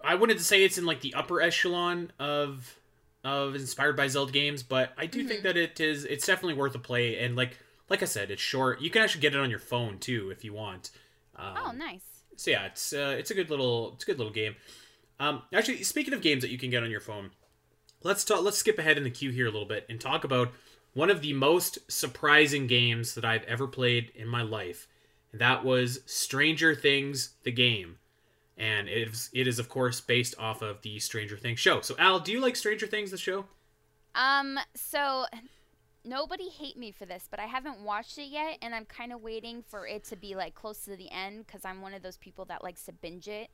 I 0.03 0.15
wouldn't 0.15 0.39
say 0.41 0.63
it's 0.63 0.77
in 0.77 0.85
like 0.85 1.01
the 1.01 1.13
upper 1.13 1.41
echelon 1.41 2.11
of 2.19 2.77
of 3.23 3.55
inspired 3.55 3.97
by 3.97 4.07
Zelda 4.07 4.31
games, 4.31 4.61
but 4.61 4.93
I 4.97 5.07
do 5.07 5.27
think 5.27 5.43
that 5.43 5.57
it 5.57 5.79
is. 5.79 6.05
It's 6.05 6.27
definitely 6.27 6.53
worth 6.53 6.75
a 6.75 6.79
play, 6.79 7.17
and 7.19 7.35
like 7.35 7.57
like 7.89 8.01
I 8.03 8.05
said, 8.05 8.31
it's 8.31 8.41
short. 8.41 8.81
You 8.81 8.89
can 8.89 9.01
actually 9.01 9.21
get 9.21 9.33
it 9.33 9.39
on 9.39 9.49
your 9.49 9.59
phone 9.59 9.97
too 9.97 10.29
if 10.29 10.43
you 10.43 10.53
want. 10.53 10.91
Um, 11.35 11.57
oh 11.57 11.71
nice 11.71 12.15
so 12.35 12.51
yeah, 12.51 12.65
it's 12.65 12.93
uh, 12.93 13.15
it's 13.17 13.31
a 13.31 13.33
good 13.33 13.49
little 13.49 13.93
it's 13.93 14.03
a 14.03 14.07
good 14.07 14.17
little 14.17 14.33
game. 14.33 14.55
Um, 15.19 15.43
actually, 15.53 15.83
speaking 15.83 16.13
of 16.13 16.21
games 16.21 16.41
that 16.41 16.51
you 16.51 16.57
can 16.57 16.69
get 16.69 16.83
on 16.83 16.91
your 16.91 16.99
phone, 16.99 17.31
let's 18.03 18.23
talk. 18.23 18.43
Let's 18.43 18.57
skip 18.57 18.77
ahead 18.77 18.97
in 18.97 19.03
the 19.03 19.09
queue 19.09 19.31
here 19.31 19.47
a 19.47 19.51
little 19.51 19.67
bit 19.67 19.85
and 19.89 19.99
talk 19.99 20.23
about 20.23 20.51
one 20.93 21.09
of 21.09 21.21
the 21.21 21.33
most 21.33 21.79
surprising 21.91 22.67
games 22.67 23.15
that 23.15 23.25
I've 23.25 23.43
ever 23.43 23.67
played 23.67 24.11
in 24.15 24.27
my 24.27 24.41
life, 24.41 24.87
that 25.39 25.63
was 25.63 25.99
Stranger 26.05 26.75
Things: 26.75 27.31
The 27.43 27.51
Game. 27.51 27.97
And 28.57 28.87
it 28.87 29.09
is, 29.09 29.29
it 29.33 29.47
is 29.47 29.59
of 29.59 29.67
course 29.67 29.99
based 29.99 30.33
off 30.39 30.61
of 30.61 30.81
the 30.81 30.99
Stranger 30.99 31.37
Things 31.37 31.59
show. 31.59 31.81
So 31.81 31.95
Al, 31.99 32.19
do 32.19 32.31
you 32.31 32.39
like 32.39 32.55
Stranger 32.55 32.87
Things 32.87 33.11
the 33.11 33.17
show? 33.17 33.45
Um, 34.15 34.57
so 34.75 35.25
nobody 36.05 36.49
hate 36.49 36.77
me 36.77 36.91
for 36.91 37.05
this, 37.05 37.27
but 37.29 37.39
I 37.39 37.45
haven't 37.47 37.81
watched 37.81 38.17
it 38.17 38.29
yet, 38.29 38.57
and 38.61 38.73
I'm 38.73 38.85
kind 38.85 39.11
of 39.11 39.21
waiting 39.21 39.63
for 39.67 39.85
it 39.87 40.05
to 40.05 40.15
be 40.15 40.35
like 40.35 40.55
close 40.55 40.79
to 40.85 40.95
the 40.95 41.11
end 41.11 41.45
because 41.45 41.65
I'm 41.65 41.81
one 41.81 41.93
of 41.93 42.01
those 42.01 42.17
people 42.17 42.45
that 42.45 42.63
likes 42.63 42.83
to 42.85 42.93
binge 42.93 43.27
it. 43.27 43.49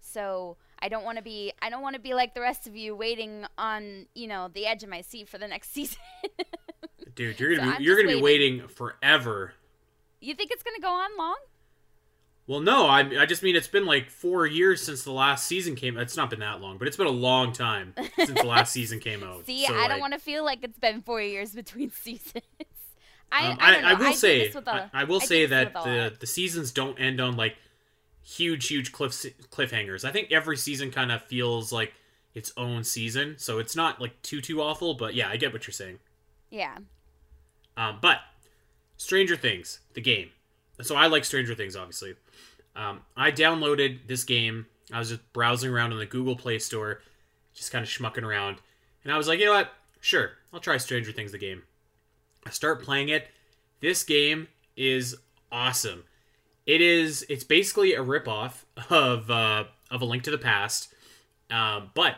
So 0.00 0.56
I 0.78 0.88
don't 0.88 1.04
want 1.04 1.18
to 1.18 1.22
be 1.24 1.52
I 1.60 1.68
don't 1.68 1.82
want 1.82 1.94
to 1.94 2.00
be 2.00 2.14
like 2.14 2.34
the 2.34 2.40
rest 2.40 2.66
of 2.66 2.76
you 2.76 2.94
waiting 2.94 3.44
on 3.58 4.06
you 4.14 4.26
know 4.26 4.48
the 4.52 4.66
edge 4.66 4.82
of 4.82 4.88
my 4.88 5.00
seat 5.00 5.28
for 5.28 5.38
the 5.38 5.48
next 5.48 5.72
season. 5.74 5.98
Dude, 7.14 7.40
you're 7.40 7.56
gonna 7.56 7.62
So 7.62 7.70
be 7.70 7.76
I'm 7.76 7.82
you're 7.82 7.96
gonna 7.96 8.16
be 8.16 8.22
waiting 8.22 8.68
forever. 8.68 9.54
You 10.20 10.34
think 10.34 10.50
it's 10.50 10.62
gonna 10.62 10.80
go 10.80 10.90
on 10.90 11.10
long? 11.18 11.36
Well, 12.46 12.60
no, 12.60 12.86
I 12.86 13.00
I 13.22 13.26
just 13.26 13.42
mean 13.42 13.56
it's 13.56 13.66
been 13.66 13.86
like 13.86 14.08
four 14.08 14.46
years 14.46 14.82
since 14.82 15.02
the 15.02 15.10
last 15.12 15.46
season 15.46 15.74
came. 15.74 15.96
It's 15.98 16.16
not 16.16 16.30
been 16.30 16.40
that 16.40 16.60
long, 16.60 16.78
but 16.78 16.86
it's 16.86 16.96
been 16.96 17.06
a 17.08 17.10
long 17.10 17.52
time 17.52 17.92
since 18.16 18.40
the 18.40 18.46
last 18.46 18.72
season 18.72 19.00
came 19.00 19.22
out. 19.24 19.44
See, 19.46 19.66
So, 19.66 19.74
I 19.76 19.88
don't 19.88 20.00
want 20.00 20.12
to 20.12 20.18
feel 20.20 20.44
like 20.44 20.60
it's 20.62 20.78
been 20.78 21.02
four 21.02 21.20
years 21.20 21.52
between 21.52 21.90
seasons. 22.02 22.42
I, 23.32 23.48
um, 23.48 23.58
I. 23.60 23.80
I, 23.80 23.94
will 23.94 24.12
say 24.12 24.46
this 24.46 24.54
with 24.54 24.68
a- 24.68 24.88
I, 24.94 25.02
will 25.04 25.20
say 25.20 25.46
that 25.46 25.74
the 25.74 26.14
the 26.20 26.26
seasons 26.26 26.70
don't 26.70 26.96
end 27.00 27.20
on 27.20 27.36
like 27.36 27.56
huge 28.22 28.68
huge 28.68 28.92
cliff 28.92 29.12
cliffhangers. 29.50 30.04
I 30.04 30.12
think 30.12 30.30
every 30.30 30.56
season 30.56 30.92
kind 30.92 31.10
of 31.10 31.22
feels 31.22 31.72
like 31.72 31.94
its 32.34 32.52
own 32.56 32.84
season, 32.84 33.34
so 33.38 33.58
it's 33.58 33.74
not 33.74 34.00
like 34.00 34.22
too 34.22 34.40
too 34.40 34.62
awful. 34.62 34.94
But 34.94 35.14
yeah, 35.14 35.28
I 35.28 35.36
get 35.36 35.52
what 35.52 35.66
you're 35.66 35.72
saying. 35.72 35.98
yeah. 36.50 36.76
Um, 37.76 37.98
but 38.00 38.20
Stranger 38.96 39.36
Things, 39.36 39.80
the 39.94 40.00
game. 40.00 40.30
So 40.82 40.96
I 40.96 41.06
like 41.06 41.24
Stranger 41.24 41.54
Things, 41.54 41.76
obviously. 41.76 42.14
Um, 42.74 43.00
I 43.16 43.30
downloaded 43.30 44.06
this 44.06 44.24
game. 44.24 44.66
I 44.92 44.98
was 44.98 45.08
just 45.08 45.32
browsing 45.32 45.70
around 45.70 45.92
on 45.92 45.98
the 45.98 46.06
Google 46.06 46.36
Play 46.36 46.58
Store, 46.58 47.00
just 47.54 47.72
kind 47.72 47.82
of 47.82 47.88
schmucking 47.88 48.22
around, 48.22 48.58
and 49.02 49.12
I 49.12 49.16
was 49.16 49.28
like, 49.28 49.40
you 49.40 49.46
know 49.46 49.52
what? 49.52 49.70
Sure, 50.00 50.32
I'll 50.52 50.60
try 50.60 50.76
Stranger 50.76 51.12
Things, 51.12 51.32
the 51.32 51.38
game. 51.38 51.62
I 52.44 52.50
start 52.50 52.82
playing 52.82 53.08
it. 53.08 53.28
This 53.80 54.04
game 54.04 54.48
is 54.76 55.16
awesome. 55.50 56.04
It 56.66 56.80
is. 56.80 57.24
It's 57.28 57.44
basically 57.44 57.94
a 57.94 58.00
ripoff 58.00 58.64
of 58.90 59.30
uh, 59.30 59.64
of 59.90 60.02
A 60.02 60.04
Link 60.04 60.22
to 60.24 60.30
the 60.30 60.38
Past, 60.38 60.94
um, 61.50 61.90
but 61.94 62.16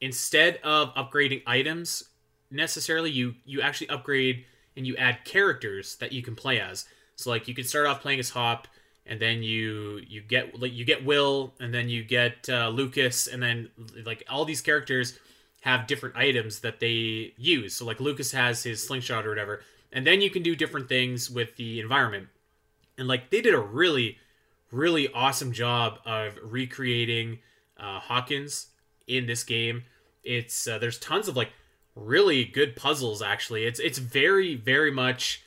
instead 0.00 0.58
of 0.62 0.94
upgrading 0.94 1.42
items 1.46 2.04
necessarily, 2.50 3.10
you 3.10 3.34
you 3.44 3.60
actually 3.60 3.88
upgrade 3.90 4.44
and 4.78 4.86
you 4.86 4.96
add 4.96 5.24
characters 5.24 5.96
that 5.96 6.12
you 6.12 6.22
can 6.22 6.34
play 6.34 6.60
as. 6.60 6.86
So 7.16 7.28
like 7.28 7.48
you 7.48 7.54
can 7.54 7.64
start 7.64 7.86
off 7.86 8.00
playing 8.00 8.20
as 8.20 8.30
Hop, 8.30 8.68
and 9.04 9.20
then 9.20 9.42
you 9.42 10.00
you 10.08 10.22
get 10.22 10.58
like 10.58 10.72
you 10.72 10.84
get 10.86 11.04
Will, 11.04 11.52
and 11.60 11.74
then 11.74 11.88
you 11.88 12.04
get 12.04 12.48
uh, 12.48 12.68
Lucas, 12.68 13.26
and 13.26 13.42
then 13.42 13.68
like 14.06 14.24
all 14.30 14.44
these 14.44 14.62
characters 14.62 15.18
have 15.62 15.88
different 15.88 16.16
items 16.16 16.60
that 16.60 16.78
they 16.78 17.34
use. 17.36 17.74
So 17.74 17.84
like 17.84 18.00
Lucas 18.00 18.32
has 18.32 18.62
his 18.62 18.86
slingshot 18.86 19.26
or 19.26 19.30
whatever, 19.30 19.60
and 19.92 20.06
then 20.06 20.20
you 20.20 20.30
can 20.30 20.42
do 20.44 20.54
different 20.54 20.88
things 20.88 21.28
with 21.28 21.56
the 21.56 21.80
environment. 21.80 22.28
And 22.96 23.08
like 23.08 23.30
they 23.30 23.40
did 23.40 23.54
a 23.54 23.60
really 23.60 24.18
really 24.70 25.08
awesome 25.12 25.52
job 25.52 25.98
of 26.04 26.38
recreating 26.42 27.38
uh, 27.78 27.98
Hawkins 27.98 28.68
in 29.06 29.26
this 29.26 29.42
game. 29.42 29.84
It's 30.22 30.68
uh, 30.68 30.78
there's 30.78 30.98
tons 30.98 31.26
of 31.26 31.36
like 31.36 31.50
really 32.04 32.44
good 32.44 32.76
puzzles 32.76 33.22
actually. 33.22 33.64
It's 33.64 33.80
it's 33.80 33.98
very 33.98 34.54
very 34.54 34.90
much 34.90 35.42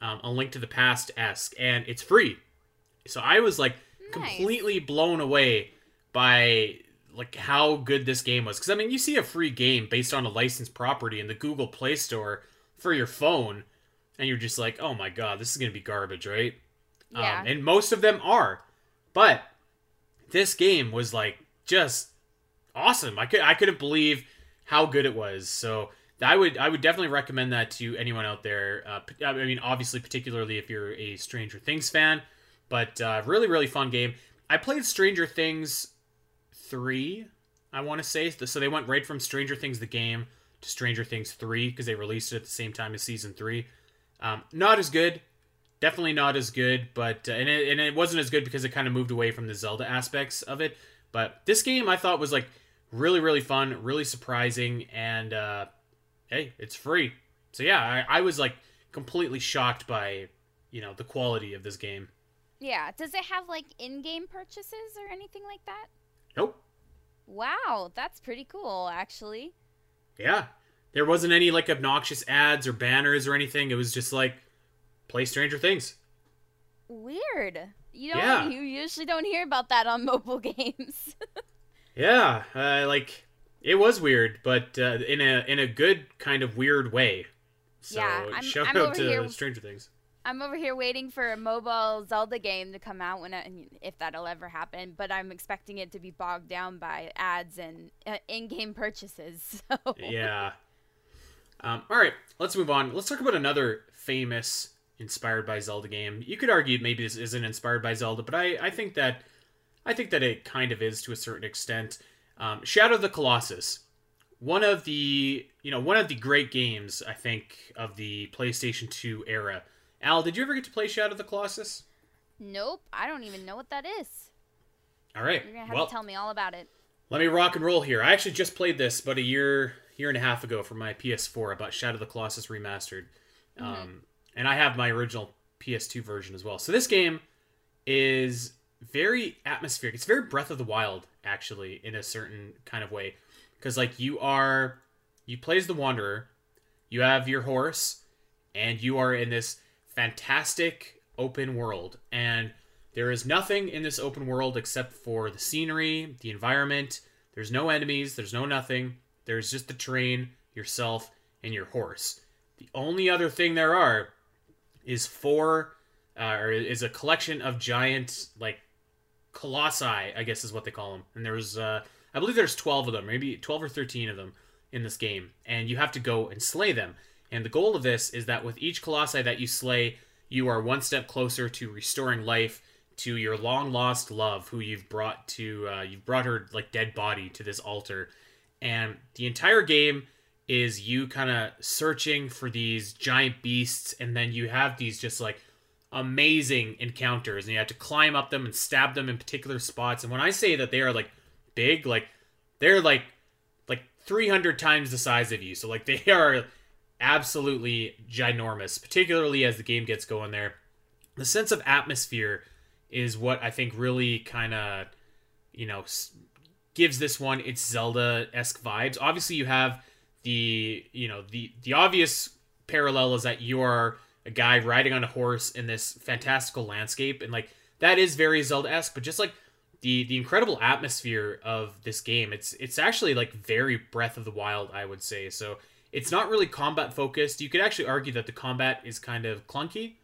um, 0.00 0.20
a 0.22 0.30
Link 0.30 0.52
to 0.52 0.58
the 0.58 0.66
Past 0.66 1.10
esque, 1.16 1.54
and 1.58 1.84
it's 1.88 2.02
free. 2.02 2.38
So 3.06 3.20
I 3.20 3.40
was 3.40 3.58
like 3.58 3.76
Nice. 4.14 4.36
completely 4.36 4.78
blown 4.78 5.20
away 5.20 5.72
by 6.12 6.76
like 7.14 7.34
how 7.34 7.76
good 7.76 8.06
this 8.06 8.22
game 8.22 8.44
was. 8.44 8.58
Because 8.58 8.70
I 8.70 8.74
mean, 8.74 8.90
you 8.90 8.98
see 8.98 9.16
a 9.16 9.22
free 9.22 9.50
game 9.50 9.88
based 9.90 10.14
on 10.14 10.24
a 10.24 10.28
licensed 10.28 10.74
property 10.74 11.18
in 11.18 11.26
the 11.26 11.34
Google 11.34 11.66
Play 11.66 11.96
Store 11.96 12.42
for 12.78 12.92
your 12.92 13.06
phone, 13.06 13.64
and 14.18 14.28
you're 14.28 14.36
just 14.36 14.58
like, 14.58 14.78
oh 14.80 14.94
my 14.94 15.08
god, 15.08 15.38
this 15.38 15.50
is 15.50 15.56
gonna 15.56 15.72
be 15.72 15.80
garbage, 15.80 16.26
right? 16.26 16.54
Yeah. 17.10 17.40
Um, 17.40 17.46
and 17.46 17.64
most 17.64 17.92
of 17.92 18.00
them 18.00 18.20
are, 18.22 18.62
but 19.12 19.42
this 20.30 20.54
game 20.54 20.92
was 20.92 21.12
like 21.14 21.38
just 21.64 22.08
awesome. 22.74 23.18
I 23.18 23.26
could 23.26 23.40
I 23.40 23.54
couldn't 23.54 23.78
believe 23.78 24.24
how 24.66 24.86
good 24.86 25.06
it 25.06 25.14
was. 25.14 25.48
So 25.48 25.90
I 26.22 26.36
would 26.36 26.56
I 26.56 26.68
would 26.68 26.80
definitely 26.80 27.08
recommend 27.08 27.52
that 27.52 27.70
to 27.72 27.96
anyone 27.96 28.24
out 28.24 28.42
there. 28.42 28.82
Uh, 28.86 29.00
I 29.24 29.32
mean, 29.34 29.58
obviously, 29.58 30.00
particularly 30.00 30.56
if 30.58 30.70
you're 30.70 30.94
a 30.94 31.16
Stranger 31.16 31.58
Things 31.58 31.90
fan, 31.90 32.22
but 32.68 33.00
uh, 33.00 33.22
really 33.26 33.48
really 33.48 33.66
fun 33.66 33.90
game. 33.90 34.14
I 34.48 34.56
played 34.56 34.84
Stranger 34.84 35.26
Things 35.26 35.88
three. 36.54 37.26
I 37.72 37.80
want 37.82 38.02
to 38.02 38.08
say 38.08 38.30
so. 38.30 38.60
They 38.60 38.68
went 38.68 38.88
right 38.88 39.04
from 39.04 39.20
Stranger 39.20 39.54
Things 39.56 39.78
the 39.78 39.86
game 39.86 40.26
to 40.62 40.68
Stranger 40.68 41.04
Things 41.04 41.32
three 41.32 41.68
because 41.68 41.86
they 41.86 41.94
released 41.94 42.32
it 42.32 42.36
at 42.36 42.44
the 42.44 42.50
same 42.50 42.72
time 42.72 42.94
as 42.94 43.02
season 43.02 43.34
three. 43.34 43.66
Um, 44.20 44.42
not 44.52 44.78
as 44.78 44.88
good, 44.88 45.20
definitely 45.80 46.14
not 46.14 46.36
as 46.36 46.50
good, 46.50 46.88
but 46.94 47.28
uh, 47.28 47.32
and 47.32 47.48
it, 47.48 47.68
and 47.68 47.78
it 47.78 47.94
wasn't 47.94 48.20
as 48.20 48.30
good 48.30 48.44
because 48.44 48.64
it 48.64 48.70
kind 48.70 48.86
of 48.86 48.94
moved 48.94 49.10
away 49.10 49.32
from 49.32 49.46
the 49.46 49.54
Zelda 49.54 49.88
aspects 49.88 50.40
of 50.42 50.62
it. 50.62 50.78
But 51.12 51.42
this 51.44 51.62
game 51.62 51.90
I 51.90 51.96
thought 51.96 52.18
was 52.18 52.32
like 52.32 52.46
really 52.90 53.20
really 53.20 53.42
fun, 53.42 53.82
really 53.82 54.04
surprising, 54.04 54.86
and 54.92 55.34
uh, 55.34 55.66
hey, 56.26 56.52
it's 56.58 56.74
free. 56.74 57.12
So 57.52 57.62
yeah, 57.62 58.04
I, 58.08 58.18
I 58.18 58.20
was 58.20 58.38
like 58.38 58.54
completely 58.92 59.38
shocked 59.38 59.86
by 59.86 60.28
you 60.70 60.80
know 60.80 60.94
the 60.94 61.04
quality 61.04 61.54
of 61.54 61.62
this 61.62 61.76
game. 61.76 62.08
Yeah. 62.60 62.90
Does 62.96 63.14
it 63.14 63.24
have 63.26 63.48
like 63.48 63.66
in-game 63.78 64.26
purchases 64.28 64.96
or 64.98 65.12
anything 65.12 65.42
like 65.44 65.64
that? 65.66 65.86
Nope. 66.36 66.60
Wow, 67.26 67.90
that's 67.94 68.20
pretty 68.20 68.44
cool, 68.44 68.88
actually. 68.92 69.52
Yeah, 70.18 70.44
there 70.92 71.04
wasn't 71.04 71.32
any 71.32 71.50
like 71.50 71.68
obnoxious 71.68 72.24
ads 72.28 72.66
or 72.66 72.72
banners 72.72 73.26
or 73.26 73.34
anything. 73.34 73.70
It 73.70 73.74
was 73.74 73.92
just 73.92 74.12
like 74.12 74.34
play 75.08 75.24
Stranger 75.24 75.58
Things. 75.58 75.96
Weird. 76.88 77.58
You 77.92 78.12
don't. 78.12 78.22
Yeah. 78.22 78.48
You 78.48 78.60
usually 78.60 79.06
don't 79.06 79.24
hear 79.24 79.42
about 79.42 79.68
that 79.70 79.86
on 79.86 80.04
mobile 80.06 80.38
games. 80.38 81.16
Yeah, 81.94 82.44
uh, 82.54 82.86
like 82.86 83.25
it 83.66 83.74
was 83.74 84.00
weird, 84.00 84.38
but 84.42 84.78
uh, 84.78 84.98
in 85.06 85.20
a 85.20 85.44
in 85.46 85.58
a 85.58 85.66
good 85.66 86.06
kind 86.18 86.42
of 86.42 86.56
weird 86.56 86.92
way. 86.92 87.26
So 87.82 87.98
Yeah, 88.00 88.26
I'm- 88.32 88.42
shout 88.42 88.68
I'm 88.68 88.76
out 88.76 88.82
over 88.86 88.94
to 88.94 89.02
here- 89.02 89.28
Stranger 89.28 89.60
Things. 89.60 89.90
I'm 90.24 90.42
over 90.42 90.56
here 90.56 90.74
waiting 90.74 91.10
for 91.12 91.30
a 91.32 91.36
mobile 91.36 92.04
Zelda 92.04 92.40
game 92.40 92.72
to 92.72 92.80
come 92.80 93.00
out 93.00 93.20
when 93.20 93.32
I, 93.32 93.68
if 93.80 93.96
that'll 94.00 94.26
ever 94.26 94.48
happen. 94.48 94.92
But 94.96 95.12
I'm 95.12 95.30
expecting 95.30 95.78
it 95.78 95.92
to 95.92 96.00
be 96.00 96.10
bogged 96.10 96.48
down 96.48 96.78
by 96.78 97.12
ads 97.14 97.58
and 97.58 97.92
uh, 98.06 98.16
in-game 98.26 98.74
purchases. 98.74 99.62
So. 99.70 99.94
Yeah. 100.00 100.52
Um, 101.60 101.82
all 101.88 101.96
right, 101.96 102.12
let's 102.40 102.56
move 102.56 102.70
on. 102.70 102.92
Let's 102.92 103.08
talk 103.08 103.20
about 103.20 103.34
another 103.36 103.82
famous 103.92 104.70
inspired 104.98 105.46
by 105.46 105.58
Zelda 105.60 105.86
game. 105.88 106.22
You 106.26 106.36
could 106.36 106.50
argue 106.50 106.78
maybe 106.82 107.02
this 107.04 107.16
isn't 107.16 107.44
inspired 107.44 107.82
by 107.82 107.94
Zelda, 107.94 108.22
but 108.22 108.34
I, 108.34 108.56
I 108.60 108.70
think 108.70 108.94
that 108.94 109.22
I 109.84 109.94
think 109.94 110.10
that 110.10 110.22
it 110.24 110.44
kind 110.44 110.72
of 110.72 110.82
is 110.82 111.02
to 111.02 111.12
a 111.12 111.16
certain 111.16 111.44
extent. 111.44 111.98
Um, 112.38 112.64
Shadow 112.64 112.94
of 112.96 113.00
the 113.02 113.08
Colossus, 113.08 113.80
one 114.38 114.62
of 114.62 114.84
the 114.84 115.46
you 115.62 115.70
know 115.70 115.80
one 115.80 115.96
of 115.96 116.08
the 116.08 116.14
great 116.14 116.50
games 116.50 117.02
I 117.06 117.12
think 117.14 117.72
of 117.76 117.96
the 117.96 118.28
PlayStation 118.32 118.90
2 118.90 119.24
era. 119.26 119.62
Al, 120.02 120.22
did 120.22 120.36
you 120.36 120.42
ever 120.42 120.54
get 120.54 120.64
to 120.64 120.70
play 120.70 120.86
Shadow 120.86 121.12
of 121.12 121.18
the 121.18 121.24
Colossus? 121.24 121.84
Nope, 122.38 122.82
I 122.92 123.06
don't 123.06 123.22
even 123.22 123.46
know 123.46 123.56
what 123.56 123.70
that 123.70 123.86
is. 124.00 124.30
All 125.16 125.22
right, 125.22 125.42
You're 125.44 125.54
gonna 125.54 125.66
have 125.66 125.74
well, 125.74 125.86
to 125.86 125.92
tell 125.92 126.02
me 126.02 126.14
all 126.14 126.28
about 126.30 126.52
it. 126.52 126.68
let 127.08 127.20
me 127.20 127.26
rock 127.26 127.56
and 127.56 127.64
roll 127.64 127.80
here. 127.80 128.02
I 128.02 128.12
actually 128.12 128.32
just 128.32 128.54
played 128.54 128.76
this 128.76 129.00
about 129.00 129.16
a 129.16 129.22
year 129.22 129.74
year 129.96 130.08
and 130.10 130.16
a 130.18 130.20
half 130.20 130.44
ago 130.44 130.62
for 130.62 130.74
my 130.74 130.92
PS4 130.92 131.54
about 131.54 131.72
Shadow 131.72 131.94
of 131.94 132.00
the 132.00 132.06
Colossus 132.06 132.48
remastered, 132.48 133.06
um, 133.58 134.02
and 134.36 134.46
I 134.46 134.56
have 134.56 134.76
my 134.76 134.90
original 134.90 135.30
PS2 135.60 136.02
version 136.02 136.34
as 136.34 136.44
well. 136.44 136.58
So 136.58 136.70
this 136.70 136.86
game 136.86 137.20
is 137.86 138.52
very 138.82 139.38
atmospheric. 139.46 139.94
It's 139.94 140.04
very 140.04 140.22
Breath 140.22 140.50
of 140.50 140.58
the 140.58 140.64
Wild 140.64 141.06
actually 141.26 141.80
in 141.84 141.94
a 141.94 142.02
certain 142.02 142.54
kind 142.64 142.82
of 142.82 142.90
way, 142.90 143.16
because 143.58 143.76
like 143.76 144.00
you 144.00 144.18
are 144.18 144.78
you 145.26 145.36
play 145.36 145.56
as 145.56 145.66
the 145.66 145.74
Wanderer, 145.74 146.28
you 146.88 147.02
have 147.02 147.28
your 147.28 147.42
horse, 147.42 148.02
and 148.54 148.80
you 148.80 148.96
are 148.96 149.14
in 149.14 149.28
this 149.28 149.56
fantastic 149.94 151.02
open 151.18 151.56
world 151.56 151.98
and 152.12 152.52
there 152.96 153.10
is 153.10 153.26
nothing 153.26 153.68
in 153.68 153.82
this 153.82 153.98
open 153.98 154.26
world 154.26 154.56
except 154.56 154.94
for 154.94 155.28
the 155.28 155.38
scenery, 155.38 156.16
the 156.20 156.30
environment. 156.30 157.02
There's 157.34 157.52
no 157.52 157.68
enemies, 157.68 158.16
there's 158.16 158.32
no 158.32 158.46
nothing. 158.46 158.96
There's 159.26 159.50
just 159.50 159.68
the 159.68 159.74
terrain, 159.74 160.30
yourself, 160.54 161.10
and 161.44 161.52
your 161.52 161.66
horse. 161.66 162.22
The 162.56 162.70
only 162.74 163.10
other 163.10 163.28
thing 163.28 163.54
there 163.54 163.74
are 163.74 164.08
is 164.86 165.06
four, 165.06 165.74
uh, 166.18 166.38
or 166.40 166.50
is 166.50 166.82
a 166.82 166.88
collection 166.88 167.42
of 167.42 167.58
giant, 167.58 168.28
like, 168.40 168.60
colossi, 169.36 169.84
I 169.84 170.22
guess 170.24 170.44
is 170.44 170.52
what 170.52 170.64
they 170.64 170.70
call 170.70 170.92
them, 170.92 171.02
and 171.14 171.24
there's 171.24 171.58
uh, 171.58 171.82
I 172.14 172.18
believe 172.18 172.36
there's 172.36 172.56
12 172.56 172.88
of 172.88 172.94
them, 172.94 173.06
maybe 173.06 173.36
12 173.36 173.64
or 173.64 173.68
13 173.68 174.08
of 174.08 174.16
them 174.16 174.32
in 174.72 174.82
this 174.82 174.96
game, 174.96 175.30
and 175.44 175.68
you 175.68 175.76
have 175.76 175.92
to 175.92 176.00
go 176.00 176.28
and 176.28 176.42
slay 176.42 176.72
them. 176.72 176.94
And 177.30 177.44
the 177.44 177.50
goal 177.50 177.76
of 177.76 177.82
this 177.82 178.10
is 178.10 178.26
that 178.26 178.44
with 178.44 178.56
each 178.58 178.80
colossi 178.80 179.20
that 179.20 179.38
you 179.38 179.46
slay, 179.46 179.98
you 180.30 180.48
are 180.48 180.62
one 180.62 180.80
step 180.80 181.06
closer 181.06 181.48
to 181.50 181.70
restoring 181.70 182.24
life 182.24 182.62
to 182.98 183.16
your 183.16 183.36
long 183.36 183.72
lost 183.72 184.10
love, 184.10 184.48
who 184.48 184.60
you've 184.60 184.88
brought 184.88 185.28
to 185.28 185.68
uh, 185.68 185.82
you've 185.82 186.06
brought 186.06 186.24
her 186.24 186.46
like 186.52 186.72
dead 186.72 186.94
body 186.94 187.28
to 187.28 187.42
this 187.42 187.58
altar, 187.58 188.08
and 188.62 188.96
the 189.16 189.26
entire 189.26 189.62
game 189.62 190.04
is 190.48 190.88
you 190.88 191.06
kind 191.08 191.28
of 191.28 191.50
searching 191.60 192.30
for 192.30 192.48
these 192.48 192.94
giant 192.94 193.42
beasts, 193.42 193.94
and 194.00 194.16
then 194.16 194.32
you 194.32 194.48
have 194.48 194.78
these 194.78 194.98
just 194.98 195.20
like 195.20 195.42
amazing 195.96 196.76
encounters, 196.78 197.46
and 197.46 197.52
you 197.52 197.58
have 197.58 197.66
to 197.68 197.74
climb 197.74 198.14
up 198.14 198.30
them 198.30 198.44
and 198.44 198.54
stab 198.54 198.94
them 198.94 199.08
in 199.08 199.16
particular 199.16 199.58
spots. 199.58 200.04
And 200.04 200.12
when 200.12 200.20
I 200.20 200.30
say 200.30 200.54
that 200.56 200.70
they 200.70 200.82
are 200.82 200.92
like 200.92 201.10
big, 201.54 201.86
like 201.86 202.06
they're 202.58 202.80
like 202.80 203.02
like 203.68 203.82
300 204.04 204.58
times 204.58 204.90
the 204.90 204.98
size 204.98 205.32
of 205.32 205.42
you, 205.42 205.54
so 205.54 205.68
like 205.68 205.84
they 205.86 206.02
are 206.12 206.44
absolutely 207.00 207.96
ginormous, 208.10 208.80
particularly 208.80 209.44
as 209.44 209.56
the 209.56 209.62
game 209.62 209.84
gets 209.84 210.04
going 210.04 210.30
there. 210.30 210.54
The 211.16 211.24
sense 211.24 211.50
of 211.50 211.62
atmosphere 211.64 212.42
is 212.90 213.16
what 213.16 213.42
I 213.42 213.50
think 213.50 213.72
really 213.74 214.18
kind 214.18 214.52
of, 214.52 214.88
you 215.52 215.66
know, 215.66 215.84
gives 216.74 216.98
this 216.98 217.18
one 217.18 217.40
its 217.40 217.64
Zelda 217.64 218.26
esque 218.34 218.62
vibes. 218.62 218.98
Obviously, 219.00 219.36
you 219.36 219.46
have 219.46 219.82
the, 220.24 220.84
you 220.92 221.08
know, 221.08 221.22
the 221.30 221.52
the 221.62 221.72
obvious 221.72 222.30
parallel 222.66 223.14
is 223.14 223.22
that 223.22 223.40
you 223.40 223.62
are 223.62 223.96
a 224.26 224.30
guy 224.30 224.58
riding 224.58 224.92
on 224.92 225.04
a 225.04 225.06
horse 225.06 225.50
in 225.50 225.66
this 225.66 225.92
fantastical 225.92 226.66
landscape, 226.66 227.22
and 227.22 227.32
like 227.32 227.48
that 227.78 227.98
is 227.98 228.16
very 228.16 228.42
Zelda 228.42 228.70
esque. 228.70 228.94
But 228.94 229.02
just 229.02 229.18
like 229.18 229.32
the 229.80 230.04
the 230.04 230.16
incredible 230.16 230.58
atmosphere 230.60 231.40
of 231.44 231.82
this 231.84 232.00
game, 232.00 232.32
it's 232.32 232.52
it's 232.54 232.78
actually 232.78 233.14
like 233.14 233.32
very 233.32 233.76
Breath 233.76 234.16
of 234.16 234.24
the 234.24 234.30
Wild, 234.30 234.70
I 234.72 234.84
would 234.84 235.02
say. 235.02 235.30
So 235.30 235.58
it's 235.92 236.10
not 236.10 236.28
really 236.28 236.46
combat 236.46 236.92
focused. 236.92 237.40
You 237.40 237.48
could 237.48 237.60
actually 237.60 237.88
argue 237.88 238.12
that 238.14 238.26
the 238.26 238.32
combat 238.32 238.82
is 238.84 238.98
kind 238.98 239.24
of 239.24 239.46
clunky 239.46 239.94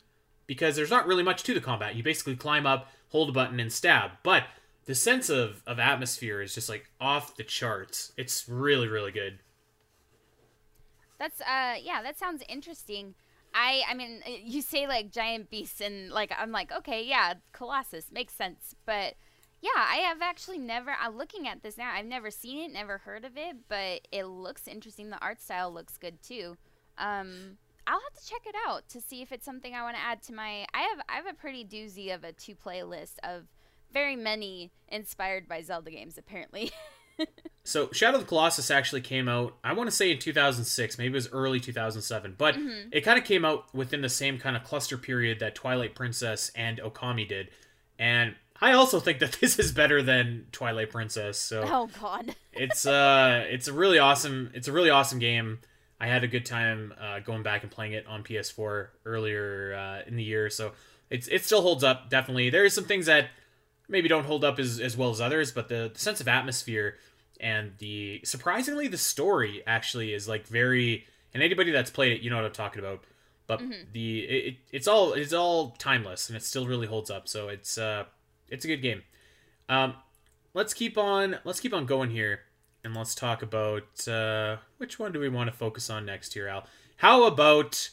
because 0.47 0.77
there's 0.77 0.91
not 0.91 1.07
really 1.07 1.23
much 1.23 1.43
to 1.45 1.55
the 1.55 1.61
combat. 1.61 1.97
You 1.97 2.03
basically 2.03 2.37
climb 2.37 2.67
up, 2.67 2.91
hold 3.09 3.29
a 3.29 3.33
button, 3.33 3.61
and 3.61 3.73
stab. 3.73 4.13
But 4.23 4.45
the 4.87 4.95
sense 4.95 5.31
of, 5.31 5.63
of 5.67 5.79
atmosphere 5.79 6.43
is 6.43 6.55
just 6.55 6.69
like 6.69 6.89
off 7.01 7.37
the 7.37 7.45
charts. 7.45 8.13
It's 8.17 8.49
really, 8.49 8.89
really 8.89 9.13
good. 9.13 9.39
That's 11.19 11.41
uh 11.41 11.75
yeah, 11.81 12.03
that 12.03 12.19
sounds 12.19 12.43
interesting. 12.49 13.15
I 13.55 13.83
I 13.89 13.95
mean, 13.95 14.23
uh, 14.27 14.31
you 14.43 14.63
say 14.63 14.87
like 14.87 15.11
giant 15.11 15.51
beasts 15.51 15.81
and 15.81 16.11
like 16.11 16.33
I'm 16.37 16.53
like, 16.53 16.73
okay, 16.73 17.05
yeah, 17.05 17.35
Colossus 17.53 18.11
makes 18.13 18.35
sense, 18.35 18.75
but 18.87 19.15
yeah, 19.61 19.71
I 19.77 19.97
have 20.09 20.23
actually 20.23 20.59
never 20.59 20.95
I'm 21.01 21.17
looking 21.17 21.47
at 21.49 21.63
this 21.63 21.79
now. 21.79 21.93
I've 21.93 22.07
never 22.07 22.31
seen 22.31 22.59
it, 22.59 22.73
never 22.73 22.99
heard 22.99 23.25
of 23.25 23.37
it, 23.37 23.57
but 23.69 24.07
it 24.11 24.25
looks 24.25 24.67
interesting. 24.67 25.11
The 25.11 25.23
art 25.23 25.41
style 25.41 25.73
looks 25.73 25.97
good 25.99 26.23
too. 26.23 26.57
Um 26.99 27.59
I'll 27.87 28.01
have 28.01 28.23
to 28.23 28.29
check 28.29 28.43
it 28.47 28.55
out 28.67 28.89
to 28.91 29.01
see 29.01 29.23
if 29.23 29.33
it's 29.33 29.45
something 29.45 29.75
I 29.75 29.83
want 29.83 29.97
to 29.97 30.03
add 30.03 30.23
to 30.25 30.33
my. 30.35 30.67
I 30.73 30.83
have 30.83 31.01
I 31.09 31.17
have 31.17 31.27
a 31.27 31.35
pretty 31.35 31.65
doozy 31.65 32.15
of 32.15 32.25
a 32.25 32.33
two 32.33 32.55
playlist 32.55 33.15
of 33.23 33.49
very 33.93 34.17
many 34.17 34.73
inspired 34.89 35.49
by 35.49 35.63
Zelda 35.63 35.91
games 35.91 36.17
apparently. 36.17 36.71
so 37.65 37.91
Shadow 37.93 38.17
of 38.17 38.23
the 38.23 38.29
Colossus 38.29 38.71
actually 38.71 39.01
came 39.01 39.29
out. 39.29 39.57
I 39.63 39.73
want 39.73 39.89
to 39.89 39.97
say 39.97 40.11
in 40.11 40.19
2006, 40.19 40.99
maybe 40.99 41.13
it 41.13 41.15
was 41.15 41.29
early 41.33 41.61
2007, 41.61 42.35
but 42.39 42.55
mm-hmm. 42.55 42.89
it 42.91 43.03
kind 43.03 43.19
of 43.19 43.25
came 43.25 43.45
out 43.45 43.73
within 43.75 44.03
the 44.03 44.09
same 44.09 44.39
kind 44.39 44.57
of 44.57 44.65
cluster 44.65 44.99
period 44.99 45.41
that 45.41 45.55
Twilight 45.55 45.95
Princess 45.95 46.51
and 46.55 46.79
Okami 46.79 47.29
did, 47.29 47.49
and 47.99 48.35
I 48.61 48.73
also 48.73 49.01
think 49.01 49.19
that 49.19 49.33
this 49.41 49.59
is 49.59 49.73
better 49.73 50.03
than 50.03 50.47
Twilight 50.53 50.91
Princess. 50.91 51.39
So 51.39 51.65
oh 51.67 51.91
god, 52.01 52.35
it's 52.53 52.87
uh, 52.87 53.45
it's 53.49 53.69
a 53.69 53.73
really 53.73 53.99
awesome, 53.99 54.51
it's 54.55 54.69
a 54.69 54.73
really 54.73 54.91
awesome 54.91 55.19
game. 55.19 55.59
I 56.01 56.07
had 56.07 56.25
a 56.25 56.29
good 56.29 56.47
time 56.47 56.93
uh, 57.01 57.21
going 57.21 57.45
back 57.45 57.63
and 57.63 57.71
playing 57.71 57.93
it 57.93 58.07
on 58.09 58.25
PS4 58.25 58.89
earlier 59.05 59.75
uh, 59.75 60.09
in 60.09 60.17
the 60.17 60.25
year, 60.25 60.51
so 60.51 60.73
it's 61.11 61.29
it 61.29 61.45
still 61.45 61.63
holds 61.63 61.85
up. 61.85 62.09
Definitely, 62.09 62.51
there 62.51 62.65
are 62.65 62.71
some 62.71 62.85
things 62.85 63.07
that 63.07 63.29
maybe 63.93 64.09
don't 64.09 64.25
hold 64.25 64.45
up 64.45 64.59
as, 64.59 64.81
as 64.81 64.97
well 64.97 65.11
as 65.11 65.21
others, 65.21 65.53
but 65.53 65.69
the, 65.69 65.91
the 65.93 66.01
sense 66.01 66.21
of 66.21 66.27
atmosphere 66.27 66.97
and 67.39 67.73
the 67.79 68.21
surprisingly 68.25 68.89
the 68.89 68.99
story 68.99 69.63
actually 69.67 70.13
is 70.13 70.27
like 70.27 70.47
very. 70.47 71.07
And 71.35 71.43
anybody 71.43 71.71
that's 71.71 71.91
played 71.91 72.13
it, 72.13 72.21
you 72.21 72.29
know 72.29 72.37
what 72.37 72.45
I'm 72.45 72.53
talking 72.53 72.81
about. 72.81 73.05
But 73.47 73.61
mm-hmm. 73.61 73.73
the 73.93 74.21
it, 74.21 74.57
it's 74.71 74.89
all 74.89 75.13
it's 75.13 75.33
all 75.33 75.71
timeless 75.79 76.29
and 76.29 76.37
it 76.37 76.43
still 76.43 76.67
really 76.67 76.87
holds 76.87 77.11
up. 77.11 77.29
So 77.29 77.49
it's 77.49 77.79
uh 77.79 78.05
it's 78.49 78.65
a 78.65 78.69
good 78.69 78.83
game. 78.83 79.03
Um, 79.69 79.95
let's 80.55 80.75
keep 80.75 80.99
on 80.99 81.39
let's 81.45 81.61
keep 81.61 81.73
on 81.73 81.87
going 81.87 82.11
here 82.11 82.41
and 82.85 82.95
let's 82.95 83.15
talk 83.15 83.43
about 83.43 84.07
uh, 84.09 84.57
which 84.79 84.99
one 84.99 85.13
do 85.13 85.21
we 85.21 85.29
want 85.29 85.51
to 85.51 85.57
focus 85.57 85.89
on 85.89 86.05
next 86.05 86.35
here, 86.35 86.49
Al? 86.49 86.67
How 86.97 87.25
about 87.25 87.91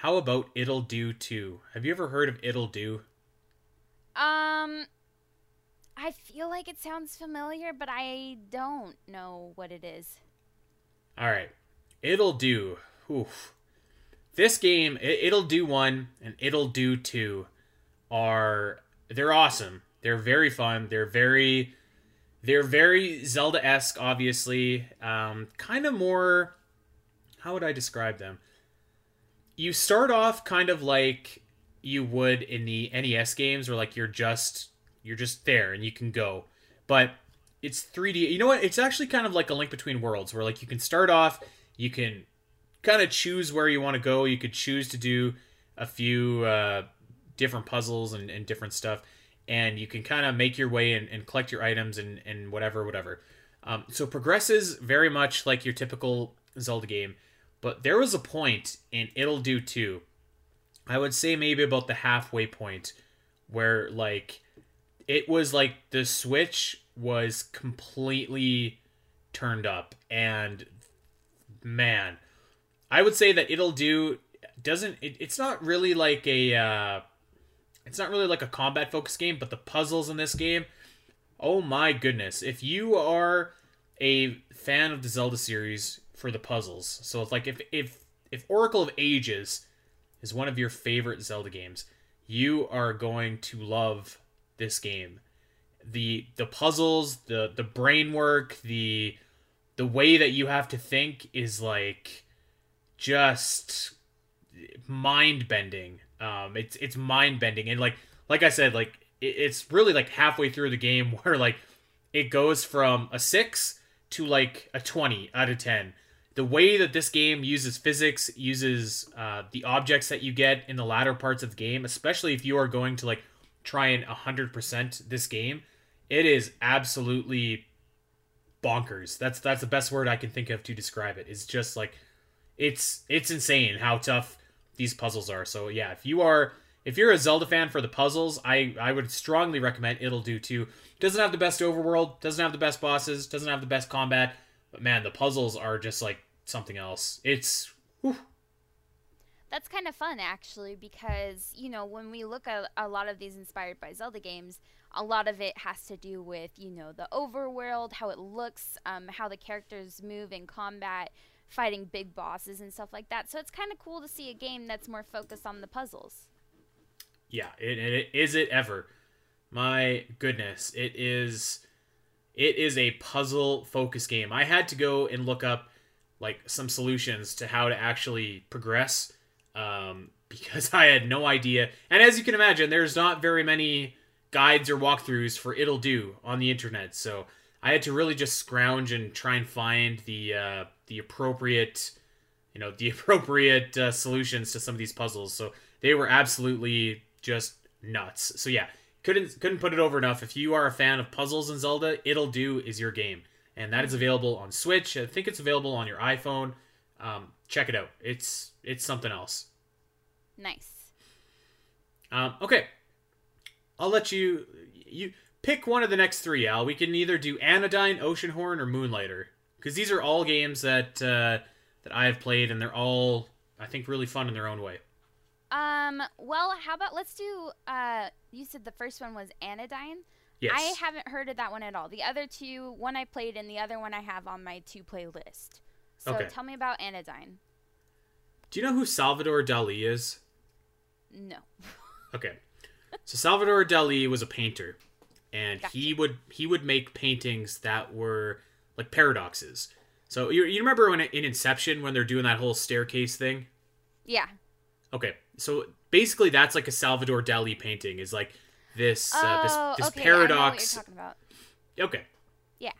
how 0.00 0.16
about 0.16 0.50
Ittle 0.54 0.82
Dew 0.82 1.12
Too? 1.12 1.60
Have 1.74 1.84
you 1.84 1.92
ever 1.92 2.08
heard 2.08 2.28
of 2.28 2.38
Ittle 2.42 2.66
Dew? 2.66 3.02
Um, 4.16 4.86
I 5.96 6.10
feel 6.10 6.48
like 6.48 6.68
it 6.68 6.80
sounds 6.80 7.16
familiar, 7.16 7.72
but 7.72 7.88
I 7.90 8.38
don't 8.50 8.96
know 9.06 9.52
what 9.56 9.70
it 9.70 9.84
is. 9.84 10.18
All 11.18 11.30
right, 11.30 11.50
Ittle 12.02 12.32
Dew. 12.32 12.78
Oof. 13.10 13.52
This 14.34 14.58
game, 14.58 14.98
Ittle 15.00 15.42
Dew 15.42 15.66
One 15.66 16.08
and 16.22 16.34
Ittle 16.38 16.68
Dew 16.68 16.96
Two, 16.96 17.46
are 18.10 18.80
they're 19.08 19.32
awesome. 19.32 19.82
They're 20.02 20.16
very 20.18 20.50
fun. 20.50 20.88
They're 20.88 21.06
very 21.06 21.74
they're 22.42 22.62
very 22.62 23.24
Zelda 23.24 23.64
esque, 23.64 24.00
obviously. 24.00 24.86
Um, 25.02 25.48
kind 25.56 25.84
of 25.84 25.94
more. 25.94 26.56
How 27.40 27.54
would 27.54 27.64
I 27.64 27.72
describe 27.72 28.18
them? 28.18 28.38
You 29.56 29.72
start 29.72 30.10
off 30.10 30.44
kind 30.44 30.68
of 30.68 30.82
like 30.82 31.42
you 31.86 32.04
would 32.04 32.42
in 32.42 32.64
the 32.64 32.90
NES 32.92 33.34
games, 33.34 33.68
where 33.68 33.76
like 33.76 33.96
you're 33.96 34.06
just 34.06 34.68
you're 35.02 35.16
just 35.16 35.44
there 35.44 35.72
and 35.72 35.84
you 35.84 35.92
can 35.92 36.10
go, 36.10 36.44
but 36.86 37.12
it's 37.62 37.84
3D. 37.84 38.30
You 38.30 38.38
know 38.38 38.48
what? 38.48 38.64
It's 38.64 38.78
actually 38.78 39.06
kind 39.06 39.26
of 39.26 39.34
like 39.34 39.50
a 39.50 39.54
link 39.54 39.70
between 39.70 40.00
worlds, 40.00 40.34
where 40.34 40.44
like 40.44 40.62
you 40.62 40.68
can 40.68 40.78
start 40.78 41.10
off, 41.10 41.40
you 41.76 41.90
can 41.90 42.24
kind 42.82 43.02
of 43.02 43.10
choose 43.10 43.52
where 43.52 43.68
you 43.68 43.80
want 43.80 43.94
to 43.94 44.00
go. 44.00 44.24
You 44.24 44.38
could 44.38 44.52
choose 44.52 44.88
to 44.88 44.98
do 44.98 45.34
a 45.76 45.86
few 45.86 46.44
uh, 46.44 46.82
different 47.36 47.66
puzzles 47.66 48.12
and, 48.12 48.30
and 48.30 48.46
different 48.46 48.72
stuff 48.72 49.02
and 49.48 49.78
you 49.78 49.86
can 49.86 50.02
kind 50.02 50.26
of 50.26 50.34
make 50.34 50.58
your 50.58 50.68
way 50.68 50.94
and, 50.94 51.08
and, 51.08 51.26
collect 51.26 51.52
your 51.52 51.62
items 51.62 51.98
and, 51.98 52.20
and 52.26 52.50
whatever, 52.50 52.84
whatever. 52.84 53.20
Um, 53.62 53.84
so 53.88 54.06
progresses 54.06 54.74
very 54.76 55.08
much 55.08 55.46
like 55.46 55.64
your 55.64 55.74
typical 55.74 56.34
Zelda 56.58 56.86
game, 56.86 57.14
but 57.60 57.82
there 57.82 57.98
was 57.98 58.14
a 58.14 58.18
point 58.18 58.78
in 58.92 59.08
Ittle 59.14 59.38
Dew 59.38 59.60
Too. 59.60 60.02
I 60.86 60.98
would 60.98 61.14
say 61.14 61.36
maybe 61.36 61.62
about 61.62 61.86
the 61.86 61.94
halfway 61.94 62.46
point 62.46 62.92
where 63.50 63.90
like 63.90 64.40
it 65.06 65.28
was 65.28 65.54
like 65.54 65.74
the 65.90 66.04
switch 66.04 66.82
was 66.96 67.42
completely 67.42 68.80
turned 69.32 69.66
up 69.66 69.94
and 70.10 70.64
man 71.62 72.16
i 72.90 73.02
would 73.02 73.14
say 73.14 73.32
that 73.32 73.50
Ittle 73.50 73.70
Dew 73.70 74.18
doesn't 74.62 74.96
it, 75.02 75.16
it's 75.20 75.38
not 75.38 75.62
really 75.64 75.94
like 75.94 76.26
a 76.26 76.54
uh 76.54 77.00
it's 77.86 77.98
not 77.98 78.10
really 78.10 78.26
like 78.26 78.42
a 78.42 78.48
combat 78.48 78.90
focused 78.90 79.18
game, 79.18 79.38
but 79.38 79.50
the 79.50 79.56
puzzles 79.56 80.10
in 80.10 80.16
this 80.16 80.34
game, 80.34 80.66
oh 81.38 81.62
my 81.62 81.92
goodness. 81.92 82.42
If 82.42 82.62
you 82.62 82.96
are 82.96 83.52
a 84.00 84.34
fan 84.52 84.90
of 84.90 85.02
the 85.02 85.08
Zelda 85.08 85.36
series 85.36 86.00
for 86.14 86.30
the 86.32 86.40
puzzles, 86.40 87.00
so 87.02 87.22
it's 87.22 87.32
like 87.32 87.46
if 87.46 87.60
if 87.70 88.04
if 88.32 88.44
Oracle 88.48 88.82
of 88.82 88.90
Ages 88.98 89.64
is 90.22 90.34
one 90.34 90.48
of 90.48 90.58
your 90.58 90.70
favorite 90.70 91.22
Zelda 91.22 91.50
games, 91.50 91.84
you 92.26 92.68
are 92.68 92.92
going 92.92 93.38
to 93.38 93.58
love 93.58 94.18
this 94.56 94.78
game. 94.78 95.20
The 95.84 96.26
the 96.36 96.46
puzzles, 96.46 97.16
the 97.26 97.52
the 97.54 97.62
brain 97.62 98.12
work, 98.12 98.58
the 98.62 99.16
the 99.76 99.86
way 99.86 100.16
that 100.16 100.30
you 100.30 100.46
have 100.46 100.68
to 100.68 100.78
think 100.78 101.28
is 101.32 101.60
like 101.60 102.24
just 102.96 103.92
mind 104.88 105.46
bending 105.46 106.00
um, 106.20 106.56
it's 106.56 106.76
it's 106.76 106.96
mind 106.96 107.40
bending 107.40 107.68
and 107.68 107.78
like 107.78 107.96
like 108.28 108.42
I 108.42 108.48
said, 108.48 108.74
like 108.74 108.98
it, 109.20 109.26
it's 109.26 109.70
really 109.70 109.92
like 109.92 110.08
halfway 110.08 110.50
through 110.50 110.70
the 110.70 110.76
game 110.76 111.10
where 111.22 111.36
like 111.36 111.56
it 112.12 112.30
goes 112.30 112.64
from 112.64 113.08
a 113.12 113.18
six 113.18 113.80
to 114.10 114.24
like 114.24 114.70
a 114.72 114.80
twenty 114.80 115.30
out 115.34 115.50
of 115.50 115.58
ten. 115.58 115.94
The 116.36 116.44
way 116.44 116.76
that 116.76 116.92
this 116.92 117.08
game 117.08 117.42
uses 117.42 117.76
physics, 117.76 118.30
uses 118.36 119.10
uh, 119.16 119.42
the 119.50 119.64
objects 119.64 120.08
that 120.10 120.22
you 120.22 120.32
get 120.32 120.62
in 120.68 120.76
the 120.76 120.84
latter 120.84 121.14
parts 121.14 121.42
of 121.42 121.50
the 121.50 121.56
game, 121.56 121.84
especially 121.84 122.34
if 122.34 122.44
you 122.44 122.56
are 122.56 122.68
going 122.68 122.96
to 122.96 123.06
like 123.06 123.22
try 123.64 123.88
and 123.88 124.04
hundred 124.04 124.52
percent 124.52 125.02
this 125.08 125.26
game, 125.26 125.62
it 126.08 126.24
is 126.24 126.52
absolutely 126.62 127.66
bonkers. 128.62 129.18
That's 129.18 129.40
that's 129.40 129.60
the 129.60 129.66
best 129.66 129.90
word 129.92 130.08
I 130.08 130.16
can 130.16 130.30
think 130.30 130.50
of 130.50 130.62
to 130.64 130.74
describe 130.74 131.18
it. 131.18 131.26
It's 131.28 131.46
just 131.46 131.76
like 131.76 131.94
it's 132.56 133.04
it's 133.08 133.30
insane 133.30 133.78
how 133.78 133.98
tough 133.98 134.36
these 134.76 134.94
puzzles 134.94 135.30
are. 135.30 135.44
So 135.44 135.68
yeah, 135.68 135.92
if 135.92 136.04
you 136.04 136.20
are 136.22 136.52
if 136.84 136.96
you're 136.96 137.10
a 137.10 137.18
Zelda 137.18 137.46
fan 137.46 137.68
for 137.70 137.80
the 137.80 137.88
puzzles, 137.88 138.38
I 138.44 138.74
I 138.80 138.92
would 138.92 139.10
strongly 139.10 139.58
recommend 139.58 139.98
Ittle 140.00 140.20
Dew 140.20 140.38
too. 140.38 140.68
Doesn't 141.00 141.20
have 141.20 141.32
the 141.32 141.38
best 141.38 141.60
overworld, 141.60 142.20
doesn't 142.20 142.42
have 142.42 142.52
the 142.52 142.58
best 142.58 142.80
bosses, 142.80 143.26
doesn't 143.26 143.48
have 143.48 143.60
the 143.60 143.66
best 143.66 143.88
combat, 143.88 144.34
but 144.70 144.82
man, 144.82 145.02
the 145.02 145.10
puzzles 145.10 145.56
are 145.56 145.78
just 145.78 146.02
like 146.02 146.18
something 146.46 146.78
else. 146.78 147.20
It's 147.24 147.74
whew, 148.00 148.16
That's 149.50 149.68
kind 149.68 149.86
of 149.86 149.94
fun, 149.94 150.18
actually, 150.20 150.74
because, 150.74 151.52
you 151.54 151.68
know, 151.68 151.84
when 151.84 152.10
we 152.10 152.24
look 152.24 152.48
at 152.48 152.70
a 152.76 152.88
lot 152.88 153.08
of 153.08 153.18
these 153.18 153.36
inspired 153.36 153.78
by 153.80 153.92
Zelda 153.92 154.20
games, 154.20 154.58
a 154.94 155.04
lot 155.04 155.28
of 155.28 155.40
it 155.40 155.58
has 155.58 155.84
to 155.86 155.96
do 155.96 156.22
with, 156.22 156.50
you 156.56 156.70
know, 156.70 156.92
the 156.92 157.08
overworld, 157.12 157.92
how 157.94 158.10
it 158.10 158.18
looks, 158.18 158.78
um, 158.86 159.08
how 159.08 159.28
the 159.28 159.36
characters 159.36 160.02
move 160.02 160.32
in 160.32 160.46
combat, 160.46 161.10
fighting 161.48 161.84
big 161.84 162.14
bosses 162.14 162.60
and 162.60 162.72
stuff 162.72 162.92
like 162.92 163.08
that. 163.10 163.30
So 163.30 163.38
it's 163.38 163.50
kind 163.50 163.70
of 163.70 163.78
cool 163.78 164.00
to 164.00 164.08
see 164.08 164.30
a 164.30 164.34
game 164.34 164.66
that's 164.66 164.88
more 164.88 165.04
focused 165.04 165.46
on 165.46 165.60
the 165.60 165.68
puzzles. 165.68 166.28
yeah, 167.28 167.50
it, 167.58 167.78
it 167.78 168.08
is 168.14 168.34
it 168.34 168.48
ever. 168.50 168.86
My 169.50 170.06
goodness, 170.18 170.72
it 170.74 170.92
is 170.96 171.60
it 172.34 172.56
is 172.56 172.76
a 172.78 172.92
puzzle 172.92 173.64
focused 173.64 174.08
game. 174.08 174.32
I 174.32 174.44
had 174.44 174.68
to 174.68 174.76
go 174.76 175.06
and 175.06 175.26
look 175.26 175.44
up 175.44 175.68
like 176.20 176.40
some 176.46 176.68
solutions 176.68 177.34
to 177.36 177.46
how 177.46 177.68
to 177.68 177.76
actually 177.76 178.44
progress 178.50 179.12
um, 179.54 180.10
because 180.28 180.72
I 180.74 180.86
had 180.86 181.08
no 181.08 181.26
idea. 181.26 181.70
And 181.90 182.02
as 182.02 182.18
you 182.18 182.24
can 182.24 182.34
imagine, 182.34 182.70
there's 182.70 182.96
not 182.96 183.22
very 183.22 183.42
many 183.42 183.94
guides 184.30 184.68
or 184.68 184.76
walkthroughs 184.76 185.38
for 185.38 185.54
Ittle 185.54 185.78
Dew 185.78 186.16
on 186.24 186.38
the 186.38 186.50
internet. 186.50 186.94
So 186.94 187.26
I 187.62 187.72
had 187.72 187.82
to 187.82 187.92
really 187.92 188.14
just 188.14 188.36
scrounge 188.36 188.92
and 188.92 189.14
try 189.14 189.36
and 189.36 189.48
find 189.48 190.00
the 190.00 190.34
uh, 190.34 190.64
the 190.86 190.98
appropriate, 190.98 191.92
you 192.54 192.60
know, 192.60 192.70
the 192.70 192.90
appropriate 192.90 193.76
uh, 193.76 193.92
solutions 193.92 194.52
to 194.52 194.60
some 194.60 194.74
of 194.74 194.78
these 194.78 194.92
puzzles. 194.92 195.32
So 195.32 195.52
they 195.80 195.94
were 195.94 196.08
absolutely 196.08 197.02
just 197.22 197.54
nuts. 197.82 198.40
So 198.40 198.50
yeah, 198.50 198.66
couldn't 199.02 199.40
couldn't 199.40 199.58
put 199.58 199.72
it 199.72 199.78
over 199.78 199.98
enough. 199.98 200.22
If 200.22 200.36
you 200.36 200.54
are 200.54 200.66
a 200.66 200.72
fan 200.72 201.00
of 201.00 201.10
puzzles 201.10 201.50
in 201.50 201.58
Zelda, 201.58 201.98
Ittle 202.08 202.26
Dew 202.26 202.60
is 202.64 202.80
your 202.80 202.92
game, 202.92 203.22
and 203.56 203.72
that 203.72 203.84
is 203.84 203.94
available 203.94 204.36
on 204.36 204.52
Switch. 204.52 204.96
I 204.96 205.06
think 205.06 205.26
it's 205.26 205.40
available 205.40 205.74
on 205.74 205.86
your 205.86 205.98
iPhone. 205.98 206.54
Um, 207.00 207.28
check 207.48 207.68
it 207.68 207.74
out. 207.74 207.90
It's 208.00 208.52
it's 208.62 208.84
something 208.84 209.10
else. 209.10 209.46
Nice. 210.36 210.70
Um, 212.12 212.34
okay, 212.40 212.66
I'll 213.78 213.88
let 213.88 214.12
you 214.12 214.46
you 214.86 215.12
pick 215.42 215.66
one 215.66 215.82
of 215.82 215.90
the 215.90 215.96
next 215.96 216.20
three. 216.20 216.46
Al, 216.46 216.64
we 216.64 216.74
can 216.74 216.94
either 216.94 217.18
do 217.18 217.38
Anodyne, 217.38 217.98
Oceanhorn, 217.98 218.58
or 218.58 218.66
Moonlighter 218.66 219.26
because 219.58 219.74
these 219.74 219.90
are 219.90 220.00
all 220.00 220.24
games 220.24 220.62
that 220.62 221.00
uh, 221.02 221.38
that 221.82 221.94
I 221.94 222.06
have 222.06 222.20
played, 222.20 222.50
and 222.50 222.60
they're 222.60 222.74
all 222.74 223.28
I 223.58 223.66
think 223.66 223.88
really 223.88 224.06
fun 224.06 224.28
in 224.28 224.34
their 224.34 224.46
own 224.46 224.62
way. 224.62 224.78
Um, 225.50 226.02
well, 226.18 226.54
how 226.60 226.74
about 226.74 226.94
let's 226.94 227.14
do 227.14 227.50
uh 227.66 228.08
you 228.30 228.44
said 228.44 228.64
the 228.64 228.72
first 228.72 229.00
one 229.00 229.14
was 229.14 229.28
Anodyne? 229.40 229.98
Yes. 230.40 230.52
I 230.54 230.74
haven't 230.84 231.08
heard 231.08 231.28
of 231.28 231.36
that 231.38 231.50
one 231.50 231.62
at 231.62 231.74
all. 231.74 231.88
The 231.88 232.02
other 232.02 232.26
two, 232.26 232.72
one 232.78 232.94
I 232.96 233.04
played 233.06 233.36
and 233.36 233.48
the 233.48 233.58
other 233.58 233.78
one 233.78 233.94
I 233.94 234.00
have 234.00 234.26
on 234.26 234.44
my 234.44 234.62
two 234.66 234.82
playlist. 234.82 235.60
So 235.98 236.14
Okay. 236.14 236.28
tell 236.28 236.44
me 236.44 236.52
about 236.54 236.80
Anodyne. 236.80 237.38
do 238.50 238.60
you 238.60 238.66
know 238.66 238.74
who 238.74 238.84
Salvador 238.86 239.42
Dali 239.42 239.82
is? 239.88 240.20
No. 241.12 241.36
Okay. 242.14 242.38
So 243.04 243.16
Salvador 243.18 243.64
Dali 243.64 244.08
was 244.08 244.22
a 244.22 244.26
painter 244.26 244.78
and 245.32 245.60
he 245.72 245.92
would 245.92 246.16
he 246.30 246.46
would 246.46 246.64
make 246.64 246.94
paintings 246.94 247.58
that 247.58 247.92
were 247.94 248.40
like 248.78 248.90
paradoxes. 248.90 249.68
So 250.08 250.30
you, 250.30 250.44
you 250.44 250.60
remember 250.60 250.88
when 250.88 251.00
in 251.00 251.24
Inception 251.24 251.82
when 251.82 251.92
they're 251.92 252.04
doing 252.04 252.22
that 252.24 252.38
whole 252.38 252.54
staircase 252.54 253.16
thing? 253.16 253.46
Yeah. 254.06 254.26
Okay. 254.94 255.16
So 255.36 255.64
basically 255.90 256.30
that's 256.30 256.54
like 256.54 256.68
a 256.68 256.72
Salvador 256.72 257.22
Dali 257.22 257.58
painting 257.58 257.98
is 257.98 258.12
like 258.14 258.32
this 258.76 259.14
uh, 259.14 259.18
oh, 259.22 259.42
this 259.42 259.52
this 259.78 259.88
okay. 259.88 260.02
I 260.02 260.12
know 260.12 260.18
what 260.18 260.28
paradox. 260.28 260.74
you're 260.74 260.82
talking 260.82 260.94
about. 260.94 261.16
Okay. 261.78 262.02
Yeah. 262.58 262.72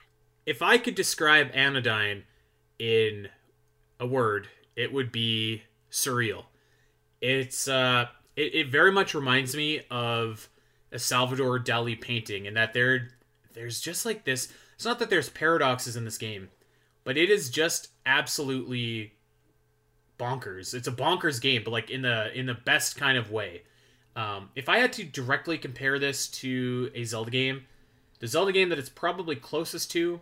If 0.44 0.62
I 0.62 0.78
could 0.78 0.94
describe 0.94 1.50
Anodyne 1.54 2.24
in 2.78 3.28
a 3.98 4.06
word, 4.06 4.48
it 4.74 4.92
would 4.92 5.12
be 5.12 5.62
surreal. 5.90 6.44
It's 7.20 7.68
uh 7.68 8.06
it, 8.36 8.54
it 8.54 8.68
very 8.68 8.92
much 8.92 9.14
reminds 9.14 9.56
me 9.56 9.82
of 9.90 10.48
a 10.92 10.98
Salvador 10.98 11.58
Dali 11.58 12.00
painting 12.00 12.46
in 12.46 12.54
that 12.54 12.74
there 12.74 13.10
there's 13.54 13.80
just 13.80 14.06
like 14.06 14.24
this 14.24 14.52
it's 14.74 14.84
not 14.84 14.98
that 14.98 15.10
there's 15.10 15.30
paradoxes 15.30 15.96
in 15.96 16.04
this 16.04 16.18
game, 16.18 16.50
but 17.02 17.16
it 17.16 17.30
is 17.30 17.48
just 17.48 17.88
absolutely 18.04 19.14
bonkers. 20.18 20.74
It's 20.74 20.88
a 20.88 20.92
bonkers 20.92 21.40
game, 21.40 21.62
but 21.64 21.70
like 21.70 21.90
in 21.90 22.02
the 22.02 22.36
in 22.38 22.46
the 22.46 22.54
best 22.54 22.96
kind 22.96 23.16
of 23.16 23.30
way. 23.30 23.62
Um, 24.16 24.48
if 24.56 24.68
I 24.68 24.78
had 24.78 24.92
to 24.94 25.04
directly 25.04 25.58
compare 25.58 25.98
this 25.98 26.26
to 26.28 26.90
a 26.94 27.04
Zelda 27.04 27.30
game, 27.30 27.66
the 28.18 28.26
Zelda 28.26 28.50
game 28.50 28.70
that 28.70 28.78
it's 28.78 28.88
probably 28.88 29.36
closest 29.36 29.90
to 29.92 30.20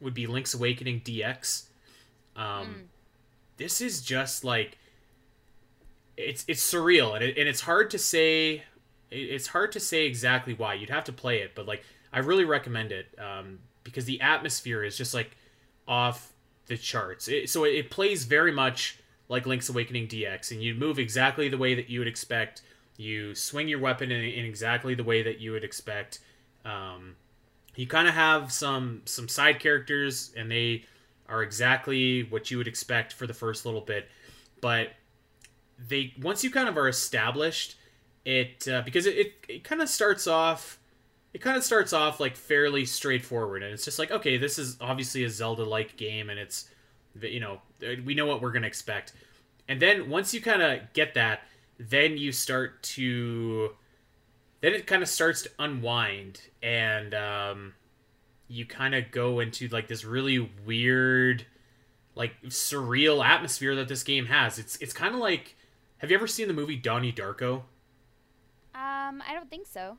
would 0.00 0.14
be 0.14 0.26
Link's 0.26 0.52
Awakening 0.52 1.00
DX. 1.02 1.66
Um, 2.34 2.88
This 3.56 3.80
is 3.80 4.02
just 4.02 4.44
like 4.44 4.76
it's 6.16 6.44
it's 6.48 6.62
surreal 6.72 7.14
and, 7.14 7.22
it, 7.22 7.38
and 7.38 7.48
it's 7.48 7.60
hard 7.62 7.90
to 7.90 7.98
say 7.98 8.64
it's 9.10 9.46
hard 9.48 9.72
to 9.72 9.80
say 9.80 10.06
exactly 10.06 10.52
why. 10.52 10.74
You'd 10.74 10.90
have 10.90 11.04
to 11.04 11.12
play 11.12 11.40
it 11.40 11.54
but 11.54 11.66
like 11.66 11.84
i 12.12 12.18
really 12.18 12.44
recommend 12.44 12.92
it 12.92 13.06
um, 13.18 13.58
because 13.84 14.04
the 14.06 14.20
atmosphere 14.20 14.82
is 14.82 14.96
just 14.96 15.12
like 15.14 15.36
off 15.86 16.32
the 16.66 16.76
charts. 16.76 17.28
It, 17.28 17.48
so 17.50 17.64
it, 17.64 17.74
it 17.74 17.90
plays 17.90 18.24
very 18.24 18.52
much 18.52 18.98
like 19.28 19.46
link's 19.46 19.68
awakening 19.68 20.08
dx 20.08 20.50
and 20.50 20.62
you 20.62 20.74
move 20.74 20.98
exactly 20.98 21.48
the 21.48 21.58
way 21.58 21.74
that 21.74 21.88
you 21.88 21.98
would 22.00 22.08
expect 22.08 22.62
you 22.98 23.34
swing 23.34 23.68
your 23.68 23.78
weapon 23.78 24.10
in, 24.10 24.24
in 24.24 24.44
exactly 24.44 24.94
the 24.94 25.04
way 25.04 25.22
that 25.22 25.40
you 25.40 25.52
would 25.52 25.64
expect. 25.64 26.20
Um, 26.64 27.16
you 27.74 27.86
kind 27.86 28.08
of 28.08 28.14
have 28.14 28.52
some 28.52 29.02
some 29.04 29.28
side 29.28 29.60
characters 29.60 30.32
and 30.36 30.50
they 30.50 30.84
are 31.28 31.42
exactly 31.42 32.22
what 32.24 32.50
you 32.50 32.58
would 32.58 32.68
expect 32.68 33.12
for 33.12 33.26
the 33.26 33.34
first 33.34 33.66
little 33.66 33.80
bit. 33.80 34.08
But 34.60 34.90
they 35.88 36.14
once 36.20 36.42
you 36.42 36.50
kind 36.50 36.68
of 36.68 36.76
are 36.78 36.88
established 36.88 37.76
it 38.24 38.66
uh, 38.66 38.82
because 38.82 39.06
it, 39.06 39.16
it, 39.16 39.32
it 39.48 39.64
kind 39.64 39.82
of 39.82 39.88
starts 39.88 40.26
off 40.26 40.78
it 41.34 41.40
kind 41.40 41.56
of 41.56 41.62
starts 41.62 41.92
off 41.92 42.18
like 42.18 42.34
fairly 42.34 42.86
straightforward 42.86 43.62
and 43.62 43.74
it's 43.74 43.84
just 43.84 43.98
like 43.98 44.10
okay 44.10 44.38
this 44.38 44.58
is 44.58 44.78
obviously 44.80 45.22
a 45.22 45.28
zelda 45.28 45.62
like 45.62 45.96
game 45.98 46.30
and 46.30 46.40
it's 46.40 46.70
you 47.20 47.40
know 47.40 47.60
we 48.04 48.14
know 48.14 48.26
what 48.26 48.40
we're 48.40 48.52
going 48.52 48.62
to 48.62 48.68
expect. 48.68 49.12
And 49.68 49.80
then 49.80 50.08
once 50.08 50.32
you 50.32 50.40
kind 50.40 50.62
of 50.62 50.92
get 50.92 51.14
that 51.14 51.40
then 51.78 52.16
you 52.16 52.32
start 52.32 52.82
to 52.82 53.70
then 54.60 54.72
it 54.72 54.86
kind 54.86 55.02
of 55.02 55.08
starts 55.08 55.42
to 55.42 55.50
unwind 55.58 56.40
and 56.62 57.14
um, 57.14 57.74
you 58.48 58.64
kind 58.64 58.94
of 58.94 59.10
go 59.10 59.40
into 59.40 59.68
like 59.68 59.88
this 59.88 60.04
really 60.04 60.50
weird 60.64 61.46
like 62.14 62.32
surreal 62.46 63.24
atmosphere 63.24 63.74
that 63.74 63.88
this 63.88 64.02
game 64.02 64.26
has. 64.26 64.58
It's 64.58 64.76
it's 64.76 64.92
kind 64.92 65.14
of 65.14 65.20
like 65.20 65.56
have 65.98 66.10
you 66.10 66.16
ever 66.16 66.26
seen 66.26 66.48
the 66.48 66.54
movie 66.54 66.76
donnie 66.76 67.12
darko? 67.12 67.62
Um, 68.74 69.22
I 69.26 69.32
don't 69.32 69.48
think 69.48 69.66
so. 69.66 69.96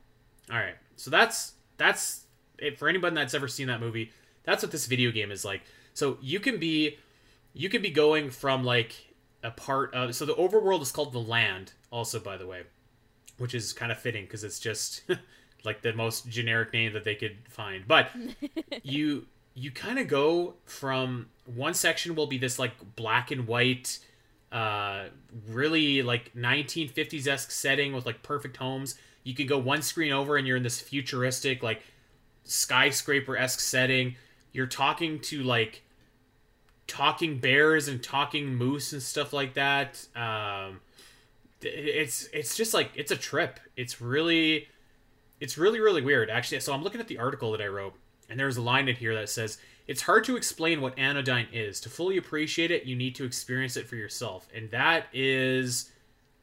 all 0.50 0.56
right 0.56 0.76
so 0.96 1.10
that's 1.10 1.54
that's 1.76 2.24
it 2.58 2.78
for 2.78 2.88
anybody 2.88 3.14
that's 3.14 3.34
ever 3.34 3.48
seen 3.48 3.68
that 3.68 3.80
movie. 3.80 4.10
That's 4.42 4.62
what 4.62 4.72
this 4.72 4.86
video 4.86 5.10
game 5.10 5.30
is 5.30 5.44
like. 5.44 5.62
So 5.94 6.18
you 6.20 6.40
can 6.40 6.58
be 6.58 6.98
you 7.54 7.68
can 7.68 7.80
be 7.80 7.90
going 7.90 8.30
from 8.30 8.64
like 8.64 9.07
a 9.42 9.50
part 9.50 9.94
of 9.94 10.14
so 10.14 10.24
the 10.24 10.34
overworld 10.34 10.82
is 10.82 10.90
called 10.90 11.12
the 11.12 11.18
land 11.18 11.72
also 11.90 12.18
by 12.18 12.36
the 12.36 12.46
way 12.46 12.62
which 13.38 13.54
is 13.54 13.72
kind 13.72 13.90
of 13.90 13.98
fitting 13.98 14.24
because 14.24 14.44
it's 14.44 14.58
just 14.58 15.02
like 15.64 15.80
the 15.82 15.92
most 15.92 16.28
generic 16.28 16.72
name 16.72 16.92
that 16.92 17.04
they 17.04 17.14
could 17.14 17.36
find. 17.48 17.86
But 17.86 18.10
you 18.82 19.26
you 19.54 19.70
kind 19.70 19.98
of 19.98 20.06
go 20.06 20.54
from 20.64 21.28
one 21.46 21.74
section 21.74 22.14
will 22.14 22.26
be 22.26 22.38
this 22.38 22.58
like 22.58 22.72
black 22.94 23.30
and 23.30 23.46
white 23.46 23.98
uh 24.52 25.04
really 25.48 26.00
like 26.00 26.32
1950s-esque 26.34 27.50
setting 27.50 27.92
with 27.92 28.06
like 28.06 28.22
perfect 28.22 28.56
homes. 28.56 28.96
You 29.24 29.34
can 29.34 29.46
go 29.46 29.58
one 29.58 29.82
screen 29.82 30.12
over 30.12 30.36
and 30.36 30.46
you're 30.46 30.56
in 30.56 30.62
this 30.62 30.80
futuristic 30.80 31.62
like 31.62 31.82
skyscraper-esque 32.44 33.60
setting. 33.60 34.16
You're 34.52 34.66
talking 34.66 35.20
to 35.20 35.42
like 35.42 35.82
talking 36.88 37.38
bears 37.38 37.86
and 37.86 38.02
talking 38.02 38.52
moose 38.56 38.92
and 38.92 39.02
stuff 39.02 39.32
like 39.32 39.54
that 39.54 40.04
um 40.16 40.80
it's 41.62 42.28
it's 42.32 42.56
just 42.56 42.74
like 42.74 42.90
it's 42.94 43.10
a 43.10 43.16
trip. 43.16 43.58
It's 43.76 44.00
really 44.00 44.68
it's 45.40 45.58
really 45.58 45.80
really 45.80 46.02
weird 46.02 46.30
actually. 46.30 46.60
So 46.60 46.72
i'm 46.72 46.82
looking 46.82 47.00
at 47.00 47.08
the 47.08 47.18
article 47.18 47.52
that 47.52 47.60
i 47.60 47.66
wrote 47.66 47.94
and 48.28 48.38
there's 48.38 48.56
a 48.56 48.62
line 48.62 48.88
in 48.88 48.96
here 48.96 49.14
that 49.14 49.28
says 49.28 49.58
it's 49.86 50.02
hard 50.02 50.24
to 50.24 50.36
explain 50.36 50.80
what 50.80 50.98
anodyne 50.98 51.48
is. 51.52 51.80
To 51.80 51.88
fully 51.88 52.16
appreciate 52.16 52.70
it 52.70 52.84
you 52.84 52.96
need 52.96 53.14
to 53.16 53.24
experience 53.24 53.76
it 53.76 53.88
for 53.88 53.96
yourself. 53.96 54.48
And 54.54 54.70
that 54.70 55.06
is 55.12 55.90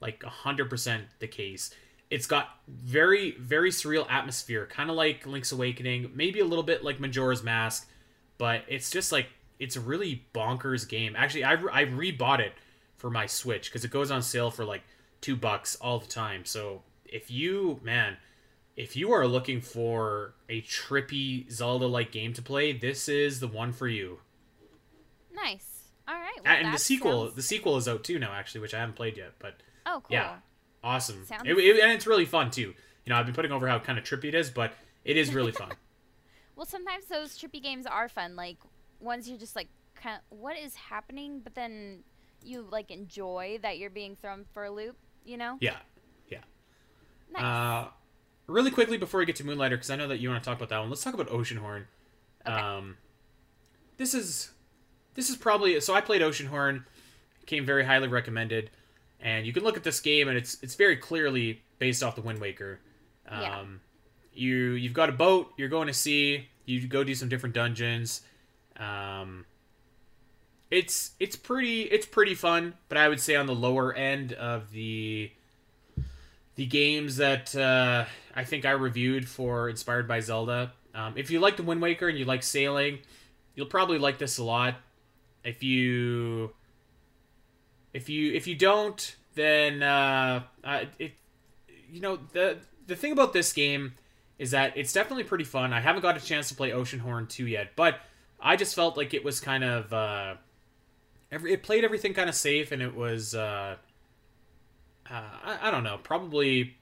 like 0.01 0.21
100% 0.21 1.01
the 1.19 1.27
case. 1.27 1.71
It's 2.09 2.27
got 2.27 2.59
very 2.67 3.31
very 3.39 3.71
surreal 3.71 4.09
atmosphere 4.09 4.67
kind 4.67 4.89
of 4.89 4.95
like 4.95 5.25
link's 5.25 5.51
awakening 5.51 6.11
maybe 6.13 6.39
a 6.39 6.45
little 6.45 6.63
bit 6.63 6.83
like 6.83 6.99
majora's 6.99 7.43
mask 7.43 7.87
but 8.37 8.63
it's 8.67 8.91
just 8.91 9.11
like 9.11 9.27
it's 9.59 9.75
a 9.75 9.79
really 9.81 10.25
bonkers 10.33 10.87
game 10.87 11.15
actually 11.15 11.43
i, 11.43 11.53
I 11.53 11.85
rebought 11.85 12.39
it 12.39 12.53
for 12.97 13.09
my 13.09 13.25
switch 13.25 13.69
because 13.69 13.83
it 13.85 13.91
goes 13.91 14.09
on 14.11 14.21
sale 14.21 14.49
for 14.51 14.65
like 14.65 14.81
two 15.21 15.35
bucks 15.35 15.75
all 15.81 15.99
the 15.99 16.07
time. 16.07 16.45
So 16.45 16.83
if 17.03 17.29
you 17.31 17.79
man, 17.83 18.17
if 18.77 18.95
you 18.95 19.11
are 19.11 19.27
looking 19.27 19.59
for 19.59 20.33
a 20.49 20.61
trippy 20.61 21.51
Zelda-like 21.51 22.11
game 22.11 22.31
to 22.33 22.41
play, 22.41 22.71
this 22.73 23.09
is 23.09 23.39
the 23.39 23.47
one 23.47 23.73
for 23.73 23.87
you. 23.87 24.19
Nice. 25.33 25.89
All 26.07 26.15
right. 26.15 26.31
Well, 26.43 26.55
and 26.55 26.73
the 26.73 26.77
sequel, 26.77 27.25
sounds- 27.25 27.35
the 27.35 27.41
sequel 27.41 27.77
is 27.77 27.87
out 27.87 28.03
too 28.03 28.19
now, 28.19 28.31
actually, 28.33 28.61
which 28.61 28.73
I 28.73 28.79
haven't 28.79 28.95
played 28.95 29.17
yet. 29.17 29.33
But 29.39 29.57
Oh, 29.85 30.01
cool. 30.03 30.15
yeah, 30.15 30.37
awesome. 30.83 31.25
Sounds- 31.25 31.43
It- 31.45 31.57
it- 31.57 31.79
and 31.81 31.91
it's 31.91 32.07
really 32.07 32.25
fun 32.25 32.51
too. 32.51 32.73
You 33.05 33.09
know, 33.09 33.15
I've 33.15 33.25
been 33.25 33.35
putting 33.35 33.51
over 33.51 33.67
how 33.67 33.79
kind 33.79 33.97
of 33.97 34.03
trippy 34.05 34.25
it 34.25 34.35
is, 34.35 34.49
but 34.49 34.73
it 35.03 35.17
is 35.17 35.33
really 35.33 35.51
fun. 35.51 35.71
Well, 36.57 36.65
sometimes 36.65 37.07
those 37.07 37.37
trippy 37.37 37.61
games 37.61 37.85
are 37.85 38.07
fun. 38.07 38.37
Like 38.37 38.55
ones 38.99 39.27
you're 39.29 39.37
just 39.37 39.55
like, 39.55 39.67
kind 39.95 40.17
of, 40.17 40.37
what 40.37 40.57
is 40.57 40.75
happening? 40.75 41.39
But 41.43 41.55
then 41.55 42.03
you 42.43 42.67
like 42.71 42.91
enjoy 42.91 43.59
that 43.61 43.77
you're 43.77 43.89
being 43.89 44.15
thrown 44.15 44.45
for 44.53 44.65
a 44.65 44.71
loop. 44.71 44.97
You 45.25 45.37
know? 45.37 45.57
yeah, 45.59 45.77
yeah. 46.29 46.39
Nice. 47.33 47.43
Uh, 47.43 47.87
really 48.47 48.69
quickly 48.71 48.97
before 48.97 49.19
we 49.19 49.25
get 49.25 49.35
to 49.37 49.43
Moonlighter, 49.43 49.71
because 49.75 49.89
I 49.89 49.95
know 49.95 50.07
that 50.07 50.19
you 50.19 50.29
want 50.29 50.43
to 50.43 50.47
talk 50.47 50.57
about 50.57 50.69
that 50.69 50.79
one. 50.79 50.89
Let's 50.89 51.03
talk 51.03 51.15
about 51.15 51.29
Oceanhorn. 51.29 51.85
Okay. 52.45 52.55
Um, 52.55 52.97
this 53.97 54.13
is 54.13 54.51
this 55.15 55.29
is 55.29 55.35
probably 55.35 55.79
so. 55.79 55.95
I 55.95 56.01
played 56.01 56.21
Oceanhorn, 56.21 56.83
came 57.47 57.65
very 57.65 57.83
highly 57.83 58.07
recommended, 58.07 58.69
and 59.19 59.47
you 59.47 59.53
can 59.53 59.63
look 59.63 59.77
at 59.77 59.83
this 59.83 59.99
game 59.99 60.27
and 60.27 60.37
it's 60.37 60.57
it's 60.61 60.75
very 60.75 60.95
clearly 60.97 61.63
based 61.79 62.03
off 62.03 62.15
the 62.15 62.21
Wind 62.21 62.39
Waker. 62.39 62.79
Um, 63.27 63.41
Yeah. 63.41 63.63
You 64.33 64.55
you've 64.73 64.93
got 64.93 65.09
a 65.09 65.13
boat. 65.13 65.53
You're 65.57 65.69
going 65.69 65.87
to 65.87 65.93
sea. 65.93 66.49
You 66.65 66.87
go 66.87 67.03
do 67.03 67.15
some 67.15 67.29
different 67.29 67.55
dungeons. 67.55 68.21
Um, 68.79 69.45
it's 70.71 71.11
it's 71.19 71.35
pretty 71.35 71.83
it's 71.83 72.05
pretty 72.05 72.35
fun, 72.35 72.73
but 72.89 72.97
I 72.97 73.07
would 73.07 73.19
say 73.19 73.35
on 73.35 73.45
the 73.45 73.55
lower 73.55 73.93
end 73.93 74.33
of 74.33 74.71
the 74.71 75.31
the 76.55 76.65
games 76.65 77.17
that 77.17 77.55
uh, 77.55 78.05
I 78.35 78.43
think 78.43 78.65
I 78.65 78.71
reviewed 78.71 79.27
for 79.27 79.69
Inspired 79.69 80.07
by 80.07 80.19
Zelda. 80.21 80.73
Um, 80.93 81.13
if 81.17 81.29
you 81.29 81.39
like 81.39 81.57
the 81.57 81.63
Wind 81.63 81.81
Waker 81.81 82.07
and 82.07 82.17
you 82.17 82.25
like 82.25 82.43
sailing, 82.43 82.99
you'll 83.53 83.65
probably 83.67 83.97
like 83.97 84.17
this 84.17 84.37
a 84.37 84.43
lot. 84.43 84.75
If 85.43 85.61
you 85.61 86.51
if 87.93 88.09
you 88.09 88.33
if 88.33 88.47
you 88.47 88.55
don't, 88.55 89.15
then 89.35 89.83
uh, 89.83 90.43
uh, 90.63 90.85
it 90.99 91.13
you 91.89 92.01
know 92.01 92.19
the 92.33 92.57
the 92.87 92.95
thing 92.95 93.11
about 93.11 93.33
this 93.33 93.53
game 93.53 93.93
is 94.37 94.51
that 94.51 94.75
it's 94.75 94.91
definitely 94.91 95.23
pretty 95.23 95.43
fun. 95.43 95.71
I 95.71 95.79
haven't 95.79 96.01
got 96.01 96.17
a 96.17 96.19
chance 96.19 96.49
to 96.49 96.55
play 96.55 96.71
Oceanhorn 96.71 97.29
2 97.29 97.47
yet, 97.47 97.71
but 97.77 97.99
I 98.45 98.55
just 98.55 98.75
felt 98.75 98.95
like 98.95 99.13
it 99.15 99.23
was 99.25 99.39
kind 99.39 99.63
of 99.63 99.91
uh, 99.91 100.35
every 101.31 101.51
it 101.53 101.63
played 101.63 101.83
everything 101.83 102.13
kind 102.13 102.29
of 102.29 102.35
safe 102.35 102.71
and 102.71 102.81
it 102.81 102.95
was 102.95 103.33
uh, 103.33 103.75
uh, 105.09 105.13
I, 105.43 105.59
I 105.63 105.71
don't 105.71 105.83
know, 105.83 105.97
probably 106.01 106.75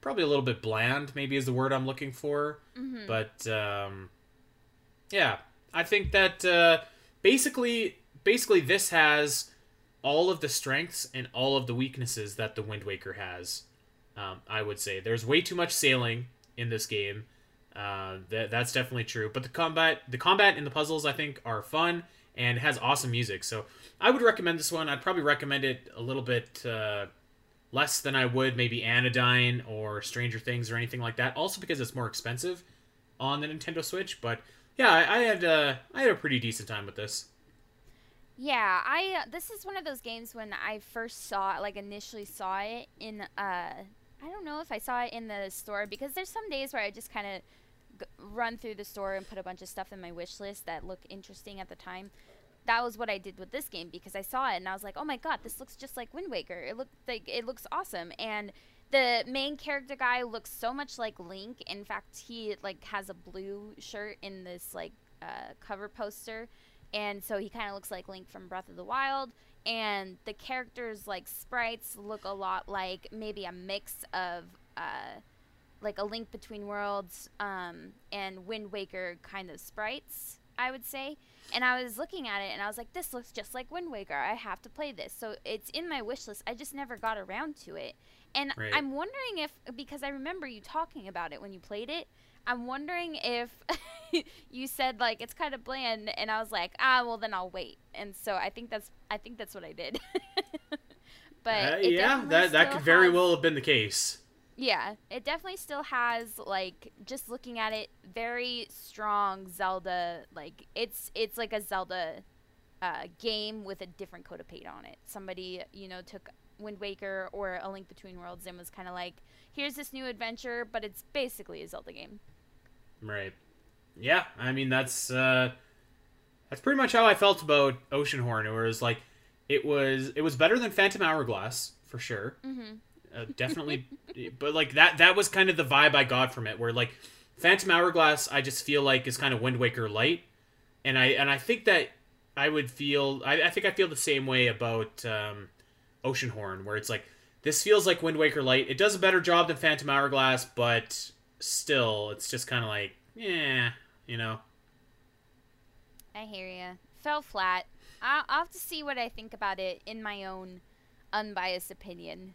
probably 0.00 0.22
a 0.22 0.26
little 0.26 0.42
bit 0.44 0.62
bland 0.62 1.12
maybe 1.14 1.36
is 1.36 1.44
the 1.44 1.52
word 1.52 1.72
I'm 1.72 1.86
looking 1.86 2.12
for. 2.12 2.60
Mhm. 2.78 3.06
But 3.06 3.46
um, 3.48 4.10
yeah, 5.10 5.38
I 5.74 5.82
think 5.82 6.12
that 6.12 6.44
uh, 6.44 6.78
basically 7.22 7.96
basically 8.24 8.60
this 8.60 8.90
has 8.90 9.50
all 10.02 10.30
of 10.30 10.40
the 10.40 10.48
strengths 10.48 11.08
and 11.14 11.28
all 11.32 11.56
of 11.56 11.66
the 11.66 11.74
weaknesses 11.74 12.36
that 12.36 12.54
the 12.54 12.62
Wind 12.62 12.84
Waker 12.84 13.14
has. 13.14 13.64
Um, 14.16 14.42
I 14.48 14.62
would 14.62 14.78
say 14.78 15.00
there's 15.00 15.24
way 15.24 15.40
too 15.40 15.54
much 15.54 15.72
sailing 15.72 16.26
in 16.56 16.68
this 16.68 16.86
game. 16.86 17.24
Uh, 17.74 18.18
that 18.28 18.50
that's 18.50 18.72
definitely 18.72 19.04
true. 19.04 19.30
But 19.32 19.42
the 19.42 19.48
combat, 19.48 20.02
the 20.08 20.18
combat 20.18 20.56
and 20.56 20.66
the 20.66 20.70
puzzles, 20.70 21.06
I 21.06 21.12
think, 21.12 21.40
are 21.44 21.62
fun 21.62 22.04
and 22.36 22.58
has 22.58 22.78
awesome 22.78 23.10
music. 23.10 23.44
So 23.44 23.66
I 24.00 24.10
would 24.10 24.22
recommend 24.22 24.58
this 24.58 24.72
one. 24.72 24.88
I'd 24.88 25.02
probably 25.02 25.22
recommend 25.22 25.64
it 25.64 25.90
a 25.96 26.02
little 26.02 26.22
bit 26.22 26.64
uh, 26.66 27.06
less 27.72 28.00
than 28.00 28.14
I 28.14 28.26
would 28.26 28.56
maybe 28.56 28.82
Anodyne 28.82 29.62
or 29.66 30.02
Stranger 30.02 30.38
Things 30.38 30.70
or 30.70 30.76
anything 30.76 31.00
like 31.00 31.16
that. 31.16 31.36
Also 31.36 31.60
because 31.60 31.80
it's 31.80 31.94
more 31.94 32.06
expensive 32.06 32.62
on 33.18 33.40
the 33.40 33.46
Nintendo 33.46 33.84
Switch. 33.84 34.20
But 34.20 34.40
yeah, 34.76 34.90
I, 34.90 35.16
I 35.16 35.18
had 35.20 35.44
uh, 35.44 35.74
I 35.94 36.02
had 36.02 36.10
a 36.10 36.14
pretty 36.14 36.38
decent 36.38 36.68
time 36.68 36.86
with 36.86 36.96
this. 36.96 37.26
Yeah, 38.38 38.80
I 38.84 39.22
uh, 39.22 39.30
this 39.30 39.50
is 39.50 39.64
one 39.64 39.76
of 39.76 39.84
those 39.84 40.00
games 40.00 40.34
when 40.34 40.52
I 40.52 40.78
first 40.78 41.28
saw 41.28 41.58
like 41.60 41.76
initially 41.76 42.24
saw 42.24 42.60
it 42.60 42.88
in 42.98 43.22
uh 43.38 43.72
I 44.24 44.30
don't 44.30 44.44
know 44.44 44.60
if 44.60 44.70
I 44.70 44.78
saw 44.78 45.02
it 45.02 45.12
in 45.12 45.28
the 45.28 45.50
store 45.50 45.86
because 45.86 46.12
there's 46.12 46.28
some 46.28 46.48
days 46.48 46.72
where 46.72 46.82
I 46.82 46.90
just 46.90 47.12
kind 47.12 47.26
of 47.26 47.42
run 48.18 48.58
through 48.58 48.76
the 48.76 48.84
store 48.84 49.14
and 49.14 49.28
put 49.28 49.38
a 49.38 49.42
bunch 49.42 49.62
of 49.62 49.68
stuff 49.68 49.92
in 49.92 50.00
my 50.00 50.12
wish 50.12 50.40
list 50.40 50.66
that 50.66 50.84
looked 50.84 51.06
interesting 51.08 51.60
at 51.60 51.68
the 51.68 51.76
time. 51.76 52.10
That 52.66 52.82
was 52.84 52.96
what 52.96 53.10
I 53.10 53.18
did 53.18 53.38
with 53.38 53.50
this 53.50 53.68
game 53.68 53.88
because 53.90 54.14
I 54.14 54.22
saw 54.22 54.50
it 54.52 54.56
and 54.56 54.68
I 54.68 54.72
was 54.72 54.84
like, 54.84 54.96
"Oh 54.96 55.04
my 55.04 55.16
god, 55.16 55.40
this 55.42 55.58
looks 55.58 55.76
just 55.76 55.96
like 55.96 56.14
Wind 56.14 56.30
Waker. 56.30 56.60
It 56.60 56.76
looked 56.76 56.94
like 57.08 57.24
it 57.26 57.44
looks 57.44 57.66
awesome." 57.72 58.12
And 58.18 58.52
the 58.92 59.24
main 59.26 59.56
character 59.56 59.96
guy 59.96 60.22
looks 60.22 60.52
so 60.52 60.72
much 60.72 60.98
like 60.98 61.18
Link. 61.18 61.62
In 61.66 61.84
fact, 61.84 62.16
he 62.16 62.56
like 62.62 62.84
has 62.84 63.10
a 63.10 63.14
blue 63.14 63.74
shirt 63.78 64.18
in 64.22 64.44
this 64.44 64.74
like 64.74 64.92
uh, 65.20 65.54
cover 65.60 65.88
poster 65.88 66.48
and 66.94 67.24
so 67.24 67.38
he 67.38 67.48
kind 67.48 67.68
of 67.68 67.74
looks 67.74 67.90
like 67.90 68.08
Link 68.08 68.30
from 68.30 68.48
Breath 68.48 68.68
of 68.68 68.76
the 68.76 68.84
Wild. 68.84 69.32
And 69.64 70.18
the 70.24 70.32
characters, 70.32 71.06
like 71.06 71.28
sprites, 71.28 71.96
look 71.96 72.24
a 72.24 72.34
lot 72.34 72.68
like 72.68 73.08
maybe 73.12 73.44
a 73.44 73.52
mix 73.52 73.94
of 74.12 74.44
uh, 74.76 75.20
like 75.82 75.98
a 75.98 76.04
Link 76.04 76.30
Between 76.30 76.66
Worlds 76.66 77.28
um, 77.40 77.92
and 78.10 78.46
Wind 78.46 78.72
Waker 78.72 79.18
kind 79.22 79.50
of 79.50 79.60
sprites, 79.60 80.38
I 80.58 80.70
would 80.70 80.84
say. 80.84 81.16
And 81.54 81.64
I 81.64 81.82
was 81.82 81.98
looking 81.98 82.28
at 82.28 82.40
it 82.40 82.50
and 82.52 82.62
I 82.62 82.66
was 82.66 82.78
like, 82.78 82.92
this 82.92 83.12
looks 83.12 83.32
just 83.32 83.52
like 83.54 83.70
Wind 83.70 83.90
Waker. 83.90 84.14
I 84.14 84.34
have 84.34 84.62
to 84.62 84.68
play 84.70 84.92
this. 84.92 85.12
So 85.18 85.34
it's 85.44 85.68
in 85.70 85.88
my 85.88 86.00
wish 86.02 86.26
list. 86.28 86.42
I 86.46 86.54
just 86.54 86.72
never 86.74 86.96
got 86.96 87.18
around 87.18 87.56
to 87.64 87.74
it. 87.76 87.94
And 88.34 88.52
Right. 88.56 88.72
I'm 88.74 88.92
wondering 88.92 89.38
if, 89.38 89.52
because 89.76 90.02
I 90.02 90.08
remember 90.08 90.46
you 90.46 90.60
talking 90.60 91.08
about 91.08 91.32
it 91.32 91.42
when 91.42 91.52
you 91.52 91.60
played 91.60 91.90
it, 91.90 92.06
I'm 92.46 92.66
wondering 92.66 93.16
if 93.22 93.50
you 94.50 94.66
said 94.66 94.98
like 94.98 95.20
it's 95.20 95.32
kind 95.34 95.54
of 95.54 95.62
bland, 95.62 96.10
and 96.18 96.28
I 96.28 96.40
was 96.40 96.50
like, 96.50 96.72
ah, 96.80 97.02
well 97.06 97.16
then 97.16 97.32
I'll 97.34 97.50
wait. 97.50 97.78
And 97.94 98.16
so 98.16 98.34
I 98.34 98.50
think 98.50 98.68
that's 98.70 98.90
I 99.10 99.18
think 99.18 99.38
that's 99.38 99.54
what 99.54 99.62
I 99.62 99.72
did. 99.72 100.00
but 101.44 101.74
Uh, 101.74 101.76
yeah, 101.82 102.24
that 102.28 102.52
that 102.52 102.72
could 102.72 102.82
very 102.82 103.06
has- 103.06 103.14
well 103.14 103.30
have 103.30 103.42
been 103.42 103.54
the 103.54 103.60
case. 103.60 104.18
Yeah, 104.56 104.96
it 105.10 105.24
definitely 105.24 105.56
still 105.56 105.82
has 105.84 106.38
like 106.38 106.92
just 107.06 107.28
looking 107.28 107.58
at 107.58 107.72
it, 107.72 107.88
very 108.14 108.66
strong 108.70 109.48
Zelda. 109.48 110.24
Like 110.34 110.66
it's 110.74 111.10
it's 111.14 111.38
like 111.38 111.52
a 111.52 111.60
Zelda 111.60 112.22
uh, 112.82 113.04
game 113.18 113.64
with 113.64 113.80
a 113.80 113.86
different 113.86 114.24
coat 114.24 114.40
of 114.40 114.48
paint 114.48 114.66
on 114.66 114.84
it. 114.84 114.96
Somebody 115.06 115.62
you 115.72 115.88
know 115.88 116.02
took 116.02 116.28
Wind 116.58 116.80
Waker 116.80 117.28
or 117.32 117.60
A 117.62 117.70
Link 117.70 117.88
Between 117.88 118.18
Worlds 118.18 118.46
and 118.46 118.58
was 118.58 118.70
kind 118.70 118.88
of 118.88 118.94
like, 118.94 119.14
here's 119.52 119.74
this 119.74 119.92
new 119.92 120.06
adventure, 120.06 120.68
but 120.70 120.84
it's 120.84 121.02
basically 121.12 121.62
a 121.62 121.68
Zelda 121.68 121.92
game. 121.92 122.20
Right. 123.00 123.32
Yeah, 123.96 124.24
I 124.38 124.52
mean 124.52 124.68
that's 124.68 125.10
uh 125.10 125.52
that's 126.50 126.60
pretty 126.60 126.76
much 126.76 126.92
how 126.92 127.06
I 127.06 127.14
felt 127.14 127.42
about 127.42 127.74
Oceanhorn. 127.90 128.46
It 128.46 128.50
was 128.50 128.82
like 128.82 128.98
it 129.48 129.64
was 129.64 130.12
it 130.14 130.20
was 130.22 130.36
better 130.36 130.58
than 130.58 130.70
Phantom 130.70 131.02
Hourglass 131.02 131.72
for 131.86 131.98
sure. 131.98 132.36
Mm-hmm. 132.44 132.74
Uh, 133.14 133.26
definitely 133.36 133.86
but 134.38 134.54
like 134.54 134.72
that 134.72 134.98
that 134.98 135.14
was 135.14 135.28
kind 135.28 135.50
of 135.50 135.56
the 135.56 135.64
vibe 135.64 135.94
I 135.94 136.04
got 136.04 136.32
from 136.32 136.46
it 136.46 136.58
where 136.58 136.72
like 136.72 136.94
Phantom 137.36 137.70
Hourglass 137.70 138.28
I 138.30 138.40
just 138.40 138.64
feel 138.64 138.82
like 138.82 139.06
is 139.06 139.16
kind 139.16 139.34
of 139.34 139.40
Wind 139.40 139.58
Waker 139.58 139.88
light. 139.88 140.22
And 140.84 140.98
I 140.98 141.06
and 141.06 141.30
I 141.30 141.38
think 141.38 141.64
that 141.66 141.90
I 142.36 142.48
would 142.48 142.70
feel 142.70 143.22
I, 143.24 143.42
I 143.42 143.50
think 143.50 143.66
I 143.66 143.70
feel 143.70 143.88
the 143.88 143.96
same 143.96 144.26
way 144.26 144.46
about 144.46 145.04
um 145.04 145.48
Oceanhorn 146.04 146.64
where 146.64 146.76
it's 146.76 146.88
like 146.88 147.04
this 147.42 147.62
feels 147.62 147.86
like 147.86 148.02
Wind 148.02 148.16
Waker 148.16 148.42
light. 148.42 148.68
It 148.68 148.78
does 148.78 148.94
a 148.94 148.98
better 148.98 149.20
job 149.20 149.48
than 149.48 149.56
Phantom 149.56 149.90
Hourglass, 149.90 150.44
but 150.44 151.10
still 151.40 152.10
it's 152.10 152.30
just 152.30 152.46
kind 152.46 152.64
of 152.64 152.68
like 152.68 152.92
yeah, 153.14 153.70
you 154.06 154.16
know. 154.16 154.38
I 156.14 156.24
hear 156.24 156.48
ya. 156.48 156.72
Fell 157.02 157.22
flat. 157.22 157.66
I'll, 158.00 158.24
I'll 158.28 158.38
have 158.40 158.50
to 158.50 158.58
see 158.58 158.82
what 158.82 158.98
I 158.98 159.08
think 159.08 159.34
about 159.34 159.58
it 159.58 159.80
in 159.86 160.02
my 160.02 160.24
own 160.24 160.60
unbiased 161.12 161.70
opinion. 161.70 162.34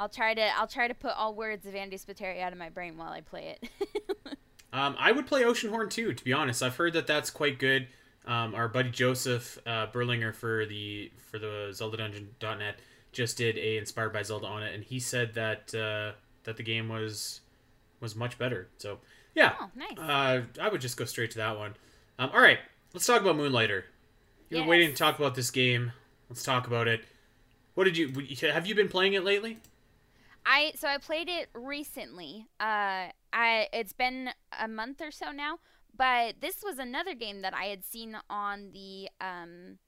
I'll 0.00 0.08
try 0.08 0.34
to 0.34 0.58
I'll 0.58 0.66
try 0.66 0.88
to 0.88 0.94
put 0.94 1.12
all 1.12 1.34
words 1.34 1.66
of 1.66 1.76
Andy 1.76 1.98
Spiteri 1.98 2.40
out 2.40 2.52
of 2.52 2.58
my 2.58 2.70
brain 2.70 2.96
while 2.96 3.12
I 3.12 3.20
play 3.20 3.56
it. 3.60 3.70
Um, 4.72 4.94
I 4.98 5.10
would 5.10 5.26
play 5.26 5.42
Oceanhorn 5.42 5.90
too, 5.90 6.12
to 6.12 6.24
be 6.24 6.32
honest. 6.32 6.62
I've 6.62 6.76
heard 6.76 6.92
that 6.92 7.06
that's 7.06 7.30
quite 7.30 7.58
good. 7.58 7.88
Um, 8.24 8.54
our 8.54 8.68
buddy 8.68 8.90
Joseph 8.90 9.58
uh, 9.66 9.88
Berlinger 9.88 10.32
for 10.32 10.64
the 10.64 11.10
for 11.30 11.38
the 11.38 11.70
ZeldaDungeon.net 11.70 12.78
just 13.12 13.36
did 13.36 13.58
a 13.58 13.78
inspired 13.78 14.12
by 14.12 14.22
Zelda 14.22 14.46
on 14.46 14.62
it, 14.62 14.72
and 14.74 14.84
he 14.84 15.00
said 15.00 15.34
that 15.34 15.74
uh, 15.74 16.12
that 16.44 16.56
the 16.56 16.62
game 16.62 16.88
was 16.88 17.40
was 18.00 18.14
much 18.14 18.38
better. 18.38 18.68
So 18.78 18.98
yeah, 19.34 19.54
oh, 19.60 19.70
nice. 19.74 19.98
uh, 19.98 20.42
I 20.60 20.68
would 20.68 20.80
just 20.80 20.96
go 20.96 21.04
straight 21.04 21.32
to 21.32 21.38
that 21.38 21.58
one. 21.58 21.74
Um, 22.18 22.30
all 22.32 22.40
right, 22.40 22.58
let's 22.94 23.06
talk 23.06 23.22
about 23.22 23.36
Moonlighter. 23.36 23.86
You've 24.48 24.60
been 24.60 24.68
waiting 24.68 24.90
to 24.90 24.96
talk 24.96 25.18
about 25.18 25.34
this 25.34 25.50
game. 25.50 25.92
Let's 26.28 26.44
talk 26.44 26.68
about 26.68 26.86
it. 26.86 27.04
What 27.74 27.84
did 27.84 27.96
you 27.96 28.12
have 28.52 28.66
you 28.68 28.74
been 28.76 28.88
playing 28.88 29.14
it 29.14 29.24
lately? 29.24 29.58
I 30.46 30.72
so 30.76 30.88
I 30.88 30.98
played 30.98 31.28
it 31.28 31.48
recently. 31.54 32.46
Uh, 32.58 33.08
I 33.32 33.68
it's 33.72 33.92
been 33.92 34.30
a 34.58 34.68
month 34.68 35.00
or 35.00 35.10
so 35.10 35.30
now, 35.30 35.58
but 35.96 36.36
this 36.40 36.62
was 36.64 36.78
another 36.78 37.14
game 37.14 37.42
that 37.42 37.54
I 37.54 37.64
had 37.64 37.84
seen 37.84 38.16
on 38.28 38.70
the 38.72 39.08
um 39.20 39.78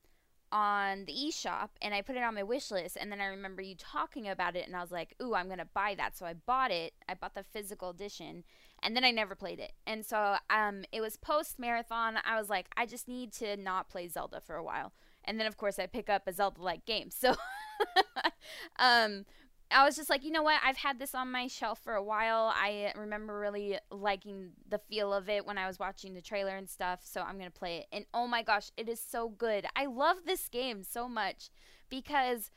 on 0.53 1.07
the 1.07 1.13
eShop 1.15 1.71
and 1.81 1.95
I 1.95 2.03
put 2.03 2.15
it 2.17 2.23
on 2.23 2.35
my 2.35 2.43
wish 2.43 2.71
list 2.71 2.99
and 3.01 3.11
then 3.11 3.23
I 3.23 3.27
remember 3.27 3.63
you 3.63 3.75
talking 3.75 4.29
about 4.29 4.55
it 4.55 4.67
and 4.67 4.77
I 4.77 4.83
was 4.83 4.91
like, 4.93 5.15
"Ooh, 5.23 5.35
I'm 5.35 5.47
going 5.47 5.59
to 5.59 5.65
buy 5.65 5.95
that." 5.97 6.17
So 6.17 6.27
I 6.27 6.35
bought 6.35 6.71
it. 6.71 6.93
I 7.09 7.15
bought 7.15 7.35
the 7.35 7.43
physical 7.43 7.89
edition 7.91 8.45
and 8.83 8.95
then 8.95 9.05
I 9.05 9.11
never 9.13 9.35
played 9.35 9.61
it. 9.61 9.73
And 9.87 10.05
so 10.05 10.37
um 10.51 10.85
it 10.93 11.01
was 11.01 11.17
post 11.17 11.59
marathon. 11.59 12.19
I 12.25 12.39
was 12.39 12.51
like, 12.51 12.67
I 12.77 12.87
just 12.87 13.09
need 13.09 13.33
to 13.35 13.57
not 13.57 13.89
play 13.89 14.09
Zelda 14.09 14.41
for 14.41 14.57
a 14.57 14.65
while. 14.65 14.93
And 15.25 15.41
then 15.41 15.47
of 15.47 15.57
course 15.57 15.79
I 15.79 15.87
pick 15.87 16.11
up 16.11 16.27
a 16.27 16.33
Zelda 16.33 16.63
like 16.63 16.85
game. 16.85 17.11
So 17.19 17.35
um 18.79 19.25
I 19.73 19.85
was 19.85 19.97
just 19.97 20.11
like, 20.11 20.25
you 20.25 20.31
know 20.31 20.43
what? 20.43 20.61
I've 20.65 20.77
had 20.77 20.99
this 20.99 21.15
on 21.15 21.31
my 21.31 21.47
shelf 21.47 21.81
for 21.83 21.95
a 21.95 22.03
while. 22.03 22.53
I 22.55 22.93
remember 22.97 23.39
really 23.39 23.79
liking 23.91 24.51
the 24.69 24.79
feel 24.79 25.13
of 25.13 25.29
it 25.29 25.47
when 25.47 25.59
I 25.59 25.67
was 25.67 25.79
watching 25.79 26.15
the 26.15 26.23
trailer 26.23 26.57
and 26.57 26.69
stuff. 26.69 27.01
So 27.05 27.23
I'm 27.23 27.39
going 27.39 27.51
to 27.51 27.59
play 27.59 27.79
it. 27.79 27.87
And 27.93 28.05
oh 28.13 28.27
my 28.27 28.43
gosh, 28.43 28.71
it 28.77 28.89
is 28.89 29.01
so 29.01 29.29
good. 29.29 29.67
I 29.75 29.87
love 29.87 30.19
this 30.27 30.49
game 30.49 30.83
so 30.83 31.09
much 31.09 31.51
because 31.89 32.51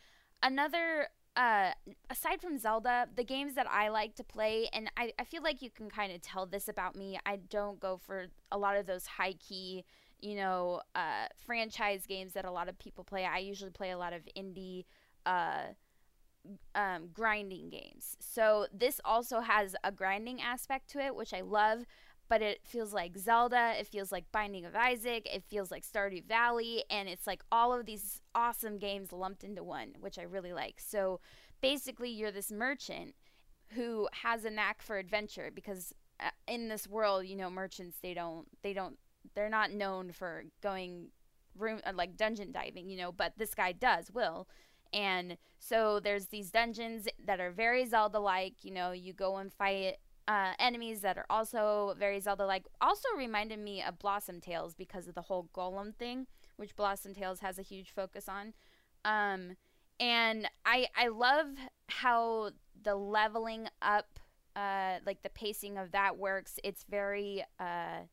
another, 0.43 1.07
uh, 1.35 1.71
aside 2.09 2.41
from 2.41 2.57
Zelda, 2.57 3.07
the 3.15 3.23
games 3.23 3.55
that 3.55 3.67
I 3.69 3.89
like 3.89 4.15
to 4.15 4.23
play, 4.23 4.69
and 4.73 4.89
I, 4.95 5.13
I 5.19 5.23
feel 5.23 5.43
like 5.43 5.61
you 5.61 5.69
can 5.69 5.89
kind 5.89 6.13
of 6.13 6.21
tell 6.21 6.45
this 6.45 6.67
about 6.67 6.95
me, 6.95 7.19
I 7.25 7.37
don't 7.49 7.79
go 7.79 7.97
for 7.97 8.27
a 8.51 8.57
lot 8.57 8.77
of 8.77 8.85
those 8.85 9.05
high 9.05 9.33
key, 9.33 9.85
you 10.21 10.35
know, 10.35 10.81
uh, 10.95 11.27
franchise 11.45 12.05
games 12.07 12.33
that 12.33 12.45
a 12.45 12.51
lot 12.51 12.69
of 12.69 12.79
people 12.79 13.03
play. 13.03 13.25
I 13.25 13.39
usually 13.39 13.71
play 13.71 13.91
a 13.91 13.97
lot 13.97 14.13
of 14.13 14.21
indie, 14.37 14.85
uh, 15.25 15.73
um, 16.73 17.09
grinding 17.13 17.69
games. 17.69 18.17
So 18.19 18.67
this 18.73 18.99
also 19.05 19.41
has 19.41 19.75
a 19.83 19.91
grinding 19.91 20.41
aspect 20.41 20.89
to 20.91 20.99
it, 20.99 21.15
which 21.15 21.33
I 21.33 21.41
love. 21.41 21.85
But 22.27 22.41
it 22.41 22.61
feels 22.63 22.91
like 22.91 23.17
Zelda. 23.17 23.73
It 23.79 23.85
feels 23.85 24.11
like 24.11 24.31
Binding 24.31 24.65
of 24.65 24.75
Isaac. 24.75 25.27
It 25.31 25.43
feels 25.43 25.69
like 25.69 25.85
Stardew 25.85 26.25
Valley, 26.25 26.83
and 26.89 27.07
it's 27.07 27.27
like 27.27 27.43
all 27.51 27.71
of 27.71 27.85
these 27.85 28.19
awesome 28.33 28.79
games 28.79 29.11
lumped 29.11 29.43
into 29.43 29.63
one, 29.63 29.89
which 29.99 30.17
I 30.17 30.23
really 30.23 30.51
like. 30.51 30.79
So 30.79 31.19
basically, 31.61 32.09
you're 32.09 32.31
this 32.31 32.51
merchant 32.51 33.13
who 33.69 34.07
has 34.23 34.43
a 34.43 34.49
knack 34.49 34.81
for 34.81 34.97
adventure 34.97 35.51
because 35.53 35.93
uh, 36.19 36.29
in 36.47 36.67
this 36.69 36.87
world, 36.87 37.25
you 37.25 37.35
know, 37.35 37.49
merchants 37.49 37.97
they 38.01 38.13
don't 38.13 38.47
they 38.63 38.73
don't 38.73 38.97
they're 39.35 39.49
not 39.49 39.71
known 39.71 40.11
for 40.11 40.45
going 40.61 41.09
room 41.57 41.79
uh, 41.85 41.91
like 41.93 42.17
dungeon 42.17 42.51
diving, 42.51 42.89
you 42.89 42.97
know, 42.97 43.11
but 43.11 43.33
this 43.37 43.53
guy 43.53 43.71
does 43.71 44.11
will 44.11 44.47
and 44.95 45.37
so 45.59 45.99
there's 45.99 46.27
these 46.27 46.49
dungeons 46.49 47.07
that 47.23 47.41
are 47.41 47.51
very 47.51 47.85
Zelda 47.85 48.19
like. 48.19 48.63
You 48.63 48.71
know, 48.71 48.93
you 48.93 49.13
go 49.13 49.37
and 49.37 49.53
fight 49.53 49.97
uh, 50.27 50.53
enemies 50.57 51.01
that 51.01 51.17
are 51.17 51.25
also 51.29 51.95
very 51.99 52.19
Zelda 52.21 52.45
like. 52.45 52.65
Also 52.79 53.09
reminded 53.17 53.59
me 53.59 53.83
of 53.83 53.99
Blossom 53.99 54.39
Tales 54.39 54.73
because 54.73 55.07
of 55.07 55.13
the 55.13 55.23
whole 55.23 55.49
golem 55.53 55.93
thing, 55.93 56.27
which 56.55 56.75
Blossom 56.77 57.13
Tales 57.13 57.41
has 57.41 57.59
a 57.59 57.61
huge 57.61 57.91
focus 57.91 58.29
on. 58.29 58.53
Um, 59.03 59.57
and 59.99 60.49
I 60.65 60.87
I 60.95 61.09
love 61.09 61.47
how 61.89 62.51
the 62.81 62.95
leveling 62.95 63.67
up, 63.81 64.19
uh, 64.55 64.99
like 65.05 65.23
the 65.23 65.29
pacing 65.29 65.77
of 65.77 65.91
that 65.91 66.17
works. 66.17 66.57
It's 66.63 66.85
very 66.89 67.43
uh, 67.59 68.03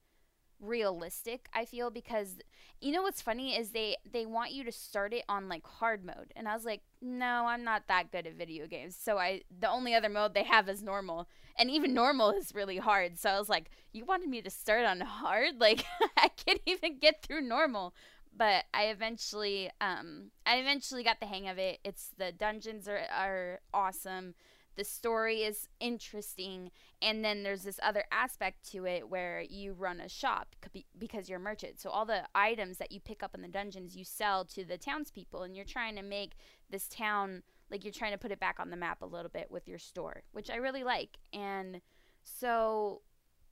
realistic 0.63 1.49
i 1.53 1.65
feel 1.65 1.91
because 1.91 2.37
you 2.81 2.93
know 2.93 3.03
what's 3.03 3.23
funny 3.23 3.57
is 3.57 3.71
they 3.71 3.97
they 4.11 4.27
want 4.27 4.53
you 4.53 4.65
to 4.65 4.73
start 4.73 5.13
it 5.13 5.25
on 5.29 5.49
like 5.49 5.65
hard 5.67 6.05
mode. 6.05 6.33
And 6.35 6.49
i 6.49 6.55
was 6.55 6.65
like 6.65 6.83
no 7.01 7.47
i'm 7.47 7.65
not 7.65 7.85
that 7.89 8.11
good 8.11 8.27
at 8.27 8.35
video 8.35 8.67
games. 8.67 8.97
So 9.01 9.19
i 9.19 9.43
the 9.57 9.71
only 9.71 9.95
other 9.95 10.09
mode 10.09 10.35
they 10.35 10.43
have 10.45 10.69
is 10.69 10.83
normal. 10.83 11.29
And 11.59 11.71
even 11.71 11.95
normal 11.95 12.31
is 12.31 12.55
really 12.55 12.79
hard. 12.79 13.19
So 13.19 13.31
i 13.31 13.39
was 13.39 13.49
like 13.49 13.71
you 13.93 14.05
wanted 14.05 14.29
me 14.29 14.43
to 14.43 14.51
start 14.51 14.85
on 14.85 15.01
hard? 15.01 15.61
Like 15.61 15.85
i 16.17 16.29
can't 16.29 16.61
even 16.67 16.99
get 16.99 17.23
through 17.23 17.43
normal. 17.43 17.95
But 18.37 18.65
i 18.75 18.85
eventually 18.85 19.71
um 19.81 20.31
i 20.47 20.57
eventually 20.57 21.05
got 21.05 21.21
the 21.21 21.27
hang 21.27 21.49
of 21.49 21.59
it. 21.59 21.79
It's 21.85 22.11
the 22.19 22.33
dungeons 22.33 22.89
are 22.89 23.03
are 23.17 23.61
awesome 23.73 24.35
the 24.77 24.85
story 24.85 25.43
is 25.43 25.69
interesting 25.81 26.71
and 27.01 27.25
then 27.25 27.43
there's 27.43 27.63
this 27.63 27.81
other 27.83 28.05
aspect 28.11 28.71
to 28.73 28.87
it 28.87 29.09
where 29.09 29.43
you 29.43 29.73
run 29.73 30.01
a 30.01 30.09
shop 30.09 30.55
because 30.99 31.29
you're 31.29 31.39
a 31.39 31.43
merchant. 31.43 31.81
So 31.81 31.91
all 31.91 32.07
the 32.07 32.23
items 32.35 32.79
that 32.79 32.93
you 32.93 33.01
pick 33.01 33.23
up 33.23 33.35
in 33.35 33.43
the 33.43 33.49
dungeons 33.49 33.97
you 33.97 34.05
sell 34.05 34.45
to 34.47 34.65
the 34.65 34.79
townspeople 34.79 35.43
and 35.43 35.55
you're 35.55 35.65
trying 35.65 35.97
to 35.97 36.03
make 36.03 36.33
this 36.71 36.89
town 36.89 37.43
like 37.71 37.85
you're 37.85 37.93
trying 37.93 38.13
to 38.13 38.19
put 38.19 38.31
it 38.31 38.41
back 38.41 38.59
on 38.59 38.71
the 38.71 38.77
map 38.77 39.03
a 39.03 39.07
little 39.07 39.31
bit 39.31 39.51
with 39.51 39.67
your 39.69 39.79
store 39.79 40.23
which 40.33 40.51
i 40.51 40.57
really 40.57 40.85
like. 40.85 41.19
And 41.33 41.81
so 42.23 43.03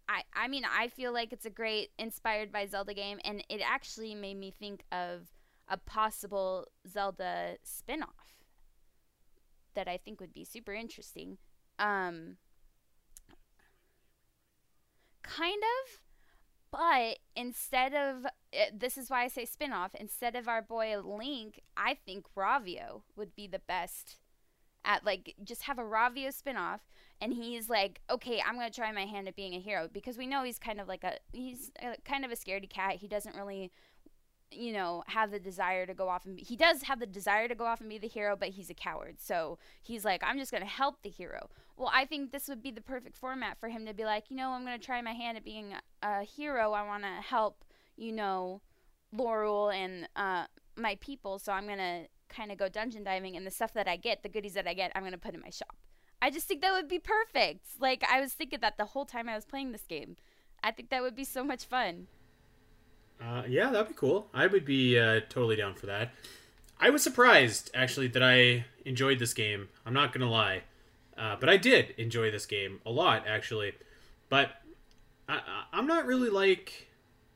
I, 0.08 0.22
I 0.34 0.48
mean 0.48 0.64
i 0.64 0.88
feel 0.88 1.12
like 1.12 1.32
it's 1.32 1.46
a 1.46 1.50
great 1.50 1.90
inspired 1.98 2.52
by 2.52 2.66
zelda 2.66 2.94
game 2.94 3.18
and 3.24 3.44
it 3.48 3.60
actually 3.64 4.14
made 4.14 4.38
me 4.38 4.50
think 4.50 4.84
of 4.92 5.28
a 5.68 5.76
possible 5.76 6.66
zelda 6.88 7.56
spin-off 7.62 8.19
that 9.74 9.88
I 9.88 9.96
think 9.96 10.20
would 10.20 10.32
be 10.32 10.44
super 10.44 10.72
interesting. 10.72 11.38
Um, 11.78 12.36
kind 15.22 15.62
of, 15.62 16.00
but 16.70 17.18
instead 17.34 17.94
of 17.94 18.26
eh, 18.52 18.70
this 18.74 18.96
is 18.96 19.10
why 19.10 19.24
I 19.24 19.28
say 19.28 19.44
spin-off, 19.44 19.94
instead 19.94 20.36
of 20.36 20.48
our 20.48 20.62
boy 20.62 20.96
Link, 21.00 21.60
I 21.76 21.94
think 21.94 22.26
Ravio 22.36 23.02
would 23.16 23.34
be 23.34 23.46
the 23.46 23.60
best 23.60 24.18
at 24.84 25.04
like 25.04 25.34
just 25.44 25.64
have 25.64 25.78
a 25.78 25.82
Ravio 25.82 26.32
spin-off 26.32 26.80
and 27.20 27.34
he's 27.34 27.68
like, 27.68 28.00
"Okay, 28.10 28.42
I'm 28.46 28.56
to 28.58 28.70
try 28.70 28.90
my 28.92 29.04
hand 29.06 29.28
at 29.28 29.36
being 29.36 29.54
a 29.54 29.60
hero 29.60 29.88
because 29.92 30.16
we 30.16 30.26
know 30.26 30.42
he's 30.42 30.58
kind 30.58 30.80
of 30.80 30.88
like 30.88 31.04
a 31.04 31.18
he's 31.32 31.70
a, 31.82 31.96
kind 32.04 32.24
of 32.24 32.30
a 32.30 32.36
scaredy 32.36 32.68
cat. 32.68 32.96
He 32.96 33.08
doesn't 33.08 33.36
really 33.36 33.72
you 34.53 34.72
know, 34.72 35.03
have 35.07 35.30
the 35.30 35.38
desire 35.38 35.86
to 35.86 35.94
go 35.94 36.09
off 36.09 36.24
and 36.24 36.36
be, 36.36 36.42
he 36.42 36.57
does 36.57 36.82
have 36.82 37.01
the 37.01 37.07
desire 37.07 37.48
to 37.48 37.55
go 37.55 37.66
off 37.66 37.80
and 37.80 37.88
be 37.88 37.98
the 37.98 38.09
hero, 38.09 38.36
but 38.36 38.51
he's 38.51 38.70
a 38.70 38.74
coward. 38.74 39.16
So 39.18 39.59
he's 39.82 40.05
like, 40.05 40.22
I'm 40.24 40.38
just 40.38 40.51
going 40.51 40.62
to 40.62 40.68
help 40.68 41.03
the 41.03 41.11
hero. 41.11 41.48
Well, 41.76 41.90
I 41.92 42.05
think 42.05 42.32
this 42.32 42.48
would 42.48 42.62
be 42.62 42.70
the 42.70 42.80
perfect 42.80 43.16
format 43.16 43.59
for 43.59 43.68
him 43.68 43.86
to 43.86 43.94
be 43.94 44.05
like, 44.05 44.30
you 44.30 44.36
know, 44.36 44.51
I'm 44.51 44.64
going 44.64 44.78
to 44.78 44.84
try 44.84 45.01
my 45.01 45.12
hand 45.12 45.36
at 45.36 45.44
being 45.44 45.74
a, 46.03 46.22
hero. 46.22 46.72
I 46.72 46.86
want 46.86 47.05
to 47.05 47.22
help, 47.22 47.64
you 47.96 48.12
know, 48.12 48.61
Lorule 49.16 49.74
and 49.74 50.09
uh, 50.16 50.46
my 50.76 50.96
people. 50.96 51.38
So 51.38 51.53
I'm 51.53 51.66
going 51.66 51.78
to 51.78 52.07
kind 52.28 52.53
of 52.53 52.59
go 52.59 52.68
dungeon 52.68 53.05
diving 53.05 53.36
and 53.36 53.46
the 53.46 53.51
stuff 53.51 53.72
that 53.74 53.88
I 53.88 53.96
get, 53.96 54.22
the 54.22 54.28
goodies 54.28 54.55
that 54.55 54.66
I 54.66 54.74
get, 54.74 54.92
I'm 54.94 55.03
going 55.03 55.12
to 55.12 55.18
put 55.18 55.34
in 55.34 55.40
my 55.40 55.51
shop. 55.51 55.76
I 56.22 56.30
just 56.30 56.46
think 56.46 56.61
that 56.61 56.72
would 56.72 56.88
be 56.88 56.98
perfect. 56.98 57.66
Like, 57.78 58.05
I 58.11 58.20
was 58.20 58.34
thinking 58.34 58.61
that 58.61 58.76
the 58.76 58.84
whole 58.86 59.07
time 59.07 59.28
I 59.28 59.34
was 59.34 59.46
playing 59.46 59.72
this 59.72 59.86
game. 59.86 60.16
I 60.62 60.70
think 60.70 60.90
that 60.90 61.03
would 61.03 61.16
be 61.16 61.24
so 61.24 61.42
much 61.42 61.64
fun. 61.64 62.09
Uh, 63.22 63.42
yeah, 63.46 63.70
that'd 63.70 63.88
be 63.88 63.94
cool. 63.94 64.28
I 64.32 64.46
would 64.46 64.64
be 64.64 64.98
uh, 64.98 65.20
totally 65.28 65.56
down 65.56 65.74
for 65.74 65.86
that. 65.86 66.12
I 66.80 66.90
was 66.90 67.02
surprised 67.02 67.70
actually 67.74 68.08
that 68.08 68.22
I 68.22 68.64
enjoyed 68.86 69.18
this 69.18 69.34
game. 69.34 69.68
I'm 69.84 69.92
not 69.92 70.12
gonna 70.12 70.30
lie, 70.30 70.62
uh, 71.18 71.36
but 71.38 71.50
I 71.50 71.58
did 71.58 71.90
enjoy 71.98 72.30
this 72.30 72.46
game 72.46 72.80
a 72.86 72.90
lot 72.90 73.24
actually. 73.28 73.72
But 74.30 74.52
I, 75.28 75.40
I'm 75.72 75.86
not 75.86 76.06
really 76.06 76.30
like 76.30 76.88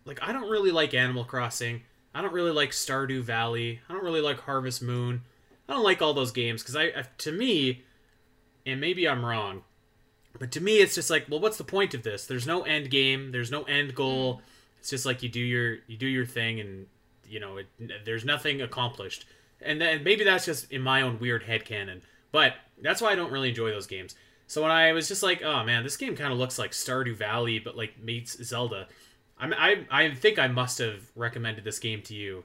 like 0.07 0.19
I 0.23 0.33
don't 0.33 0.49
really 0.49 0.71
like 0.71 0.95
Animal 0.95 1.25
Crossing. 1.25 1.83
I 2.15 2.23
don't 2.23 2.33
really 2.33 2.53
like 2.53 2.71
Stardew 2.71 3.23
Valley. 3.23 3.81
I 3.89 3.93
don't 3.93 4.05
really 4.05 4.23
like 4.23 4.41
Harvest 4.41 4.81
Moon. 4.81 5.23
I 5.69 5.75
don't 5.75 5.85
like 5.85 6.01
all 6.01 6.15
those 6.15 6.33
games 6.33 6.63
because 6.63 6.77
I, 6.77 6.85
I, 6.85 7.05
to 7.19 7.33
me, 7.33 7.83
and 8.65 8.81
maybe 8.81 9.09
I'm 9.09 9.25
wrong, 9.25 9.63
but 10.39 10.53
to 10.53 10.61
me 10.61 10.79
it's 10.79 10.95
just 10.95 11.11
like, 11.11 11.27
well, 11.29 11.41
what's 11.41 11.59
the 11.59 11.65
point 11.65 11.93
of 11.93 12.03
this? 12.03 12.25
There's 12.25 12.47
no 12.47 12.63
end 12.63 12.91
game. 12.91 13.33
There's 13.33 13.51
no 13.51 13.65
end 13.65 13.95
goal. 13.95 14.37
Mm 14.37 14.41
it's 14.85 14.91
just 14.91 15.07
like 15.07 15.23
you 15.23 15.31
do 15.31 15.41
your 15.41 15.79
you 15.87 15.97
do 15.97 16.07
your 16.07 16.27
thing, 16.27 16.61
and 16.61 16.85
you 17.27 17.41
know 17.41 17.57
it, 17.57 17.69
there's 18.05 18.23
nothing 18.23 18.61
accomplished. 18.61 19.25
And 19.63 19.81
then 19.81 20.05
maybe 20.05 20.25
that's 20.25 20.45
just 20.45 20.71
in 20.71 20.83
my 20.83 21.01
own 21.01 21.19
weird 21.19 21.45
head 21.45 21.65
canon, 21.65 22.03
but 22.33 22.53
that's 22.83 23.01
why 23.01 23.13
I 23.13 23.15
don't 23.15 23.33
really 23.33 23.49
enjoy 23.49 23.71
those 23.71 23.87
games. 23.87 24.15
So 24.47 24.61
when 24.61 24.71
I 24.71 24.93
was 24.93 25.09
just 25.09 25.23
like, 25.23 25.43
oh 25.43 25.65
man, 25.65 25.85
this 25.85 25.97
game 25.97 26.15
kind 26.15 26.35
of 26.35 26.39
looks 26.39 26.59
like 26.59 26.73
Stardew 26.73 27.17
Valley, 27.17 27.59
but 27.59 27.79
like 27.79 27.99
meets 27.99 28.37
Zelda. 28.45 28.89
I 29.41 29.47
I 29.91 30.03
I 30.03 30.15
think 30.15 30.39
I 30.39 30.49
must 30.49 30.77
have 30.81 31.01
recommended 31.17 31.65
this 31.65 31.79
game 31.79 32.03
to 32.03 32.15
you 32.15 32.45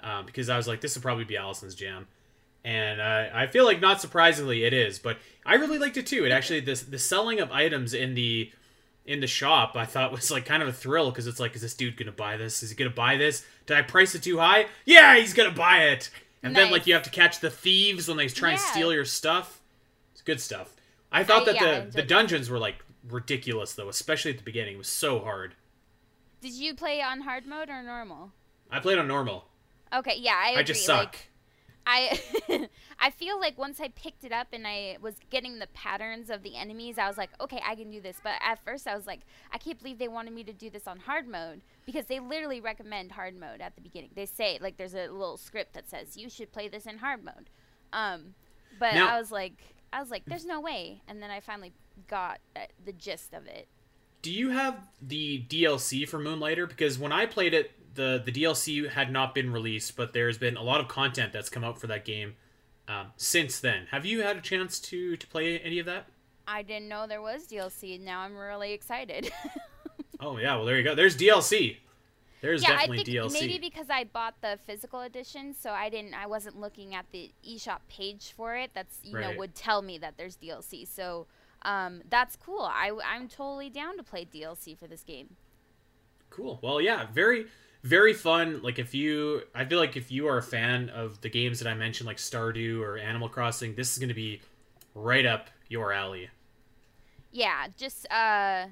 um, 0.00 0.26
because 0.26 0.48
I 0.48 0.56
was 0.56 0.66
like, 0.66 0.80
this 0.80 0.96
would 0.96 1.04
probably 1.04 1.22
be 1.22 1.36
Alasyn's 1.36 1.76
jam, 1.76 2.08
and 2.64 3.00
uh, 3.00 3.26
I 3.32 3.46
feel 3.46 3.64
like 3.64 3.80
not 3.80 4.00
surprisingly 4.00 4.64
it 4.64 4.72
is. 4.72 4.98
But 4.98 5.18
I 5.44 5.54
really 5.54 5.78
liked 5.78 5.98
it 5.98 6.08
too. 6.08 6.24
It 6.24 6.32
actually 6.32 6.58
this 6.58 6.82
the 6.82 6.98
selling 6.98 7.38
of 7.38 7.52
items 7.52 7.94
in 7.94 8.14
the 8.14 8.50
in 9.06 9.20
the 9.20 9.26
shop 9.26 9.76
I 9.76 9.86
thought 9.86 10.12
was 10.12 10.30
like 10.30 10.44
kind 10.44 10.62
of 10.62 10.68
a 10.68 10.72
thrill 10.72 11.10
because 11.10 11.26
it's 11.26 11.40
like, 11.40 11.54
is 11.54 11.62
this 11.62 11.74
dude 11.74 11.96
gonna 11.96 12.12
buy 12.12 12.36
this? 12.36 12.62
Is 12.62 12.70
he 12.70 12.76
gonna 12.76 12.90
buy 12.90 13.16
this? 13.16 13.44
Did 13.66 13.76
I 13.76 13.82
price 13.82 14.14
it 14.14 14.22
too 14.22 14.38
high? 14.38 14.66
Yeah, 14.84 15.16
he's 15.16 15.32
gonna 15.32 15.50
buy 15.50 15.84
it. 15.84 16.10
And 16.42 16.52
nice. 16.52 16.64
then 16.64 16.72
like 16.72 16.86
you 16.86 16.94
have 16.94 17.04
to 17.04 17.10
catch 17.10 17.40
the 17.40 17.50
thieves 17.50 18.08
when 18.08 18.16
they 18.16 18.28
try 18.28 18.50
yeah. 18.50 18.54
and 18.54 18.60
steal 18.60 18.92
your 18.92 19.04
stuff. 19.04 19.60
It's 20.12 20.22
good 20.22 20.40
stuff. 20.40 20.74
I 21.10 21.24
thought 21.24 21.42
I, 21.42 21.52
that 21.52 21.54
yeah, 21.54 21.80
the 21.80 21.90
the 21.90 22.02
dungeons 22.02 22.50
were 22.50 22.58
like 22.58 22.76
ridiculous 23.08 23.74
though, 23.74 23.88
especially 23.88 24.32
at 24.32 24.38
the 24.38 24.44
beginning. 24.44 24.74
It 24.74 24.78
was 24.78 24.88
so 24.88 25.20
hard. 25.20 25.54
Did 26.40 26.52
you 26.52 26.74
play 26.74 27.00
on 27.00 27.22
hard 27.22 27.46
mode 27.46 27.70
or 27.70 27.82
normal? 27.82 28.32
I 28.70 28.80
played 28.80 28.98
on 28.98 29.08
normal. 29.08 29.46
Okay, 29.92 30.16
yeah, 30.18 30.34
I. 30.34 30.58
I 30.58 30.62
just 30.62 30.84
suck. 30.84 30.98
Like, 30.98 31.28
I 31.86 32.20
I 32.98 33.10
feel 33.10 33.38
like 33.38 33.56
once 33.56 33.80
I 33.80 33.88
picked 33.88 34.24
it 34.24 34.32
up 34.32 34.48
and 34.52 34.66
I 34.66 34.96
was 35.00 35.14
getting 35.30 35.58
the 35.58 35.68
patterns 35.68 36.30
of 36.30 36.42
the 36.42 36.56
enemies, 36.56 36.98
I 36.98 37.06
was 37.06 37.16
like, 37.16 37.30
okay, 37.40 37.60
I 37.64 37.76
can 37.76 37.90
do 37.90 38.00
this. 38.00 38.16
But 38.22 38.34
at 38.40 38.62
first, 38.64 38.88
I 38.88 38.96
was 38.96 39.06
like, 39.06 39.20
I 39.52 39.58
can't 39.58 39.78
believe 39.78 39.98
they 39.98 40.08
wanted 40.08 40.34
me 40.34 40.42
to 40.44 40.52
do 40.52 40.68
this 40.68 40.86
on 40.86 40.98
hard 40.98 41.28
mode 41.28 41.60
because 41.84 42.06
they 42.06 42.18
literally 42.18 42.60
recommend 42.60 43.12
hard 43.12 43.38
mode 43.38 43.60
at 43.60 43.76
the 43.76 43.82
beginning. 43.82 44.10
They 44.14 44.26
say 44.26 44.58
like 44.60 44.76
there's 44.76 44.94
a 44.94 45.08
little 45.08 45.36
script 45.36 45.74
that 45.74 45.88
says 45.88 46.16
you 46.16 46.28
should 46.28 46.52
play 46.52 46.68
this 46.68 46.86
in 46.86 46.98
hard 46.98 47.24
mode. 47.24 47.50
Um, 47.92 48.34
but 48.80 48.94
Now- 48.94 49.14
I 49.14 49.18
was 49.18 49.30
like, 49.30 49.62
I 49.92 50.00
was 50.00 50.10
like, 50.10 50.24
there's 50.26 50.44
no 50.44 50.60
way. 50.60 51.02
And 51.06 51.22
then 51.22 51.30
I 51.30 51.40
finally 51.40 51.72
got 52.08 52.40
uh, 52.56 52.60
the 52.84 52.92
gist 52.92 53.32
of 53.32 53.46
it. 53.46 53.68
Do 54.22 54.32
you 54.32 54.50
have 54.50 54.88
the 55.00 55.44
DLC 55.48 56.08
for 56.08 56.18
Moonlighter? 56.18 56.66
Because 56.66 56.98
when 56.98 57.12
I 57.12 57.26
played 57.26 57.54
it, 57.54 57.70
the 57.96 58.22
the 58.24 58.32
DLC 58.32 58.88
had 58.88 59.10
not 59.10 59.34
been 59.34 59.52
released, 59.52 59.96
but 59.96 60.12
there's 60.12 60.38
been 60.38 60.56
a 60.56 60.62
lot 60.62 60.80
of 60.80 60.88
content 60.88 61.32
that's 61.32 61.48
come 61.48 61.64
out 61.64 61.80
for 61.80 61.86
that 61.88 62.04
game 62.04 62.34
um, 62.88 63.08
since 63.16 63.58
then. 63.60 63.86
Have 63.90 64.06
you 64.06 64.22
had 64.22 64.36
a 64.36 64.40
chance 64.40 64.78
to 64.80 65.16
to 65.16 65.26
play 65.26 65.58
any 65.58 65.78
of 65.78 65.86
that? 65.86 66.06
I 66.48 66.62
didn't 66.62 66.88
know 66.88 67.06
there 67.06 67.22
was 67.22 67.46
DLC. 67.46 68.00
Now 68.00 68.20
I'm 68.20 68.36
really 68.36 68.72
excited. 68.72 69.30
Oh 70.20 70.38
yeah, 70.38 70.56
well 70.56 70.64
there 70.64 70.78
you 70.78 70.82
go. 70.82 70.94
There's 70.94 71.16
DLC. 71.16 71.76
There's 72.40 72.62
yeah, 72.62 72.70
I 72.70 72.72
definitely 72.86 73.04
think 73.04 73.18
DLC. 73.18 73.32
maybe 73.32 73.58
because 73.58 73.86
I 73.90 74.04
bought 74.04 74.34
the 74.40 74.58
physical 74.66 75.00
edition, 75.00 75.54
so 75.54 75.70
I 75.70 75.88
didn't. 75.88 76.14
I 76.14 76.26
wasn't 76.26 76.58
looking 76.58 76.94
at 76.94 77.06
the 77.12 77.30
eShop 77.46 77.80
page 77.88 78.32
for 78.36 78.56
it. 78.56 78.70
That's 78.74 78.98
you 79.02 79.18
know 79.18 79.32
would 79.36 79.54
tell 79.54 79.82
me 79.82 79.98
that 79.98 80.14
there's 80.16 80.36
DLC. 80.36 80.86
So 80.86 81.26
um, 81.62 82.02
that's 82.08 82.36
cool. 82.36 82.62
I 82.62 82.92
I'm 83.04 83.28
totally 83.28 83.70
down 83.70 83.96
to 83.96 84.02
play 84.02 84.26
DLC 84.26 84.78
for 84.78 84.86
this 84.86 85.02
game. 85.02 85.36
Cool. 86.30 86.58
Well, 86.62 86.80
yeah, 86.80 87.06
very 87.12 87.46
very 87.86 88.12
fun. 88.12 88.60
Like 88.62 88.78
if 88.78 88.94
you, 88.94 89.42
I 89.54 89.64
feel 89.64 89.78
like 89.78 89.96
if 89.96 90.10
you 90.10 90.26
are 90.26 90.38
a 90.38 90.42
fan 90.42 90.90
of 90.90 91.20
the 91.20 91.28
games 91.28 91.60
that 91.60 91.68
I 91.68 91.74
mentioned, 91.74 92.06
like 92.06 92.16
Stardew 92.16 92.80
or 92.80 92.98
Animal 92.98 93.28
Crossing, 93.28 93.74
this 93.76 93.92
is 93.92 93.98
going 93.98 94.08
to 94.08 94.14
be 94.14 94.40
right 94.94 95.24
up 95.24 95.48
your 95.68 95.92
alley. 95.92 96.28
Yeah, 97.30 97.68
just 97.76 98.10
uh, 98.10 98.66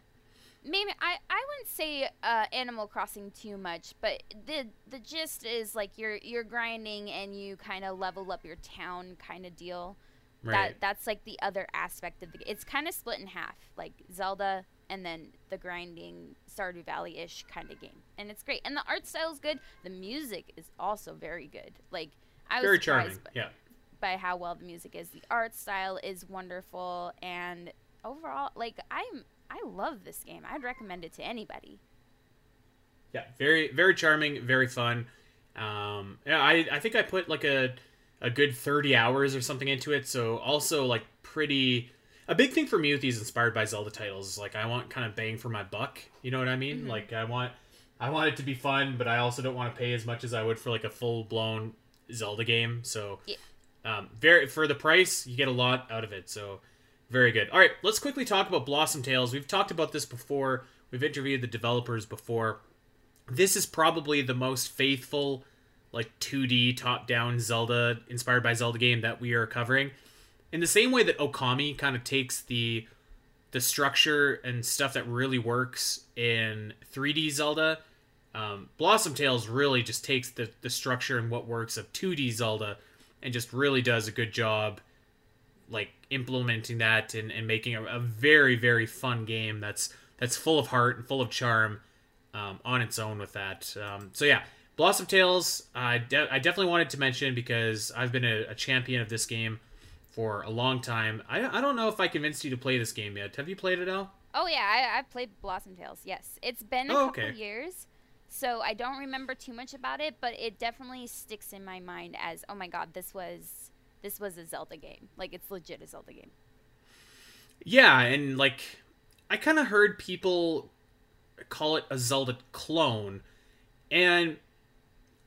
maybe 0.65 0.91
I 1.01 1.17
I 1.31 1.45
wouldn't 1.49 1.69
say 1.69 2.09
uh, 2.23 2.47
Animal 2.53 2.89
Crossing 2.89 3.31
too 3.31 3.57
much, 3.57 3.95
but 4.01 4.23
the 4.47 4.67
the 4.89 4.99
gist 4.99 5.47
is 5.47 5.75
like 5.75 5.97
you're 5.97 6.17
you're 6.17 6.45
grinding 6.45 7.11
and 7.11 7.39
you 7.39 7.57
kind 7.57 7.85
of 7.85 7.99
level 7.99 8.31
up 8.33 8.45
your 8.45 8.57
town 8.57 9.17
kind 9.19 9.47
of 9.47 9.55
deal. 9.55 9.97
Right. 10.43 10.53
That 10.53 10.81
that's 10.81 11.07
like 11.07 11.25
the 11.25 11.39
other 11.41 11.67
aspect 11.73 12.23
of 12.23 12.33
the. 12.33 12.39
It's 12.51 12.65
kind 12.65 12.89
of 12.89 12.95
split 12.95 13.21
in 13.21 13.29
half, 13.29 13.57
like 13.77 13.93
Zelda 14.13 14.65
and 14.91 15.05
then 15.05 15.29
the 15.51 15.57
grinding 15.59 16.35
Stardew 16.55 16.85
Valley 16.85 17.19
ish 17.19 17.45
kind 17.53 17.71
of 17.71 17.81
game, 17.81 18.03
and 18.19 18.31
it's 18.31 18.43
great. 18.43 18.61
And 18.65 18.77
the 18.77 18.83
art 18.89 19.07
style 19.07 19.33
is 19.33 19.39
good. 19.39 19.59
The 19.83 19.91
music 19.91 20.53
is 20.57 20.71
also 20.79 21.15
very 21.15 21.47
good. 21.47 21.73
Like 21.91 22.11
I 22.51 22.57
was 22.57 22.65
very 22.65 22.81
surprised 22.81 23.09
charming. 23.09 23.19
by, 23.25 23.31
Yeah. 23.35 23.49
by 24.01 24.17
how 24.17 24.37
well 24.37 24.55
the 24.55 24.65
music 24.65 24.95
is. 24.95 25.09
The 25.09 25.23
art 25.31 25.55
style 25.55 25.99
is 26.03 26.29
wonderful, 26.29 27.13
and 27.23 27.73
overall, 28.05 28.51
like 28.55 28.79
I'm 28.91 29.25
I 29.51 29.61
love 29.67 30.05
this 30.05 30.23
game. 30.25 30.43
I'd 30.51 30.63
recommend 30.63 31.05
it 31.05 31.13
to 31.15 31.23
anybody. 31.23 31.79
Yeah, 33.13 33.25
very 33.39 33.71
very 33.73 33.95
charming, 33.95 34.43
very 34.43 34.67
fun. 34.67 35.07
Um, 35.57 36.19
yeah, 36.27 36.41
I 36.41 36.67
I 36.73 36.79
think 36.81 36.97
I 36.97 37.03
put 37.03 37.29
like 37.29 37.45
a 37.45 37.75
a 38.21 38.31
good 38.31 38.57
thirty 38.57 38.97
hours 38.97 39.37
or 39.37 39.41
something 39.41 39.69
into 39.69 39.93
it. 39.93 40.07
So 40.09 40.39
also 40.39 40.85
like 40.87 41.05
pretty. 41.23 41.91
A 42.27 42.35
big 42.35 42.53
thing 42.53 42.67
for 42.67 42.79
me 42.79 42.93
with 42.93 43.03
these 43.03 43.19
inspired 43.19 43.53
by 43.55 43.65
Zelda 43.65 43.91
titles 43.91 44.29
is 44.29 44.39
like 44.39 44.57
I 44.57 44.67
want 44.67 44.89
kind 44.91 45.07
of 45.07 45.15
bang 45.15 45.37
for 45.37 45.49
my 45.49 45.63
buck. 45.63 45.99
You 46.23 46.31
know 46.31 46.39
what 46.39 46.49
I 46.49 46.57
mean? 46.57 46.83
Mhm. 46.85 46.89
Like 46.89 47.13
I 47.13 47.25
want 47.25 47.53
I 48.01 48.11
want 48.11 48.29
it 48.29 48.37
to 48.39 48.43
be 48.43 48.55
fun, 48.55 48.97
but 48.99 49.07
I 49.07 49.19
also 49.19 49.41
don't 49.43 49.55
want 49.55 49.75
to 49.75 49.79
pay 49.79 49.93
as 49.93 50.05
much 50.05 50.25
as 50.25 50.35
I 50.35 50.43
would 50.43 50.59
for 50.59 50.71
like 50.71 50.85
a 50.85 50.91
full 50.91 51.25
blown 51.25 51.75
Zelda 52.13 52.45
game. 52.45 52.81
So 52.83 53.21
Yeah. 53.27 53.37
um, 53.85 54.11
very 54.21 54.47
for 54.47 54.67
the 54.67 54.75
price, 54.75 55.27
you 55.27 55.37
get 55.37 55.49
a 55.49 55.53
lot 55.53 55.87
out 55.91 56.03
of 56.05 56.13
it. 56.13 56.29
So 56.31 56.61
very 57.11 57.31
good. 57.33 57.51
All 57.51 57.59
right, 57.59 57.71
let's 57.83 57.99
quickly 57.99 58.25
talk 58.25 58.49
about 58.49 58.65
Blossom 58.67 59.03
Tales. 59.03 59.33
We've 59.33 59.47
talked 59.47 59.71
about 59.71 59.93
this 59.93 60.07
before. 60.07 60.67
We've 60.91 61.05
interviewed 61.05 61.43
the 61.43 61.47
developers 61.47 62.07
before. 62.07 62.61
This 63.31 63.57
is 63.57 63.67
probably 63.67 64.23
the 64.23 64.35
most 64.35 64.69
faithful, 64.71 65.45
like 65.93 66.11
2D 66.21 66.73
top-down 66.77 67.39
Zelda 67.41 68.01
inspired 68.09 68.43
by 68.43 68.55
Zelda 68.55 68.79
game 68.79 69.03
that 69.03 69.21
we 69.21 69.33
are 69.35 69.47
covering. 69.47 69.91
In 70.55 70.61
the 70.61 70.69
same 70.69 70.93
way 70.93 71.03
that 71.03 71.19
Okami 71.19 71.77
kind 71.77 71.97
of 71.97 72.05
takes 72.05 72.41
the 72.41 72.87
the 73.51 73.61
structure 73.61 74.35
and 74.45 74.65
stuff 74.65 74.93
that 74.93 75.05
really 75.05 75.39
works 75.39 76.05
in 76.15 76.73
3D 76.95 77.29
Zelda, 77.33 77.81
um, 78.37 78.69
Blossom 78.79 79.15
Tales 79.15 79.49
really 79.49 79.83
just 79.83 80.05
takes 80.05 80.31
the, 80.31 80.49
the 80.61 80.71
structure 80.71 81.19
and 81.19 81.29
what 81.29 81.49
works 81.49 81.77
of 81.77 81.93
2D 81.93 82.31
Zelda 82.31 82.77
and 83.21 83.33
just 83.33 83.53
really 83.53 83.83
does 83.83 84.07
a 84.07 84.13
good 84.13 84.33
job 84.33 84.81
like 85.69 85.89
implementing 86.11 86.79
that 86.79 87.15
and, 87.15 87.33
and 87.33 87.49
making 87.49 87.75
a, 87.75 87.83
a 87.83 87.99
very 87.99 88.55
very 88.55 88.87
fun 88.87 89.25
game 89.25 89.59
that's 89.59 89.93
that's 90.19 90.37
full 90.37 90.61
of 90.61 90.69
heart 90.69 90.99
and 90.99 91.05
full 91.09 91.21
of 91.21 91.31
charm 91.31 91.81
um, 92.33 92.61
on 92.65 92.81
its 92.81 92.97
own 93.01 93.19
with 93.19 93.33
that. 93.33 93.77
Um, 93.77 94.11
so 94.13 94.25
yeah 94.25 94.45
blossom 94.77 95.07
tales 95.07 95.65
I, 95.75 95.99
de- 95.99 96.33
I 96.33 96.39
definitely 96.39 96.71
wanted 96.71 96.91
to 96.91 97.01
mention 97.01 97.35
because 97.35 97.91
i've 97.97 98.13
been 98.13 98.25
a, 98.25 98.43
a 98.51 98.55
champion 98.55 99.01
of 99.03 99.09
this 99.09 99.27
game 99.27 99.59
for 100.15 100.43
a 100.43 100.51
long 100.51 100.81
time 100.81 101.23
I, 101.29 101.59
I 101.59 101.61
don't 101.61 101.77
know 101.77 101.89
if 101.89 102.01
i 102.01 102.09
convinced 102.09 102.45
you 102.45 102.51
to 102.51 102.57
play 102.57 102.79
this 102.79 102.93
game 102.93 103.17
yet 103.17 103.37
have 103.37 103.49
you 103.49 103.57
played 103.57 103.79
it 103.79 103.89
al 103.89 104.13
Oh 104.35 104.47
yeah, 104.47 104.91
I, 104.95 104.99
I 104.99 105.03
played 105.03 105.41
Blossom 105.41 105.77
Tales. 105.77 106.01
Yes, 106.05 106.39
it's 106.43 106.63
been 106.63 106.91
a 106.91 106.95
Oh, 106.95 107.07
couple 107.07 107.25
okay. 107.25 107.31
years, 107.31 107.87
so 108.29 108.61
I 108.63 108.75
don't 108.75 108.99
remember 108.99 109.35
too 109.35 109.53
much 109.53 109.75
about 109.75 110.01
it, 110.01 110.17
but 110.21 110.35
it 110.39 110.59
definitely 110.59 111.07
sticks 111.07 111.53
in 111.53 111.65
my 111.65 111.79
mind 111.81 112.17
as 112.21 112.45
oh 112.49 112.55
my 112.55 112.67
god, 112.67 112.95
this 112.95 113.15
was 113.15 113.71
this 114.03 114.19
was 114.19 114.37
a 114.37 114.45
Zelda 114.45 114.77
game. 114.77 115.09
Like 115.17 115.33
it's 115.33 115.51
legit 115.51 115.83
a 115.83 115.87
Zelda 115.87 116.13
game. 116.13 116.31
Yeah, 117.65 118.01
and 118.01 118.37
like 118.37 118.61
I 119.31 119.37
kind 119.37 119.59
of 119.59 119.69
heard 119.69 119.99
people 119.99 120.71
call 121.49 121.77
it 121.77 121.85
a 121.91 121.99
Zelda 121.99 122.39
clone, 122.53 123.23
and 123.91 124.39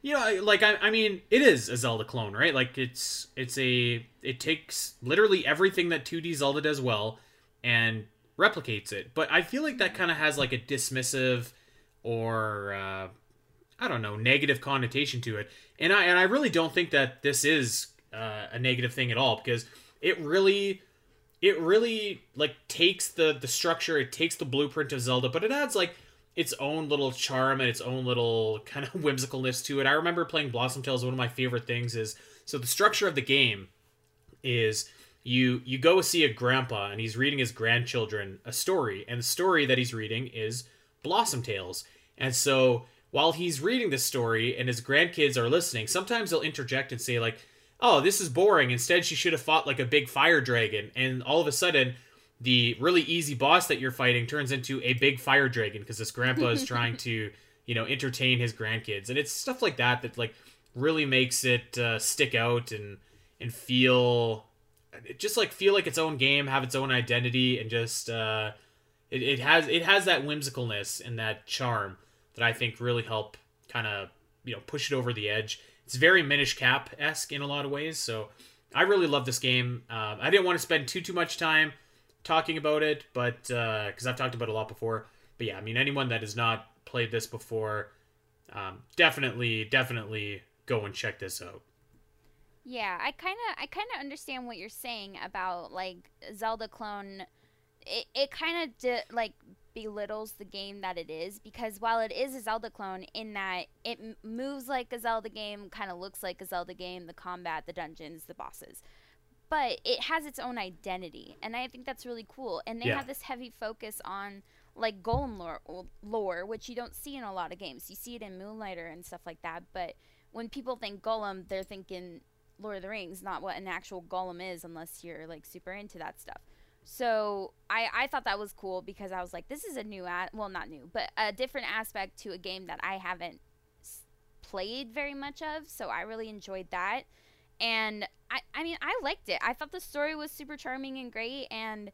you 0.01 0.13
know, 0.13 0.41
like 0.43 0.63
I, 0.63 0.75
I 0.75 0.89
mean, 0.89 1.21
it 1.29 1.41
is 1.41 1.69
a 1.69 1.77
Zelda 1.77 2.03
clone, 2.03 2.33
right? 2.33 2.53
Like 2.53 2.77
it's 2.77 3.27
it's 3.35 3.57
a 3.57 4.05
it 4.21 4.39
takes 4.39 4.95
literally 5.01 5.45
everything 5.45 5.89
that 5.89 6.05
2D 6.05 6.35
Zelda 6.35 6.61
does 6.61 6.79
well 6.79 7.19
and 7.63 8.05
replicates 8.37 8.91
it. 8.91 9.11
But 9.13 9.31
I 9.31 9.41
feel 9.41 9.63
like 9.63 9.79
that 9.79 9.95
kind 9.95 10.11
of 10.11 10.17
has 10.17 10.37
like 10.37 10.53
a 10.53 10.57
dismissive 10.57 11.51
or 12.03 12.73
uh, 12.73 13.07
I 13.79 13.87
don't 13.87 14.01
know 14.01 14.15
negative 14.15 14.61
connotation 14.61 15.21
to 15.21 15.37
it, 15.37 15.49
and 15.79 15.91
I 15.91 16.05
and 16.05 16.17
I 16.17 16.23
really 16.23 16.49
don't 16.49 16.73
think 16.73 16.91
that 16.91 17.23
this 17.23 17.43
is 17.43 17.87
uh, 18.13 18.47
a 18.51 18.59
negative 18.59 18.93
thing 18.93 19.11
at 19.11 19.17
all 19.17 19.41
because 19.43 19.65
it 20.01 20.19
really 20.19 20.81
it 21.41 21.59
really 21.59 22.21
like 22.35 22.55
takes 22.67 23.09
the 23.09 23.37
the 23.39 23.47
structure 23.47 23.97
it 23.97 24.11
takes 24.11 24.35
the 24.35 24.45
blueprint 24.45 24.91
of 24.91 25.01
zelda 25.01 25.29
but 25.29 25.43
it 25.43 25.51
adds 25.51 25.75
like 25.75 25.95
its 26.37 26.53
own 26.59 26.87
little 26.87 27.11
charm 27.11 27.59
and 27.59 27.67
its 27.67 27.81
own 27.81 28.05
little 28.05 28.59
kind 28.63 28.85
of 28.85 28.93
whimsicalness 29.01 29.65
to 29.65 29.81
it. 29.81 29.87
I 29.87 29.91
remember 29.91 30.23
playing 30.23 30.51
blossom 30.51 30.83
tales 30.83 31.03
one 31.03 31.13
of 31.13 31.17
my 31.17 31.27
favorite 31.27 31.67
things 31.67 31.95
is 31.95 32.15
so 32.45 32.57
the 32.57 32.67
structure 32.67 33.07
of 33.07 33.15
the 33.15 33.21
game 33.21 33.67
is 34.43 34.87
you 35.23 35.61
you 35.65 35.79
go 35.79 35.99
see 35.99 36.23
a 36.23 36.31
grandpa 36.31 36.91
and 36.91 37.01
he's 37.01 37.17
reading 37.17 37.39
his 37.39 37.51
grandchildren 37.51 38.39
a 38.45 38.53
story 38.53 39.03
and 39.09 39.19
the 39.19 39.23
story 39.23 39.65
that 39.65 39.79
he's 39.79 39.93
reading 39.93 40.27
is 40.27 40.63
blossom 41.01 41.41
tales. 41.41 41.83
And 42.19 42.35
so 42.35 42.85
while 43.09 43.31
he's 43.31 43.59
reading 43.59 43.89
this 43.89 44.05
story 44.05 44.55
and 44.55 44.67
his 44.67 44.79
grandkids 44.79 45.37
are 45.37 45.49
listening 45.49 45.87
sometimes 45.87 46.29
they'll 46.29 46.41
interject 46.41 46.91
and 46.91 47.01
say 47.01 47.19
like 47.19 47.39
oh 47.79 47.99
this 47.99 48.21
is 48.21 48.29
boring. 48.29 48.69
Instead 48.69 49.05
she 49.05 49.15
should 49.15 49.33
have 49.33 49.41
fought 49.41 49.65
like 49.65 49.79
a 49.79 49.85
big 49.85 50.07
fire 50.07 50.39
dragon 50.39 50.91
and 50.95 51.23
all 51.23 51.41
of 51.41 51.47
a 51.47 51.51
sudden 51.51 51.95
the 52.39 52.77
really 52.79 53.01
easy 53.01 53.33
boss 53.33 53.67
that 53.67 53.79
you're 53.79 53.91
fighting 53.91 54.27
turns 54.27 54.51
into 54.51 54.81
a 54.83 54.93
big 54.93 55.19
fire 55.19 55.49
dragon 55.49 55.81
because 55.81 55.97
this 55.97 56.11
grandpa 56.11 56.47
is 56.49 56.63
trying 56.73 56.97
to 56.97 57.31
you 57.65 57.75
know 57.75 57.85
entertain 57.85 58.39
his 58.39 58.53
grandkids. 58.53 59.09
And 59.09 59.17
it's 59.17 59.31
stuff 59.31 59.61
like 59.61 59.77
that 59.77 60.01
that 60.01 60.17
like 60.17 60.33
really 60.75 61.05
makes 61.05 61.43
it 61.43 61.77
uh, 61.77 61.99
stick 61.99 62.35
out 62.35 62.71
and 62.71 62.97
and 63.39 63.53
feel 63.53 64.45
just 65.17 65.37
like 65.37 65.51
feel 65.51 65.73
like 65.73 65.87
its 65.87 65.97
own 65.97 66.17
game 66.17 66.47
have 66.47 66.63
its 66.63 66.75
own 66.75 66.91
identity 66.91 67.59
and 67.59 67.69
just 67.69 68.09
uh 68.09 68.51
it, 69.11 69.21
it 69.21 69.39
has 69.39 69.67
it 69.67 69.83
has 69.83 70.05
that 70.05 70.23
whimsicalness 70.23 71.05
and 71.05 71.19
that 71.19 71.45
charm 71.45 71.97
that 72.35 72.43
i 72.43 72.51
think 72.51 72.79
really 72.79 73.03
help 73.03 73.37
kind 73.69 73.85
of 73.85 74.09
you 74.43 74.53
know 74.53 74.61
push 74.65 74.91
it 74.91 74.95
over 74.95 75.13
the 75.13 75.29
edge. 75.29 75.61
It's 75.85 75.95
very 75.95 76.21
minish 76.21 76.57
cap 76.57 76.89
esque 76.99 77.31
in 77.31 77.41
a 77.41 77.47
lot 77.47 77.65
of 77.65 77.71
ways 77.71 77.97
so 77.99 78.29
i 78.73 78.81
really 78.83 79.07
love 79.07 79.25
this 79.25 79.39
game. 79.39 79.83
Uh, 79.89 80.17
i 80.19 80.29
didn't 80.29 80.45
want 80.45 80.57
to 80.57 80.61
spend 80.61 80.87
too 80.87 81.01
too 81.01 81.13
much 81.13 81.37
time 81.37 81.73
talking 82.23 82.57
about 82.57 82.83
it 82.83 83.05
but 83.13 83.43
because 83.43 84.05
i've 84.05 84.15
talked 84.15 84.35
about 84.35 84.49
it 84.49 84.51
a 84.51 84.53
lot 84.53 84.67
before 84.67 85.07
but 85.37 85.47
yeah 85.47 85.57
i 85.57 85.61
mean 85.61 85.77
anyone 85.77 86.09
that 86.09 86.21
has 86.21 86.35
not 86.35 86.67
played 86.85 87.11
this 87.11 87.27
before 87.27 87.91
um, 88.53 88.79
definitely 88.95 89.65
definitely 89.65 90.41
go 90.65 90.85
and 90.85 90.93
check 90.93 91.19
this 91.19 91.41
out 91.41 91.61
Yeah, 92.63 92.97
I 93.01 93.11
kind 93.11 93.37
of 93.49 93.55
I 93.61 93.65
kind 93.67 93.87
of 93.95 94.01
understand 94.01 94.45
what 94.45 94.57
you're 94.57 94.69
saying 94.69 95.17
about 95.23 95.71
like 95.71 96.11
Zelda 96.35 96.67
clone. 96.67 97.23
It 97.85 98.05
it 98.13 98.31
kind 98.31 98.63
of 98.63 98.77
di- 98.77 99.03
like 99.11 99.33
belittles 99.73 100.33
the 100.33 100.45
game 100.45 100.81
that 100.81 100.97
it 100.97 101.09
is 101.09 101.39
because 101.39 101.79
while 101.79 101.99
it 101.99 102.11
is 102.11 102.35
a 102.35 102.41
Zelda 102.41 102.69
clone 102.69 103.03
in 103.13 103.33
that 103.33 103.67
it 103.85 103.99
moves 104.23 104.67
like 104.67 104.91
a 104.91 104.99
Zelda 104.99 105.29
game, 105.29 105.69
kind 105.69 105.89
of 105.91 105.97
looks 105.97 106.21
like 106.23 106.41
a 106.41 106.45
Zelda 106.45 106.73
game, 106.73 107.07
the 107.07 107.13
combat, 107.13 107.65
the 107.67 107.73
dungeons, 107.73 108.25
the 108.25 108.33
bosses. 108.33 108.81
But 109.49 109.79
it 109.85 110.03
has 110.03 110.25
its 110.25 110.39
own 110.39 110.57
identity, 110.57 111.37
and 111.41 111.55
I 111.55 111.67
think 111.67 111.85
that's 111.85 112.05
really 112.05 112.25
cool. 112.27 112.61
And 112.67 112.81
they 112.81 112.87
Yeah. 112.87 112.97
have 112.97 113.07
this 113.07 113.21
heavy 113.23 113.49
focus 113.49 114.01
on 114.03 114.43
like 114.75 115.01
golem 115.01 115.37
lore, 115.39 115.61
lore, 116.03 116.45
which 116.45 116.69
you 116.69 116.75
don't 116.75 116.93
see 116.95 117.15
in 117.15 117.23
a 117.23 117.33
lot 117.33 117.51
of 117.51 117.57
games. 117.57 117.89
You 117.89 117.95
see 117.95 118.15
it 118.15 118.21
in 118.21 118.37
Moonlighter 118.37 118.85
and 118.87 119.05
stuff 119.05 119.21
like 119.25 119.41
that, 119.41 119.63
but 119.73 119.95
when 120.31 120.49
people 120.49 120.75
think 120.75 121.01
golem, 121.01 121.47
they're 121.47 121.63
thinking 121.63 122.21
Lord 122.59 122.75
of 122.77 122.81
the 122.83 122.89
Rings, 122.89 123.23
not 123.23 123.41
what 123.41 123.55
an 123.57 123.67
actual 123.67 124.01
golem 124.03 124.41
is, 124.53 124.63
unless 124.63 125.03
you're 125.03 125.25
like 125.27 125.45
super 125.45 125.71
into 125.71 125.97
that 125.99 126.19
stuff. 126.19 126.41
So 126.83 127.53
I 127.69 127.89
I 127.93 128.07
thought 128.07 128.25
that 128.25 128.37
was 128.39 128.53
cool 128.53 128.81
because 128.81 129.11
I 129.11 129.21
was 129.21 129.33
like, 129.33 129.47
this 129.47 129.63
is 129.63 129.77
a 129.77 129.83
new 129.83 130.03
well 130.33 130.49
not 130.49 130.69
new, 130.69 130.89
but 130.91 131.11
a 131.17 131.31
different 131.31 131.67
aspect 131.71 132.17
to 132.19 132.31
a 132.31 132.37
game 132.37 132.67
that 132.67 132.79
I 132.83 132.97
haven't 132.97 133.39
s- 133.81 134.03
played 134.41 134.91
very 134.93 135.13
much 135.13 135.41
of. 135.41 135.67
So 135.69 135.87
I 135.89 136.01
really 136.01 136.29
enjoyed 136.29 136.69
that, 136.71 137.03
and 137.59 138.07
I 138.31 138.39
I 138.53 138.63
mean 138.63 138.77
I 138.81 138.97
liked 139.01 139.29
it. 139.29 139.39
I 139.41 139.53
thought 139.53 139.71
the 139.71 139.79
story 139.79 140.15
was 140.15 140.31
super 140.31 140.57
charming 140.57 140.97
and 140.97 141.11
great, 141.11 141.47
and 141.51 141.91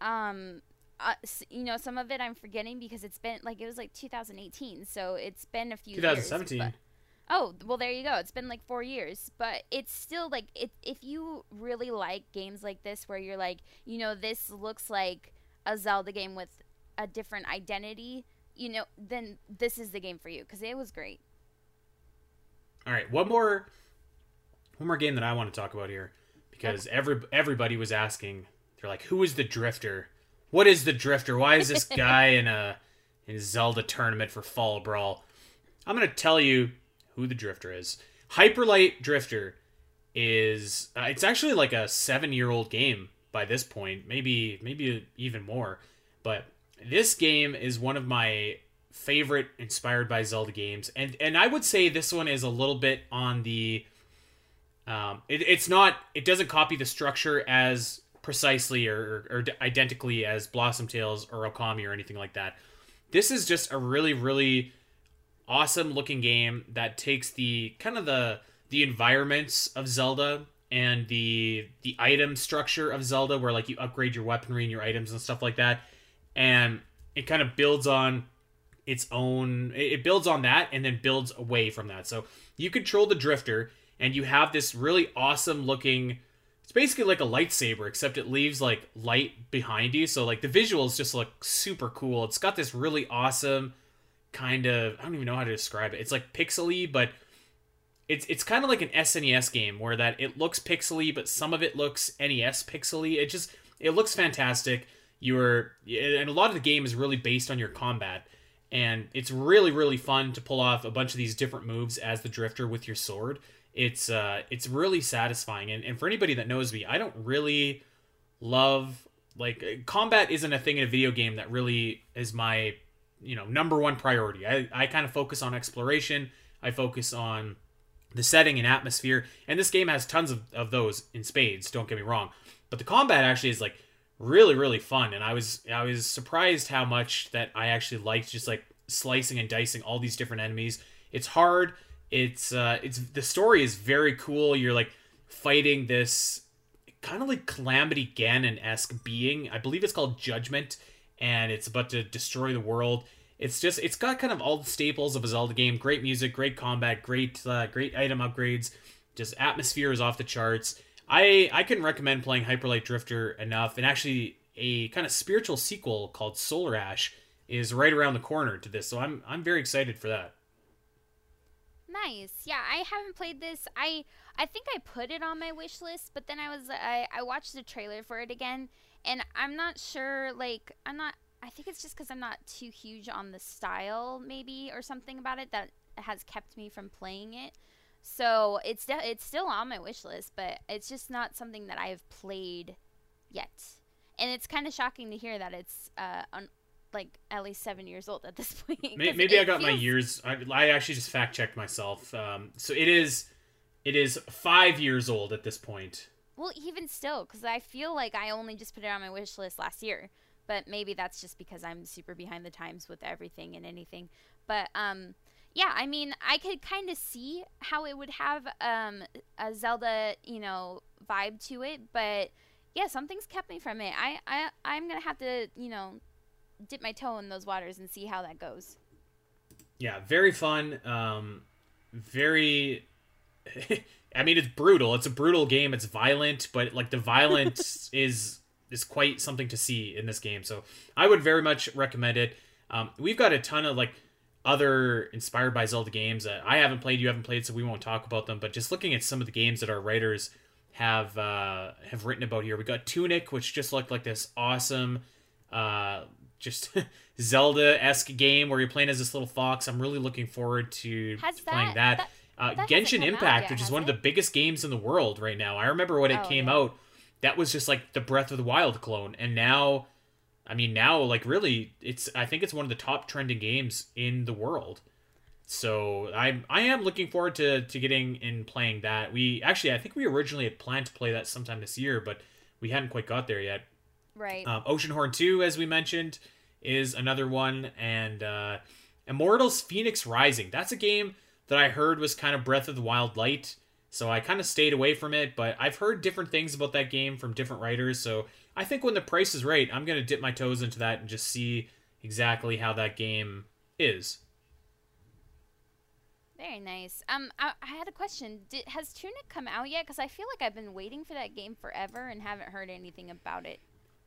um. 0.00 0.62
Uh, 0.98 1.12
you 1.50 1.62
know, 1.62 1.76
some 1.76 1.98
of 1.98 2.10
it 2.10 2.22
I'm 2.22 2.34
forgetting 2.34 2.78
because 2.78 3.04
it's 3.04 3.18
been 3.18 3.38
like 3.42 3.60
it 3.60 3.66
was 3.66 3.76
like 3.76 3.92
2018, 3.92 4.86
so 4.86 5.14
it's 5.14 5.44
been 5.44 5.70
a 5.70 5.76
few 5.76 6.00
years, 6.14 6.30
2017. 6.30 6.58
but- 6.58 6.72
Oh, 7.28 7.54
well 7.66 7.76
there 7.76 7.90
you 7.90 8.02
go. 8.02 8.14
It's 8.14 8.30
been 8.30 8.48
like 8.48 8.64
4 8.66 8.82
years, 8.82 9.30
but 9.36 9.64
it's 9.70 9.92
still 9.92 10.30
like 10.30 10.46
it 10.54 10.70
if 10.82 11.04
you 11.04 11.44
really 11.50 11.90
like 11.90 12.22
games 12.32 12.62
like 12.62 12.82
this 12.82 13.06
where 13.10 13.18
you're 13.18 13.36
like, 13.36 13.58
you 13.84 13.98
know, 13.98 14.14
this 14.14 14.48
looks 14.48 14.88
like 14.88 15.34
a 15.66 15.76
Zelda 15.76 16.12
game 16.12 16.34
with 16.34 16.48
a 16.96 17.06
different 17.06 17.46
identity, 17.52 18.24
you 18.54 18.70
know, 18.70 18.84
then 18.96 19.36
this 19.50 19.76
is 19.76 19.90
the 19.90 20.00
game 20.00 20.18
for 20.18 20.30
you 20.30 20.46
cuz 20.46 20.62
it 20.62 20.78
was 20.78 20.90
great. 20.92 21.20
All 22.86 22.92
right, 22.94 23.10
one 23.10 23.28
more, 23.28 23.66
one 24.78 24.86
more 24.86 24.96
game 24.96 25.14
that 25.14 25.24
I 25.24 25.32
want 25.32 25.52
to 25.52 25.60
talk 25.60 25.74
about 25.74 25.90
here 25.90 26.12
because 26.50 26.86
every 26.88 27.20
everybody 27.32 27.76
was 27.76 27.92
asking. 27.92 28.46
They're 28.80 28.90
like, 28.90 29.02
"Who 29.04 29.22
is 29.22 29.34
the 29.34 29.44
Drifter? 29.44 30.08
What 30.50 30.66
is 30.66 30.84
the 30.84 30.92
Drifter? 30.92 31.36
Why 31.36 31.56
is 31.56 31.68
this 31.68 31.84
guy 31.84 32.28
in 32.28 32.46
a 32.46 32.76
in 33.26 33.38
Zelda 33.40 33.82
tournament 33.82 34.30
for 34.30 34.42
Fall 34.42 34.80
Brawl?" 34.80 35.24
I'm 35.86 35.96
gonna 35.96 36.08
tell 36.08 36.40
you 36.40 36.72
who 37.14 37.26
the 37.26 37.34
Drifter 37.34 37.72
is. 37.72 37.98
Hyper 38.28 38.66
Light 38.66 39.02
Drifter 39.02 39.54
is 40.14 40.88
uh, 40.96 41.06
it's 41.08 41.22
actually 41.22 41.52
like 41.52 41.72
a 41.72 41.86
seven 41.88 42.32
year 42.32 42.50
old 42.50 42.70
game 42.70 43.10
by 43.32 43.44
this 43.44 43.62
point, 43.62 44.08
maybe 44.08 44.58
maybe 44.62 45.06
even 45.16 45.44
more. 45.44 45.78
But 46.22 46.44
this 46.84 47.14
game 47.14 47.54
is 47.54 47.78
one 47.78 47.96
of 47.96 48.06
my 48.06 48.56
favorite 48.90 49.48
inspired 49.58 50.08
by 50.08 50.22
Zelda 50.22 50.52
games, 50.52 50.90
and 50.96 51.16
and 51.20 51.36
I 51.36 51.46
would 51.46 51.64
say 51.64 51.88
this 51.88 52.12
one 52.12 52.28
is 52.28 52.42
a 52.42 52.48
little 52.48 52.76
bit 52.76 53.02
on 53.12 53.42
the. 53.42 53.84
Um, 54.86 55.22
it, 55.28 55.42
it's 55.42 55.68
not. 55.68 55.96
It 56.14 56.24
doesn't 56.24 56.48
copy 56.48 56.76
the 56.76 56.84
structure 56.84 57.42
as 57.48 58.00
precisely 58.22 58.88
or, 58.88 59.26
or, 59.30 59.38
or 59.38 59.44
identically 59.60 60.26
as 60.26 60.46
Blossom 60.46 60.86
Tales 60.86 61.26
or 61.32 61.48
Okami 61.50 61.88
or 61.88 61.92
anything 61.92 62.16
like 62.16 62.32
that. 62.32 62.56
This 63.10 63.30
is 63.30 63.46
just 63.46 63.72
a 63.72 63.78
really 63.78 64.14
really 64.14 64.72
awesome 65.48 65.92
looking 65.92 66.20
game 66.20 66.64
that 66.72 66.98
takes 66.98 67.30
the 67.30 67.74
kind 67.78 67.96
of 67.96 68.04
the 68.04 68.40
the 68.70 68.82
environments 68.82 69.68
of 69.68 69.86
Zelda 69.86 70.46
and 70.72 71.06
the 71.08 71.68
the 71.82 71.94
item 71.98 72.34
structure 72.34 72.90
of 72.90 73.04
Zelda 73.04 73.38
where 73.38 73.52
like 73.52 73.68
you 73.68 73.76
upgrade 73.78 74.14
your 74.14 74.24
weaponry 74.24 74.64
and 74.64 74.70
your 74.72 74.82
items 74.82 75.12
and 75.12 75.20
stuff 75.20 75.40
like 75.40 75.56
that 75.56 75.80
and 76.34 76.80
it 77.14 77.22
kind 77.22 77.40
of 77.40 77.54
builds 77.54 77.86
on 77.86 78.24
its 78.86 79.06
own 79.12 79.72
it 79.74 80.02
builds 80.02 80.26
on 80.26 80.42
that 80.42 80.68
and 80.72 80.84
then 80.84 80.98
builds 81.02 81.32
away 81.36 81.70
from 81.70 81.88
that. 81.88 82.06
So 82.06 82.24
you 82.56 82.70
control 82.70 83.06
the 83.06 83.14
drifter 83.14 83.70
and 83.98 84.14
you 84.14 84.24
have 84.24 84.52
this 84.52 84.74
really 84.74 85.08
awesome 85.16 85.66
looking 85.66 86.18
it's 86.62 86.72
basically 86.72 87.04
like 87.04 87.20
a 87.20 87.24
lightsaber 87.24 87.86
except 87.86 88.18
it 88.18 88.30
leaves 88.30 88.60
like 88.60 88.88
light 88.96 89.50
behind 89.50 89.94
you 89.94 90.06
so 90.06 90.24
like 90.24 90.40
the 90.40 90.48
visuals 90.48 90.96
just 90.96 91.14
look 91.14 91.44
super 91.44 91.88
cool. 91.90 92.24
It's 92.24 92.38
got 92.38 92.56
this 92.56 92.74
really 92.74 93.06
awesome 93.08 93.74
kind 94.36 94.66
of 94.66 94.98
I 95.00 95.04
don't 95.04 95.14
even 95.14 95.26
know 95.26 95.34
how 95.34 95.44
to 95.44 95.50
describe 95.50 95.94
it. 95.94 96.00
It's 96.00 96.12
like 96.12 96.32
pixely, 96.34 96.90
but 96.90 97.08
it's 98.06 98.26
it's 98.26 98.44
kind 98.44 98.62
of 98.62 98.70
like 98.70 98.82
an 98.82 98.90
SNES 98.90 99.50
game 99.50 99.78
where 99.78 99.96
that 99.96 100.20
it 100.20 100.36
looks 100.38 100.58
pixely, 100.58 101.14
but 101.14 101.28
some 101.28 101.54
of 101.54 101.62
it 101.62 101.74
looks 101.74 102.12
NES 102.20 102.62
pixely. 102.64 103.16
It 103.16 103.30
just 103.30 103.50
it 103.80 103.90
looks 103.90 104.14
fantastic. 104.14 104.86
You're 105.20 105.72
and 105.86 106.28
a 106.28 106.32
lot 106.32 106.50
of 106.50 106.54
the 106.54 106.60
game 106.60 106.84
is 106.84 106.94
really 106.94 107.16
based 107.16 107.50
on 107.50 107.58
your 107.58 107.68
combat, 107.68 108.26
and 108.70 109.08
it's 109.14 109.30
really 109.30 109.70
really 109.70 109.96
fun 109.96 110.34
to 110.34 110.42
pull 110.42 110.60
off 110.60 110.84
a 110.84 110.90
bunch 110.90 111.12
of 111.12 111.18
these 111.18 111.34
different 111.34 111.66
moves 111.66 111.96
as 111.96 112.20
the 112.20 112.28
drifter 112.28 112.68
with 112.68 112.86
your 112.86 112.94
sword. 112.94 113.38
It's 113.76 114.08
uh 114.08 114.42
it's 114.50 114.68
really 114.68 115.02
satisfying, 115.02 115.70
and 115.70 115.84
and 115.84 115.98
for 115.98 116.06
anybody 116.06 116.34
that 116.34 116.48
knows 116.48 116.72
me, 116.72 116.84
I 116.84 116.96
don't 116.96 117.14
really 117.14 117.84
love 118.40 119.06
like 119.38 119.82
combat 119.84 120.30
isn't 120.30 120.52
a 120.52 120.58
thing 120.58 120.78
in 120.78 120.84
a 120.84 120.90
video 120.90 121.10
game 121.10 121.36
that 121.36 121.50
really 121.50 122.02
is 122.14 122.32
my 122.32 122.74
you 123.20 123.36
know 123.36 123.44
number 123.44 123.78
one 123.78 123.96
priority. 123.96 124.46
I, 124.46 124.68
I 124.72 124.86
kind 124.86 125.04
of 125.04 125.12
focus 125.12 125.42
on 125.42 125.54
exploration. 125.54 126.30
I 126.62 126.70
focus 126.70 127.12
on 127.12 127.56
the 128.14 128.22
setting 128.22 128.58
and 128.58 128.66
atmosphere. 128.66 129.26
And 129.46 129.58
this 129.58 129.70
game 129.70 129.88
has 129.88 130.06
tons 130.06 130.30
of, 130.30 130.42
of 130.54 130.70
those 130.70 131.04
in 131.12 131.22
spades 131.22 131.70
don't 131.70 131.86
get 131.86 131.96
me 131.96 132.02
wrong. 132.02 132.30
But 132.70 132.78
the 132.78 132.84
combat 132.84 133.24
actually 133.24 133.50
is 133.50 133.60
like 133.60 133.76
really 134.18 134.54
really 134.54 134.78
fun. 134.78 135.12
And 135.12 135.22
i 135.22 135.34
was 135.34 135.60
i 135.70 135.82
was 135.82 136.06
surprised 136.06 136.68
how 136.68 136.86
much 136.86 137.30
that 137.32 137.50
i 137.54 137.66
actually 137.66 137.98
liked 137.98 138.30
just 138.30 138.48
like 138.48 138.64
slicing 138.88 139.38
and 139.38 139.48
dicing 139.48 139.82
all 139.82 139.98
these 139.98 140.16
different 140.16 140.40
enemies. 140.40 140.82
It's 141.12 141.26
hard 141.26 141.74
it's 142.10 142.52
uh 142.52 142.78
it's 142.82 142.98
the 142.98 143.22
story 143.22 143.62
is 143.62 143.76
very 143.76 144.14
cool. 144.14 144.56
You're 144.56 144.72
like 144.72 144.90
fighting 145.26 145.86
this 145.86 146.42
kind 147.02 147.22
of 147.22 147.28
like 147.28 147.46
calamity 147.46 148.12
ganon-esque 148.14 149.04
being. 149.04 149.50
I 149.50 149.58
believe 149.58 149.84
it's 149.84 149.92
called 149.92 150.18
judgment 150.18 150.76
and 151.18 151.50
it's 151.52 151.66
about 151.66 151.90
to 151.90 152.02
destroy 152.02 152.52
the 152.52 152.60
world. 152.60 153.04
It's 153.38 153.60
just 153.60 153.78
it's 153.78 153.96
got 153.96 154.18
kind 154.18 154.32
of 154.32 154.40
all 154.40 154.58
the 154.58 154.70
staples 154.70 155.16
of 155.16 155.24
a 155.24 155.28
zelda 155.28 155.54
game. 155.54 155.76
Great 155.76 156.02
music 156.02 156.32
great 156.32 156.56
combat 156.56 157.02
great 157.02 157.44
uh, 157.46 157.66
great 157.66 157.96
item 157.96 158.18
upgrades. 158.18 158.70
Just 159.14 159.34
atmosphere 159.38 159.92
is 159.92 160.00
off 160.00 160.18
the 160.18 160.24
charts. 160.24 160.80
I 161.08 161.50
i 161.52 161.62
couldn't 161.62 161.84
recommend 161.84 162.22
playing 162.22 162.44
Hyper 162.44 162.68
Light 162.68 162.84
Drifter 162.84 163.32
enough 163.32 163.76
and 163.78 163.86
actually 163.86 164.36
a 164.56 164.88
kind 164.88 165.06
of 165.06 165.12
spiritual 165.12 165.56
sequel 165.56 166.08
called 166.08 166.36
solar 166.36 166.74
ash 166.74 167.14
is 167.48 167.72
right 167.72 167.92
around 167.92 168.14
the 168.14 168.20
corner 168.20 168.58
to 168.58 168.68
this 168.68 168.88
so 168.88 168.98
i'm 168.98 169.22
i'm 169.26 169.42
very 169.42 169.60
excited 169.60 169.98
for 169.98 170.08
that 170.08 170.34
Nice. 171.88 172.32
Yeah, 172.44 172.60
I 172.68 172.82
haven't 172.90 173.14
played 173.16 173.40
this. 173.40 173.68
I 173.76 174.04
I 174.36 174.46
think 174.46 174.66
I 174.74 174.78
put 174.78 175.10
it 175.10 175.22
on 175.22 175.38
my 175.38 175.52
wish 175.52 175.80
list, 175.80 176.10
but 176.14 176.26
then 176.26 176.40
I 176.40 176.48
was 176.48 176.68
I 176.68 177.06
I 177.16 177.22
watched 177.22 177.52
the 177.54 177.62
trailer 177.62 178.02
for 178.02 178.20
it 178.20 178.30
again, 178.30 178.68
and 179.04 179.24
I'm 179.36 179.54
not 179.56 179.78
sure. 179.78 180.32
Like 180.32 180.72
I'm 180.84 180.96
not. 180.96 181.14
I 181.42 181.50
think 181.50 181.68
it's 181.68 181.82
just 181.82 181.94
because 181.96 182.10
I'm 182.10 182.18
not 182.18 182.38
too 182.46 182.70
huge 182.70 183.08
on 183.08 183.30
the 183.30 183.38
style, 183.38 184.20
maybe, 184.24 184.70
or 184.74 184.82
something 184.82 185.18
about 185.18 185.38
it 185.38 185.52
that 185.52 185.70
has 185.98 186.24
kept 186.24 186.56
me 186.56 186.68
from 186.68 186.88
playing 186.90 187.34
it. 187.34 187.52
So 188.02 188.58
it's 188.64 188.84
de- 188.86 189.08
it's 189.08 189.24
still 189.24 189.46
on 189.46 189.68
my 189.68 189.78
wish 189.78 190.04
list, 190.04 190.32
but 190.34 190.60
it's 190.68 190.88
just 190.88 191.08
not 191.08 191.36
something 191.36 191.66
that 191.68 191.78
I've 191.78 192.08
played 192.08 192.76
yet. 193.30 193.62
And 194.18 194.30
it's 194.30 194.46
kind 194.46 194.66
of 194.66 194.72
shocking 194.74 195.10
to 195.10 195.16
hear 195.16 195.38
that 195.38 195.52
it's 195.52 195.90
uh, 195.98 196.22
like 196.96 197.18
at 197.30 197.42
least 197.44 197.62
seven 197.62 197.86
years 197.86 198.08
old 198.08 198.24
at 198.24 198.36
this 198.36 198.52
point. 198.66 198.80
May- 198.96 199.12
Maybe 199.12 199.38
I 199.38 199.44
got 199.44 199.62
my 199.62 199.70
years. 199.70 200.20
I, 200.24 200.36
I 200.50 200.68
actually 200.70 200.96
just 200.96 201.10
fact 201.10 201.34
checked 201.34 201.56
myself. 201.56 202.12
Um, 202.14 202.50
so 202.56 202.72
it 202.72 202.88
is, 202.88 203.26
it 203.84 203.94
is 203.94 204.18
five 204.30 204.80
years 204.80 205.08
old 205.08 205.32
at 205.32 205.42
this 205.42 205.58
point. 205.58 206.08
Well, 206.36 206.52
even 206.56 206.88
still, 206.88 207.24
because 207.24 207.44
I 207.44 207.60
feel 207.60 207.94
like 207.94 208.14
I 208.14 208.30
only 208.30 208.56
just 208.56 208.74
put 208.74 208.84
it 208.84 208.88
on 208.88 209.00
my 209.00 209.10
wish 209.10 209.38
list 209.38 209.58
last 209.58 209.82
year, 209.82 210.10
but 210.46 210.68
maybe 210.68 210.92
that's 210.94 211.20
just 211.20 211.38
because 211.38 211.64
I'm 211.64 211.84
super 211.86 212.14
behind 212.14 212.44
the 212.44 212.50
times 212.50 212.88
with 212.88 213.02
everything 213.02 213.56
and 213.56 213.64
anything. 213.64 214.08
But 214.46 214.68
um, 214.74 215.14
yeah, 215.54 215.72
I 215.74 215.86
mean, 215.86 216.14
I 216.26 216.36
could 216.38 216.60
kind 216.60 216.90
of 216.90 216.98
see 216.98 217.44
how 217.60 217.86
it 217.86 217.96
would 217.96 218.10
have 218.10 218.46
um 218.60 219.02
a 219.38 219.54
Zelda, 219.54 220.14
you 220.24 220.38
know, 220.40 220.80
vibe 221.08 221.44
to 221.48 221.62
it, 221.62 221.80
but 221.92 222.30
yeah, 222.74 222.86
something's 222.88 223.24
kept 223.26 223.48
me 223.48 223.58
from 223.58 223.80
it. 223.80 223.94
I 223.98 224.18
I 224.26 224.50
I'm 224.62 224.86
gonna 224.88 225.00
have 225.00 225.18
to, 225.20 225.48
you 225.56 225.70
know, 225.70 226.00
dip 226.68 226.82
my 226.82 226.92
toe 226.92 227.18
in 227.18 227.28
those 227.28 227.46
waters 227.46 227.78
and 227.78 227.90
see 227.90 228.06
how 228.06 228.22
that 228.22 228.38
goes. 228.38 228.76
Yeah, 229.78 230.00
very 230.06 230.32
fun. 230.32 230.80
Um, 230.84 231.42
very. 231.92 232.88
I 234.14 234.22
mean, 234.22 234.38
it's 234.38 234.48
brutal. 234.48 234.94
It's 234.94 235.06
a 235.06 235.10
brutal 235.10 235.44
game. 235.44 235.74
It's 235.74 235.84
violent, 235.84 236.48
but 236.52 236.72
like 236.72 236.90
the 236.90 236.98
violence 236.98 237.90
is 237.92 238.40
is 238.70 238.84
quite 238.84 239.20
something 239.20 239.48
to 239.48 239.56
see 239.56 239.96
in 239.96 240.06
this 240.06 240.18
game. 240.18 240.42
So 240.42 240.64
I 240.96 241.06
would 241.06 241.22
very 241.22 241.42
much 241.42 241.74
recommend 241.74 242.16
it. 242.16 242.36
Um, 242.70 242.90
we've 242.98 243.16
got 243.16 243.32
a 243.32 243.38
ton 243.38 243.64
of 243.64 243.76
like 243.76 243.92
other 244.44 245.04
inspired 245.04 245.52
by 245.52 245.66
Zelda 245.66 245.90
games 245.90 246.24
that 246.24 246.42
I 246.46 246.58
haven't 246.58 246.80
played, 246.80 247.00
you 247.00 247.08
haven't 247.08 247.24
played, 247.24 247.44
so 247.44 247.52
we 247.52 247.62
won't 247.62 247.82
talk 247.82 248.06
about 248.06 248.26
them. 248.26 248.38
But 248.38 248.52
just 248.52 248.70
looking 248.70 248.94
at 248.94 249.02
some 249.02 249.20
of 249.20 249.26
the 249.26 249.32
games 249.32 249.60
that 249.60 249.68
our 249.68 249.80
writers 249.80 250.30
have 250.72 251.16
uh, 251.18 251.72
have 251.90 252.06
written 252.06 252.22
about 252.22 252.44
here, 252.44 252.56
we 252.56 252.64
got 252.64 252.86
Tunic, 252.86 253.32
which 253.32 253.52
just 253.52 253.72
looked 253.72 253.90
like 253.90 254.04
this 254.04 254.28
awesome, 254.36 255.00
uh, 255.52 256.04
just 256.46 256.70
Zelda 257.20 257.82
esque 257.84 258.16
game 258.16 258.48
where 258.48 258.58
you're 258.58 258.68
playing 258.70 258.88
as 258.88 258.98
this 258.98 259.12
little 259.12 259.26
fox. 259.28 259.68
I'm 259.68 259.80
really 259.82 259.98
looking 259.98 260.26
forward 260.26 260.72
to, 260.72 261.18
Has 261.22 261.40
playing 261.40 261.74
that- 261.74 261.74
that. 261.74 261.98
that- 261.98 262.10
uh, 262.38 262.52
that 262.52 262.68
Genshin 262.68 263.02
Impact, 263.02 263.44
yet, 263.44 263.50
which 263.50 263.62
is 263.62 263.70
one 263.70 263.80
of 263.82 263.86
the 263.86 263.94
biggest 263.94 264.34
games 264.34 264.62
in 264.62 264.68
the 264.68 264.76
world 264.76 265.18
right 265.18 265.38
now. 265.38 265.56
I 265.56 265.68
remember 265.68 265.98
when 265.98 266.10
it 266.10 266.20
Oh, 266.22 266.28
came 266.28 266.48
yeah. 266.48 266.52
out, 266.54 266.76
that 267.22 267.38
was 267.38 267.50
just 267.50 267.66
like 267.66 267.94
the 267.94 268.00
Breath 268.02 268.30
of 268.30 268.36
the 268.36 268.44
Wild 268.44 268.82
clone, 268.82 269.16
and 269.18 269.34
now, 269.34 269.86
I 270.46 270.52
mean, 270.52 270.74
now 270.74 271.00
like 271.00 271.24
really, 271.24 271.72
it's 271.80 272.10
I 272.14 272.26
think 272.26 272.42
it's 272.42 272.52
one 272.52 272.66
of 272.66 272.68
the 272.68 272.74
top 272.74 273.08
trending 273.08 273.38
games 273.38 273.86
in 273.96 274.26
the 274.26 274.34
world. 274.34 274.82
So 275.46 276.10
I 276.14 276.42
I 276.50 276.60
am 276.62 276.82
looking 276.82 277.08
forward 277.08 277.36
to 277.36 277.62
to 277.62 277.80
getting 277.80 278.18
and 278.22 278.46
playing 278.46 278.82
that. 278.82 279.14
We 279.14 279.42
actually 279.42 279.72
I 279.72 279.78
think 279.78 279.94
we 279.96 280.04
originally 280.06 280.44
had 280.44 280.58
planned 280.58 280.84
to 280.86 280.92
play 280.92 281.12
that 281.12 281.26
sometime 281.26 281.60
this 281.60 281.78
year, 281.78 282.00
but 282.02 282.20
we 282.60 282.68
hadn't 282.68 282.90
quite 282.90 283.06
got 283.06 283.26
there 283.28 283.40
yet. 283.40 283.62
Right. 284.14 284.46
Um, 284.46 284.62
Oceanhorn 284.64 285.12
2, 285.12 285.42
as 285.42 285.56
we 285.56 285.64
mentioned, 285.66 286.18
is 286.66 286.94
another 286.94 287.28
one. 287.28 287.70
And 287.78 288.22
uh, 288.22 288.58
Immortals 289.06 289.62
Fenyx 289.62 290.06
Rising. 290.06 290.50
That's 290.50 290.72
a 290.72 290.76
game 290.76 291.14
that 291.48 291.58
I 291.58 291.68
heard 291.68 291.98
was 291.98 292.14
kind 292.14 292.34
of 292.34 292.44
Breath 292.44 292.68
of 292.68 292.76
the 292.76 292.82
Wild 292.82 293.16
light. 293.16 293.56
So 293.90 294.10
I 294.10 294.20
kind 294.20 294.40
of 294.40 294.46
stayed 294.46 294.72
away 294.72 294.94
from 294.94 295.14
it. 295.14 295.36
But 295.36 295.56
I've 295.58 295.76
heard 295.76 296.02
different 296.02 296.30
things 296.30 296.54
about 296.54 296.72
that 296.72 296.90
game 296.90 297.16
from 297.16 297.32
different 297.32 297.62
writers. 297.62 297.98
So 298.00 298.26
I 298.56 298.64
think 298.64 298.84
when 298.84 298.94
the 298.94 299.00
price 299.00 299.34
is 299.34 299.44
right, 299.44 299.68
I'm 299.72 299.84
going 299.84 299.98
to 299.98 300.04
dip 300.04 300.20
my 300.20 300.32
toes 300.32 300.62
into 300.62 300.78
that 300.80 301.00
and 301.00 301.08
just 301.08 301.28
see 301.28 301.68
exactly 302.02 302.56
how 302.56 302.72
that 302.74 302.96
game 302.96 303.44
is. 303.78 304.18
Very 306.36 306.60
nice. 306.60 307.02
Um, 307.08 307.30
I, 307.38 307.52
I 307.62 307.66
had 307.66 307.88
a 307.88 307.92
question. 307.92 308.40
Did, 308.50 308.64
has 308.68 308.92
Tunic 308.92 309.28
come 309.28 309.48
out 309.48 309.70
yet? 309.70 309.84
Because 309.86 309.98
I 309.98 310.06
feel 310.06 310.26
like 310.32 310.46
I've 310.46 310.54
been 310.54 310.74
waiting 310.74 311.04
for 311.04 311.14
that 311.14 311.34
game 311.34 311.56
forever 311.58 312.08
and 312.08 312.22
haven't 312.22 312.50
heard 312.50 312.68
anything 312.68 313.10
about 313.10 313.46
it. 313.46 313.60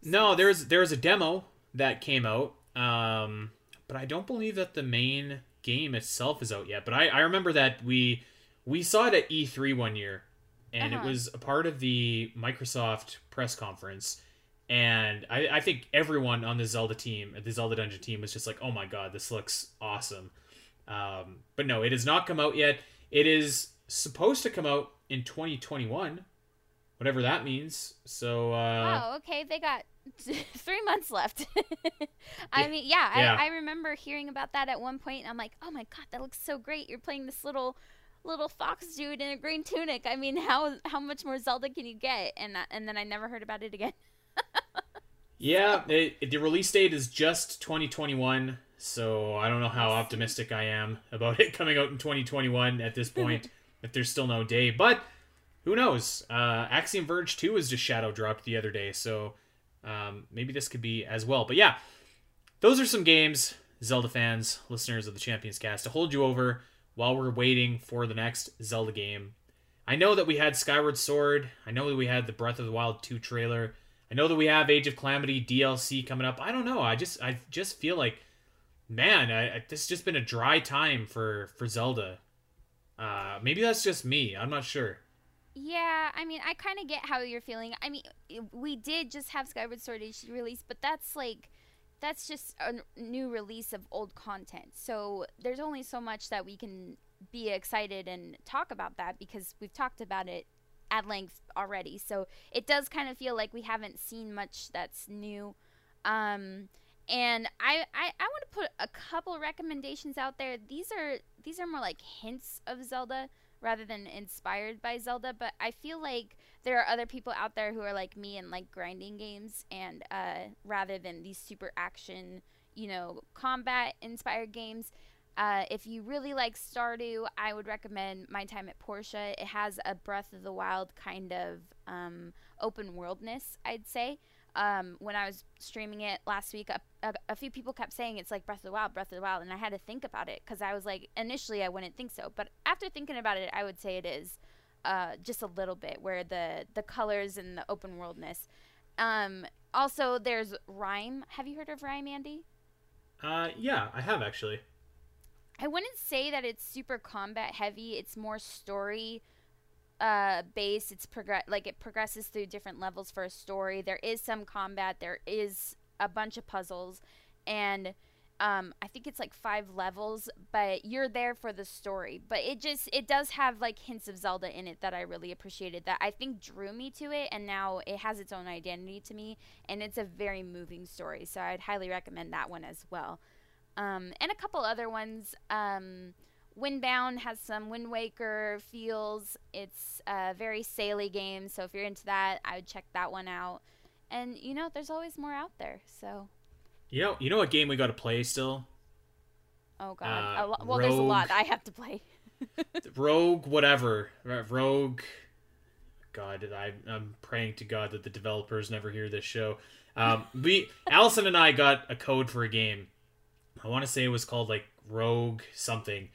No, 0.03 0.35
there's 0.35 0.65
there's 0.65 0.91
a 0.91 0.97
demo 0.97 1.45
that 1.73 2.01
came 2.01 2.25
out, 2.25 2.53
um, 2.75 3.51
but 3.87 3.97
I 3.97 4.05
don't 4.05 4.27
believe 4.27 4.55
that 4.55 4.73
the 4.73 4.83
main 4.83 5.41
game 5.61 5.93
itself 5.95 6.41
is 6.41 6.51
out 6.51 6.67
yet. 6.67 6.85
But 6.85 6.93
I, 6.93 7.07
I 7.07 7.19
remember 7.21 7.53
that 7.53 7.83
we 7.83 8.23
we 8.65 8.83
saw 8.83 9.07
it 9.07 9.13
at 9.13 9.29
E3 9.29 9.75
one 9.75 9.95
year, 9.95 10.23
and 10.73 10.93
Uh-huh. 10.93 11.03
it 11.05 11.09
was 11.09 11.29
a 11.33 11.37
part 11.37 11.65
of 11.65 11.79
the 11.79 12.31
Microsoft 12.37 13.17
press 13.29 13.55
conference. 13.55 14.21
And 14.69 15.25
I, 15.31 15.47
I 15.47 15.59
think 15.61 15.87
everyone 15.93 16.45
on 16.45 16.57
the 16.57 16.65
Zelda 16.65 16.93
team, 16.93 17.35
the 17.43 17.51
Zelda 17.51 17.75
Dungeon 17.75 17.99
team, 18.01 18.21
was 18.21 18.31
just 18.31 18.45
like, 18.45 18.57
"Oh 18.61 18.71
my 18.71 18.85
god, 18.85 19.13
this 19.13 19.31
looks 19.31 19.67
awesome." 19.81 20.29
Um, 20.87 21.37
but 21.55 21.65
no, 21.65 21.81
it 21.81 21.91
has 21.91 22.05
not 22.05 22.27
come 22.27 22.39
out 22.39 22.55
yet. 22.55 22.79
It 23.11 23.25
is 23.25 23.69
supposed 23.87 24.43
to 24.43 24.49
come 24.51 24.67
out 24.67 24.91
in 25.09 25.23
2021, 25.23 26.23
whatever 26.97 27.21
that 27.23 27.43
means. 27.43 27.95
So 28.05 28.53
uh, 28.53 29.01
oh, 29.11 29.15
okay. 29.17 29.43
They 29.43 29.59
got 29.59 29.83
three 30.57 30.81
months 30.83 31.11
left. 31.11 31.45
I 32.53 32.67
mean, 32.67 32.83
yeah, 32.87 33.17
Yeah. 33.19 33.35
I, 33.39 33.45
I 33.45 33.47
remember 33.47 33.95
hearing 33.95 34.29
about 34.29 34.53
that 34.53 34.69
at 34.69 34.79
one 34.81 34.99
point, 34.99 35.21
and 35.21 35.29
I'm 35.29 35.37
like, 35.37 35.53
oh 35.61 35.71
my 35.71 35.85
god, 35.95 36.05
that 36.11 36.21
looks 36.21 36.39
so 36.43 36.57
great. 36.57 36.89
You're 36.89 36.99
playing 36.99 37.25
this 37.25 37.43
little 37.43 37.77
little 38.25 38.49
fox 38.49 38.95
dude 38.95 39.21
in 39.21 39.29
a 39.29 39.37
green 39.37 39.63
tunic. 39.63 40.05
I 40.05 40.15
mean, 40.15 40.35
how 40.37 40.75
how 40.85 40.99
much 40.99 41.23
more 41.23 41.37
Zelda 41.39 41.69
can 41.69 41.85
you 41.85 41.95
get? 41.95 42.33
And 42.37 42.57
I- 42.57 42.65
and 42.71 42.87
then 42.87 42.97
I 42.97 43.03
never 43.03 43.27
heard 43.27 43.43
about 43.43 43.63
it 43.63 43.73
again. 43.73 43.93
Yeah, 45.41 45.83
it- 45.87 46.29
the 46.31 46.37
release 46.37 46.69
date 46.69 46.93
is 46.93 47.07
just 47.07 47.61
2021, 47.61 48.57
so 48.77 49.35
I 49.37 49.47
don't 49.47 49.61
know 49.61 49.69
how 49.69 49.91
optimistic 49.91 50.51
I 50.51 50.63
am 50.63 50.97
about 51.13 51.39
it 51.39 51.53
coming 51.53 51.77
out 51.77 51.89
in 51.89 51.97
2021 51.97 52.81
at 52.81 52.93
this 52.93 53.09
point, 53.09 53.49
if 53.81 53.93
there's 53.93 54.09
still 54.09 54.27
no 54.27 54.43
day. 54.43 54.69
But 54.69 55.01
who 55.63 55.77
knows? 55.77 56.25
Uh, 56.29 56.67
Axiom 56.69 57.05
Verge 57.05 57.37
2 57.37 57.53
was 57.53 57.69
just 57.69 57.81
shadow 57.81 58.11
dropped 58.11 58.43
the 58.43 58.57
other 58.57 58.69
day, 58.69 58.91
so 58.91 59.35
um, 59.83 60.25
maybe 60.31 60.53
this 60.53 60.67
could 60.67 60.81
be 60.81 61.05
as 61.05 61.25
well. 61.25 61.45
But 61.45 61.55
yeah, 61.55 61.75
those 62.59 62.79
are 62.79 62.85
some 62.85 63.03
games, 63.03 63.55
Zelda 63.83 64.09
fans, 64.09 64.59
listeners 64.69 65.07
of 65.07 65.13
the 65.13 65.19
Champions 65.19 65.59
Cast, 65.59 65.83
to 65.85 65.89
hold 65.89 66.13
you 66.13 66.23
over 66.23 66.61
while 66.95 67.15
we're 67.15 67.29
waiting 67.29 67.79
for 67.79 68.05
the 68.05 68.13
next 68.13 68.49
Zelda 68.61 68.91
game. 68.91 69.33
I 69.87 69.95
know 69.95 70.13
that 70.15 70.27
we 70.27 70.37
had 70.37 70.55
Skyward 70.55 70.97
Sword. 70.97 71.49
I 71.65 71.71
know 71.71 71.89
that 71.89 71.95
we 71.95 72.07
had 72.07 72.27
the 72.27 72.33
Breath 72.33 72.59
of 72.59 72.65
the 72.65 72.71
Wild 72.71 73.01
2 73.01 73.17
trailer. 73.19 73.73
I 74.11 74.15
know 74.15 74.27
that 74.27 74.35
we 74.35 74.47
have 74.47 74.69
Age 74.69 74.87
of 74.87 74.95
Calamity 74.95 75.43
DLC 75.43 76.05
coming 76.05 76.27
up. 76.27 76.39
I 76.41 76.51
don't 76.51 76.65
know. 76.65 76.81
I 76.81 76.95
just 76.95 77.21
I 77.21 77.37
just 77.49 77.79
feel 77.79 77.95
like, 77.95 78.19
man, 78.87 79.31
I, 79.31 79.55
I, 79.55 79.63
this 79.67 79.81
has 79.81 79.87
just 79.87 80.05
been 80.05 80.15
a 80.15 80.21
dry 80.21 80.59
time 80.59 81.05
for 81.05 81.49
for 81.57 81.67
Zelda. 81.67 82.19
Uh, 82.97 83.39
maybe 83.41 83.61
that's 83.61 83.83
just 83.83 84.03
me. 84.03 84.35
I'm 84.35 84.49
not 84.49 84.63
sure. 84.63 84.97
Yeah, 85.61 86.11
I 86.15 86.25
mean, 86.25 86.39
I 86.47 86.53
kind 86.53 86.79
of 86.79 86.87
get 86.87 87.05
how 87.05 87.21
you're 87.21 87.41
feeling. 87.41 87.73
I 87.81 87.89
mean, 87.89 88.03
we 88.51 88.75
did 88.75 89.11
just 89.11 89.29
have 89.29 89.47
Skyward 89.47 89.81
Sword 89.81 90.01
HD 90.01 90.31
release, 90.31 90.63
but 90.65 90.77
that's 90.81 91.15
like, 91.15 91.49
that's 91.99 92.27
just 92.27 92.55
a 92.59 92.75
new 92.99 93.29
release 93.29 93.73
of 93.73 93.85
old 93.91 94.15
content. 94.15 94.69
So 94.73 95.25
there's 95.37 95.59
only 95.59 95.83
so 95.83 95.99
much 95.99 96.29
that 96.29 96.45
we 96.45 96.55
can 96.55 96.95
be 97.31 97.49
excited 97.49 98.07
and 98.07 98.37
talk 98.45 98.71
about 98.71 98.95
that 98.97 99.19
because 99.19 99.53
we've 99.59 99.73
talked 99.73 99.99
about 99.99 100.29
it 100.29 100.45
at 100.89 101.05
length 101.05 101.41
already. 101.57 101.97
So 101.97 102.27
it 102.51 102.65
does 102.65 102.87
kind 102.87 103.09
of 103.09 103.17
feel 103.17 103.35
like 103.35 103.53
we 103.53 103.63
haven't 103.63 103.99
seen 103.99 104.33
much 104.33 104.69
that's 104.71 105.09
new. 105.09 105.55
Um, 106.05 106.69
and 107.09 107.49
I, 107.59 107.83
I, 107.93 108.11
I 108.17 108.23
want 108.23 108.43
to 108.49 108.55
put 108.59 108.69
a 108.79 108.87
couple 108.87 109.37
recommendations 109.39 110.17
out 110.17 110.37
there. 110.37 110.55
These 110.57 110.89
are 110.97 111.17
these 111.43 111.59
are 111.59 111.67
more 111.67 111.81
like 111.81 112.01
hints 112.01 112.61
of 112.67 112.83
Zelda 112.85 113.29
rather 113.61 113.85
than 113.85 114.07
inspired 114.07 114.81
by 114.81 114.97
Zelda, 114.97 115.33
but 115.37 115.53
I 115.59 115.71
feel 115.71 116.01
like 116.01 116.37
there 116.63 116.79
are 116.79 116.87
other 116.87 117.05
people 117.05 117.33
out 117.35 117.55
there 117.55 117.73
who 117.73 117.81
are 117.81 117.93
like 117.93 118.15
me 118.15 118.37
and 118.37 118.49
like 118.49 118.71
grinding 118.71 119.17
games 119.17 119.65
and 119.71 120.03
uh, 120.11 120.49
rather 120.63 120.97
than 120.97 121.23
these 121.23 121.37
super 121.37 121.71
action, 121.77 122.41
you 122.75 122.87
know, 122.87 123.21
combat 123.33 123.95
inspired 124.01 124.51
games. 124.51 124.91
Uh, 125.37 125.63
if 125.71 125.87
you 125.87 126.01
really 126.01 126.33
like 126.33 126.57
Stardew, 126.57 127.25
I 127.37 127.53
would 127.53 127.67
recommend 127.67 128.27
My 128.29 128.43
Time 128.43 128.67
at 128.67 128.77
Portia. 128.77 129.33
It 129.41 129.47
has 129.47 129.79
a 129.85 129.95
Breath 129.95 130.33
of 130.33 130.43
the 130.43 130.51
Wild 130.51 130.95
kind 130.95 131.31
of 131.31 131.59
um, 131.87 132.33
open 132.59 132.93
worldness, 132.93 133.57
I'd 133.63 133.87
say. 133.87 134.19
Um, 134.55 134.95
when 134.99 135.15
I 135.15 135.25
was 135.27 135.45
streaming 135.59 136.01
it 136.01 136.19
last 136.25 136.53
week, 136.53 136.69
a, 136.69 136.79
a, 137.03 137.13
a 137.29 137.35
few 137.35 137.51
people 137.51 137.71
kept 137.73 137.93
saying 137.93 138.17
it's 138.17 138.31
like 138.31 138.45
Breath 138.45 138.59
of 138.59 138.63
the 138.63 138.71
Wild, 138.71 138.93
Breath 138.93 139.11
of 139.11 139.15
the 139.15 139.21
Wild, 139.21 139.41
and 139.41 139.53
I 139.53 139.57
had 139.57 139.71
to 139.71 139.77
think 139.77 140.03
about 140.03 140.27
it 140.27 140.41
because 140.43 140.61
I 140.61 140.73
was 140.73 140.85
like, 140.85 141.09
initially 141.15 141.63
I 141.63 141.69
wouldn't 141.69 141.95
think 141.95 142.11
so, 142.11 142.31
but 142.35 142.49
after 142.65 142.89
thinking 142.89 143.17
about 143.17 143.37
it, 143.37 143.49
I 143.53 143.63
would 143.63 143.79
say 143.79 143.97
it 143.97 144.05
is 144.05 144.39
uh, 144.85 145.13
just 145.21 145.41
a 145.41 145.47
little 145.47 145.75
bit 145.75 145.99
where 146.01 146.23
the 146.23 146.65
the 146.73 146.81
colors 146.81 147.37
and 147.37 147.57
the 147.57 147.65
open 147.69 147.97
worldness. 147.97 148.47
Um, 148.97 149.45
also, 149.73 150.19
there's 150.19 150.55
Rhyme. 150.67 151.25
Have 151.29 151.47
you 151.47 151.57
heard 151.57 151.69
of 151.69 151.83
Rhyme, 151.83 152.07
Andy? 152.07 152.41
Uh, 153.21 153.49
yeah, 153.57 153.89
I 153.93 154.01
have 154.01 154.21
actually. 154.21 154.59
I 155.61 155.67
wouldn't 155.67 155.97
say 155.97 156.31
that 156.31 156.45
it's 156.45 156.65
super 156.65 156.97
combat 156.97 157.55
heavy. 157.55 157.91
It's 157.97 158.15
more 158.15 158.39
story 158.39 159.21
uh 159.99 160.43
based. 160.55 160.91
It's 160.91 161.05
progress 161.05 161.43
like 161.47 161.67
it 161.67 161.79
progresses 161.79 162.27
through 162.27 162.47
different 162.47 162.79
levels 162.79 163.11
for 163.11 163.23
a 163.23 163.29
story. 163.29 163.81
There 163.81 163.99
is 164.03 164.21
some 164.21 164.45
combat. 164.45 164.97
There 164.99 165.19
is 165.25 165.75
a 165.99 166.09
bunch 166.09 166.37
of 166.37 166.47
puzzles, 166.47 167.01
and 167.45 167.93
um 168.39 168.73
I 168.81 168.87
think 168.87 169.07
it's 169.07 169.19
like 169.19 169.33
five 169.33 169.69
levels. 169.75 170.29
But 170.51 170.85
you're 170.85 171.09
there 171.09 171.35
for 171.35 171.51
the 171.53 171.65
story. 171.65 172.21
But 172.27 172.39
it 172.39 172.59
just 172.59 172.89
it 172.93 173.07
does 173.07 173.31
have 173.31 173.61
like 173.61 173.79
hints 173.79 174.07
of 174.07 174.17
Zelda 174.17 174.57
in 174.57 174.67
it 174.67 174.81
that 174.81 174.93
I 174.93 175.01
really 175.01 175.31
appreciated. 175.31 175.85
That 175.85 175.97
I 176.01 176.11
think 176.11 176.41
drew 176.41 176.73
me 176.73 176.91
to 176.91 177.11
it, 177.11 177.29
and 177.31 177.45
now 177.45 177.81
it 177.85 177.97
has 177.97 178.19
its 178.19 178.31
own 178.31 178.47
identity 178.47 179.01
to 179.01 179.13
me, 179.13 179.37
and 179.67 179.81
it's 179.83 179.97
a 179.97 180.03
very 180.03 180.43
moving 180.43 180.85
story. 180.85 181.25
So 181.25 181.41
I'd 181.41 181.61
highly 181.61 181.89
recommend 181.89 182.33
that 182.33 182.49
one 182.49 182.63
as 182.63 182.85
well 182.89 183.19
um, 183.79 184.11
and 184.19 184.31
a 184.31 184.35
couple 184.35 184.59
other 184.59 184.89
ones. 184.89 185.33
Um, 185.49 186.13
Windbound 186.57 187.19
has 187.19 187.39
some 187.39 187.69
Wind 187.69 187.89
Waker 187.91 188.59
feels. 188.71 189.37
It's 189.53 190.01
a 190.07 190.33
very 190.33 190.61
saily 190.63 191.11
game, 191.11 191.47
so 191.49 191.63
if 191.63 191.73
you're 191.73 191.83
into 191.83 192.05
that, 192.05 192.39
I 192.45 192.55
would 192.55 192.67
check 192.67 192.85
that 192.93 193.11
one 193.11 193.27
out. 193.27 193.61
And 194.11 194.37
you 194.37 194.53
know, 194.53 194.69
there's 194.73 194.89
always 194.89 195.17
more 195.17 195.33
out 195.33 195.51
there. 195.59 195.81
So, 196.01 196.27
You 196.89 197.01
know, 197.03 197.17
you 197.19 197.29
know 197.29 197.37
what 197.37 197.49
game 197.51 197.67
we 197.67 197.75
got 197.75 197.87
to 197.87 197.93
play 197.93 198.23
still? 198.23 198.65
oh 199.79 199.93
god, 199.93 200.07
Uh, 200.07 200.45
a 200.45 200.47
lo- 200.47 200.57
well, 200.65 200.79
there's 200.79 200.93
a 200.93 201.01
lot 201.01 201.31
I 201.31 201.43
have 201.43 201.63
to 201.65 201.71
play. 201.71 202.01
Rogue, 202.95 203.45
whatever. 203.47 204.09
Rogue. 204.23 205.01
God, 206.11 206.49
I, 206.53 206.73
I'm 206.89 207.15
praying 207.21 207.55
to 207.55 207.65
God 207.65 207.91
that 207.91 208.03
the 208.03 208.09
developers 208.09 208.71
never 208.71 208.89
hear 208.89 209.09
this 209.09 209.23
show. 209.23 209.57
Um, 209.95 210.23
we, 210.33 210.67
Alasyn 210.89 211.27
and 211.27 211.37
I 211.37 211.51
got 211.51 211.85
a 211.89 211.95
code 211.95 212.29
for 212.29 212.43
a 212.43 212.49
game. 212.49 212.87
I 213.63 213.67
want 213.67 213.85
to 213.85 213.91
say 213.91 214.03
it 214.03 214.09
was 214.09 214.25
called 214.25 214.49
like 214.49 214.65
Rogue 214.89 215.41
something, 215.53 216.09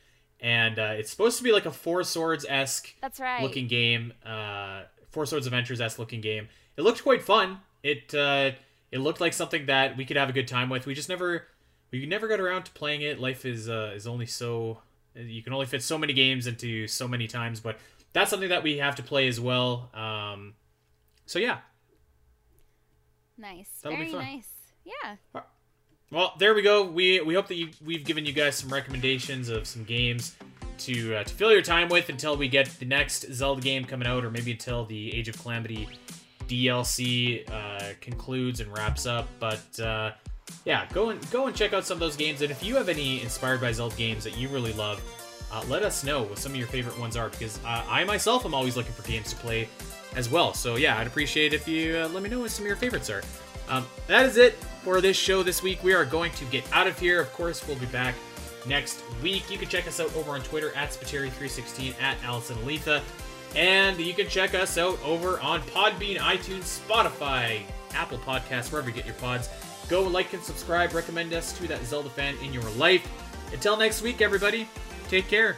and 0.45 0.79
uh, 0.79 0.93
it's 0.95 1.11
supposed 1.11 1.39
to 1.39 1.43
be 1.43 1.53
like 1.53 1.65
a 1.65 1.71
Four 1.71 2.05
Swords 2.05 2.45
esque 2.47 2.95
That's 3.01 3.19
right. 3.19 3.43
looking 3.43 3.67
game. 3.67 4.13
Uh, 4.25 4.83
Four 5.09 5.25
Swords 5.25 5.47
Adventures 5.47 5.81
esque 5.81 5.99
looking 5.99 6.21
game. 6.21 6.49
It 6.77 6.83
looked 6.83 7.03
quite 7.03 7.23
fun. 7.23 7.61
It 7.83 8.15
uh, 8.15 8.51
it 8.93 8.99
looked 8.99 9.23
like 9.23 9.33
something 9.33 9.67
that 9.67 9.97
we 9.97 10.05
could 10.05 10.19
have 10.19 10.29
a 10.29 10.35
good 10.35 10.47
time 10.47 10.69
with. 10.69 10.85
We 10.85 10.93
just 10.93 11.09
never 11.09 11.47
we 11.91 12.05
never 12.05 12.29
got 12.29 12.41
around 12.41 12.65
to 12.65 12.73
playing 12.73 13.01
it. 13.01 13.19
Life 13.19 13.47
is 13.47 13.71
uh, 13.71 13.93
is 13.97 14.07
only 14.07 14.27
so 14.27 14.81
you 15.15 15.43
can 15.43 15.55
only 15.55 15.65
fit 15.67 15.83
so 15.83 15.97
many 15.97 16.13
games 16.13 16.47
into 16.47 16.87
so 16.89 17.09
many 17.09 17.27
times, 17.27 17.61
but 17.61 17.79
that's 18.13 18.31
something 18.31 18.51
that 18.51 18.63
we 18.63 18.77
have 18.79 18.97
to 18.97 19.03
play 19.03 19.29
as 19.29 19.41
well. 19.41 19.89
Um, 19.95 20.55
so 21.25 21.39
yeah, 21.39 21.61
nice. 23.39 23.71
That'll 23.83 23.97
be 23.97 24.11
very 24.11 24.13
fun. 24.13 24.25
nice. 24.25 24.51
Yeah. 24.85 25.43
Well, 26.15 26.33
there 26.39 26.55
we 26.55 26.63
go. 26.63 26.85
We 26.85 27.21
we 27.23 27.35
hope 27.35 27.49
that 27.49 27.57
you, 27.57 27.71
we've 27.85 28.05
given 28.05 28.25
you 28.25 28.33
guys 28.33 28.55
some 28.55 28.73
recommendations 28.73 29.49
of 29.49 29.67
some 29.67 29.83
games 29.83 30.37
to 30.79 31.17
uh, 31.17 31.25
to 31.25 31.35
fill 31.35 31.51
your 31.51 31.61
time 31.61 31.89
with 31.89 32.09
until 32.09 32.37
we 32.37 32.47
get 32.47 32.67
the 32.79 32.85
next 32.85 33.33
Zelda 33.33 33.61
game 33.61 33.85
coming 33.85 34.07
out, 34.07 34.25
or 34.25 34.31
maybe 34.31 34.53
until 34.53 34.85
the 34.85 35.13
Age 35.13 35.29
of 35.29 35.37
Calamity 35.43 35.89
DLC 36.47 37.51
uh, 37.51 37.95
concludes 38.01 38.61
and 38.61 38.73
wraps 38.73 39.07
up. 39.07 39.29
But 39.41 39.81
uh, 39.81 40.13
yeah, 40.65 40.87
go 40.93 41.09
and 41.09 41.31
go 41.33 41.49
and 41.49 41.57
check 41.57 41.73
out 41.73 41.85
some 41.85 41.97
of 41.97 42.01
those 42.01 42.15
games. 42.15 42.43
And 42.43 42.51
if 42.53 42.63
you 42.63 42.77
have 42.77 42.89
any 42.89 43.21
inspired 43.21 43.61
by 43.61 43.73
Zelda 43.73 43.97
games 43.97 44.23
that 44.23 44.39
you 44.39 44.49
really 44.51 44.73
love, 44.75 45.03
uh, 45.51 45.65
let 45.69 45.83
us 45.83 46.05
know 46.05 46.23
what 46.23 46.39
some 46.39 46.53
of 46.53 46.59
your 46.59 46.69
favorite 46.69 46.97
ones 46.97 47.17
are 47.17 47.29
because 47.29 47.59
I 47.67 48.05
myself 48.05 48.47
am 48.47 48.55
always 48.55 48.77
looking 48.77 48.93
for 48.93 49.03
games 49.03 49.31
to 49.31 49.37
play 49.37 49.69
as 50.15 50.29
well. 50.29 50.55
So 50.55 50.77
yeah, 50.77 50.97
I'd 50.97 51.09
appreciate 51.09 51.53
if 51.53 51.67
you 51.67 51.97
uh, 51.97 52.09
let 52.11 52.23
me 52.23 52.29
know 52.29 52.39
what 52.39 52.53
some 52.53 52.63
of 52.63 52.69
your 52.69 52.77
favorites 52.77 53.11
are. 53.11 53.23
Um, 53.69 53.87
that 54.07 54.27
is 54.27 54.37
it 54.37 54.55
for 54.83 55.01
this 55.01 55.17
show 55.17 55.43
this 55.43 55.63
week. 55.63 55.83
We 55.83 55.95
are 55.95 56.05
going 56.05 56.33
to 56.33 56.45
get 56.47 56.65
out 56.73 56.87
of 56.87 56.99
here. 56.99 57.21
Of 57.21 57.33
course, 57.33 57.67
we'll 57.67 57.79
be 57.79 57.87
back 57.87 58.15
next 58.67 59.03
week. 59.23 59.51
You 59.51 59.59
can 59.59 59.69
check 59.69 59.87
us 59.87 60.01
out 60.01 60.15
over 60.17 60.33
on 60.33 60.43
Twitter 60.43 60.75
at 60.77 60.91
Spiteri316 60.91 62.01
at 62.01 62.19
Alasyn 62.21 62.57
Eletha. 62.65 63.03
And 63.57 63.99
you 63.99 64.15
can 64.15 64.29
check 64.29 64.55
us 64.55 64.79
out 64.79 64.99
over 65.05 65.41
on 65.41 65.63
Podbean, 65.63 66.19
iTunes, 66.19 66.81
Spotify, 66.81 67.63
Apple 67.93 68.19
Podcasts, 68.19 68.73
wherever 68.73 68.89
you 68.89 68.95
get 68.95 69.07
your 69.07 69.15
pods. 69.15 69.49
Go 69.89 70.03
like 70.03 70.33
and 70.33 70.43
subscribe. 70.43 70.93
Recommend 70.93 71.33
us 71.33 71.57
to 71.59 71.69
that 71.69 71.85
Zelda 71.85 72.11
fan 72.11 72.35
in 72.43 72.53
your 72.53 72.69
life. 72.71 73.07
Until 73.53 73.77
next 73.77 74.03
week, 74.03 74.21
everybody, 74.21 74.69
take 75.09 75.29
care. 75.29 75.57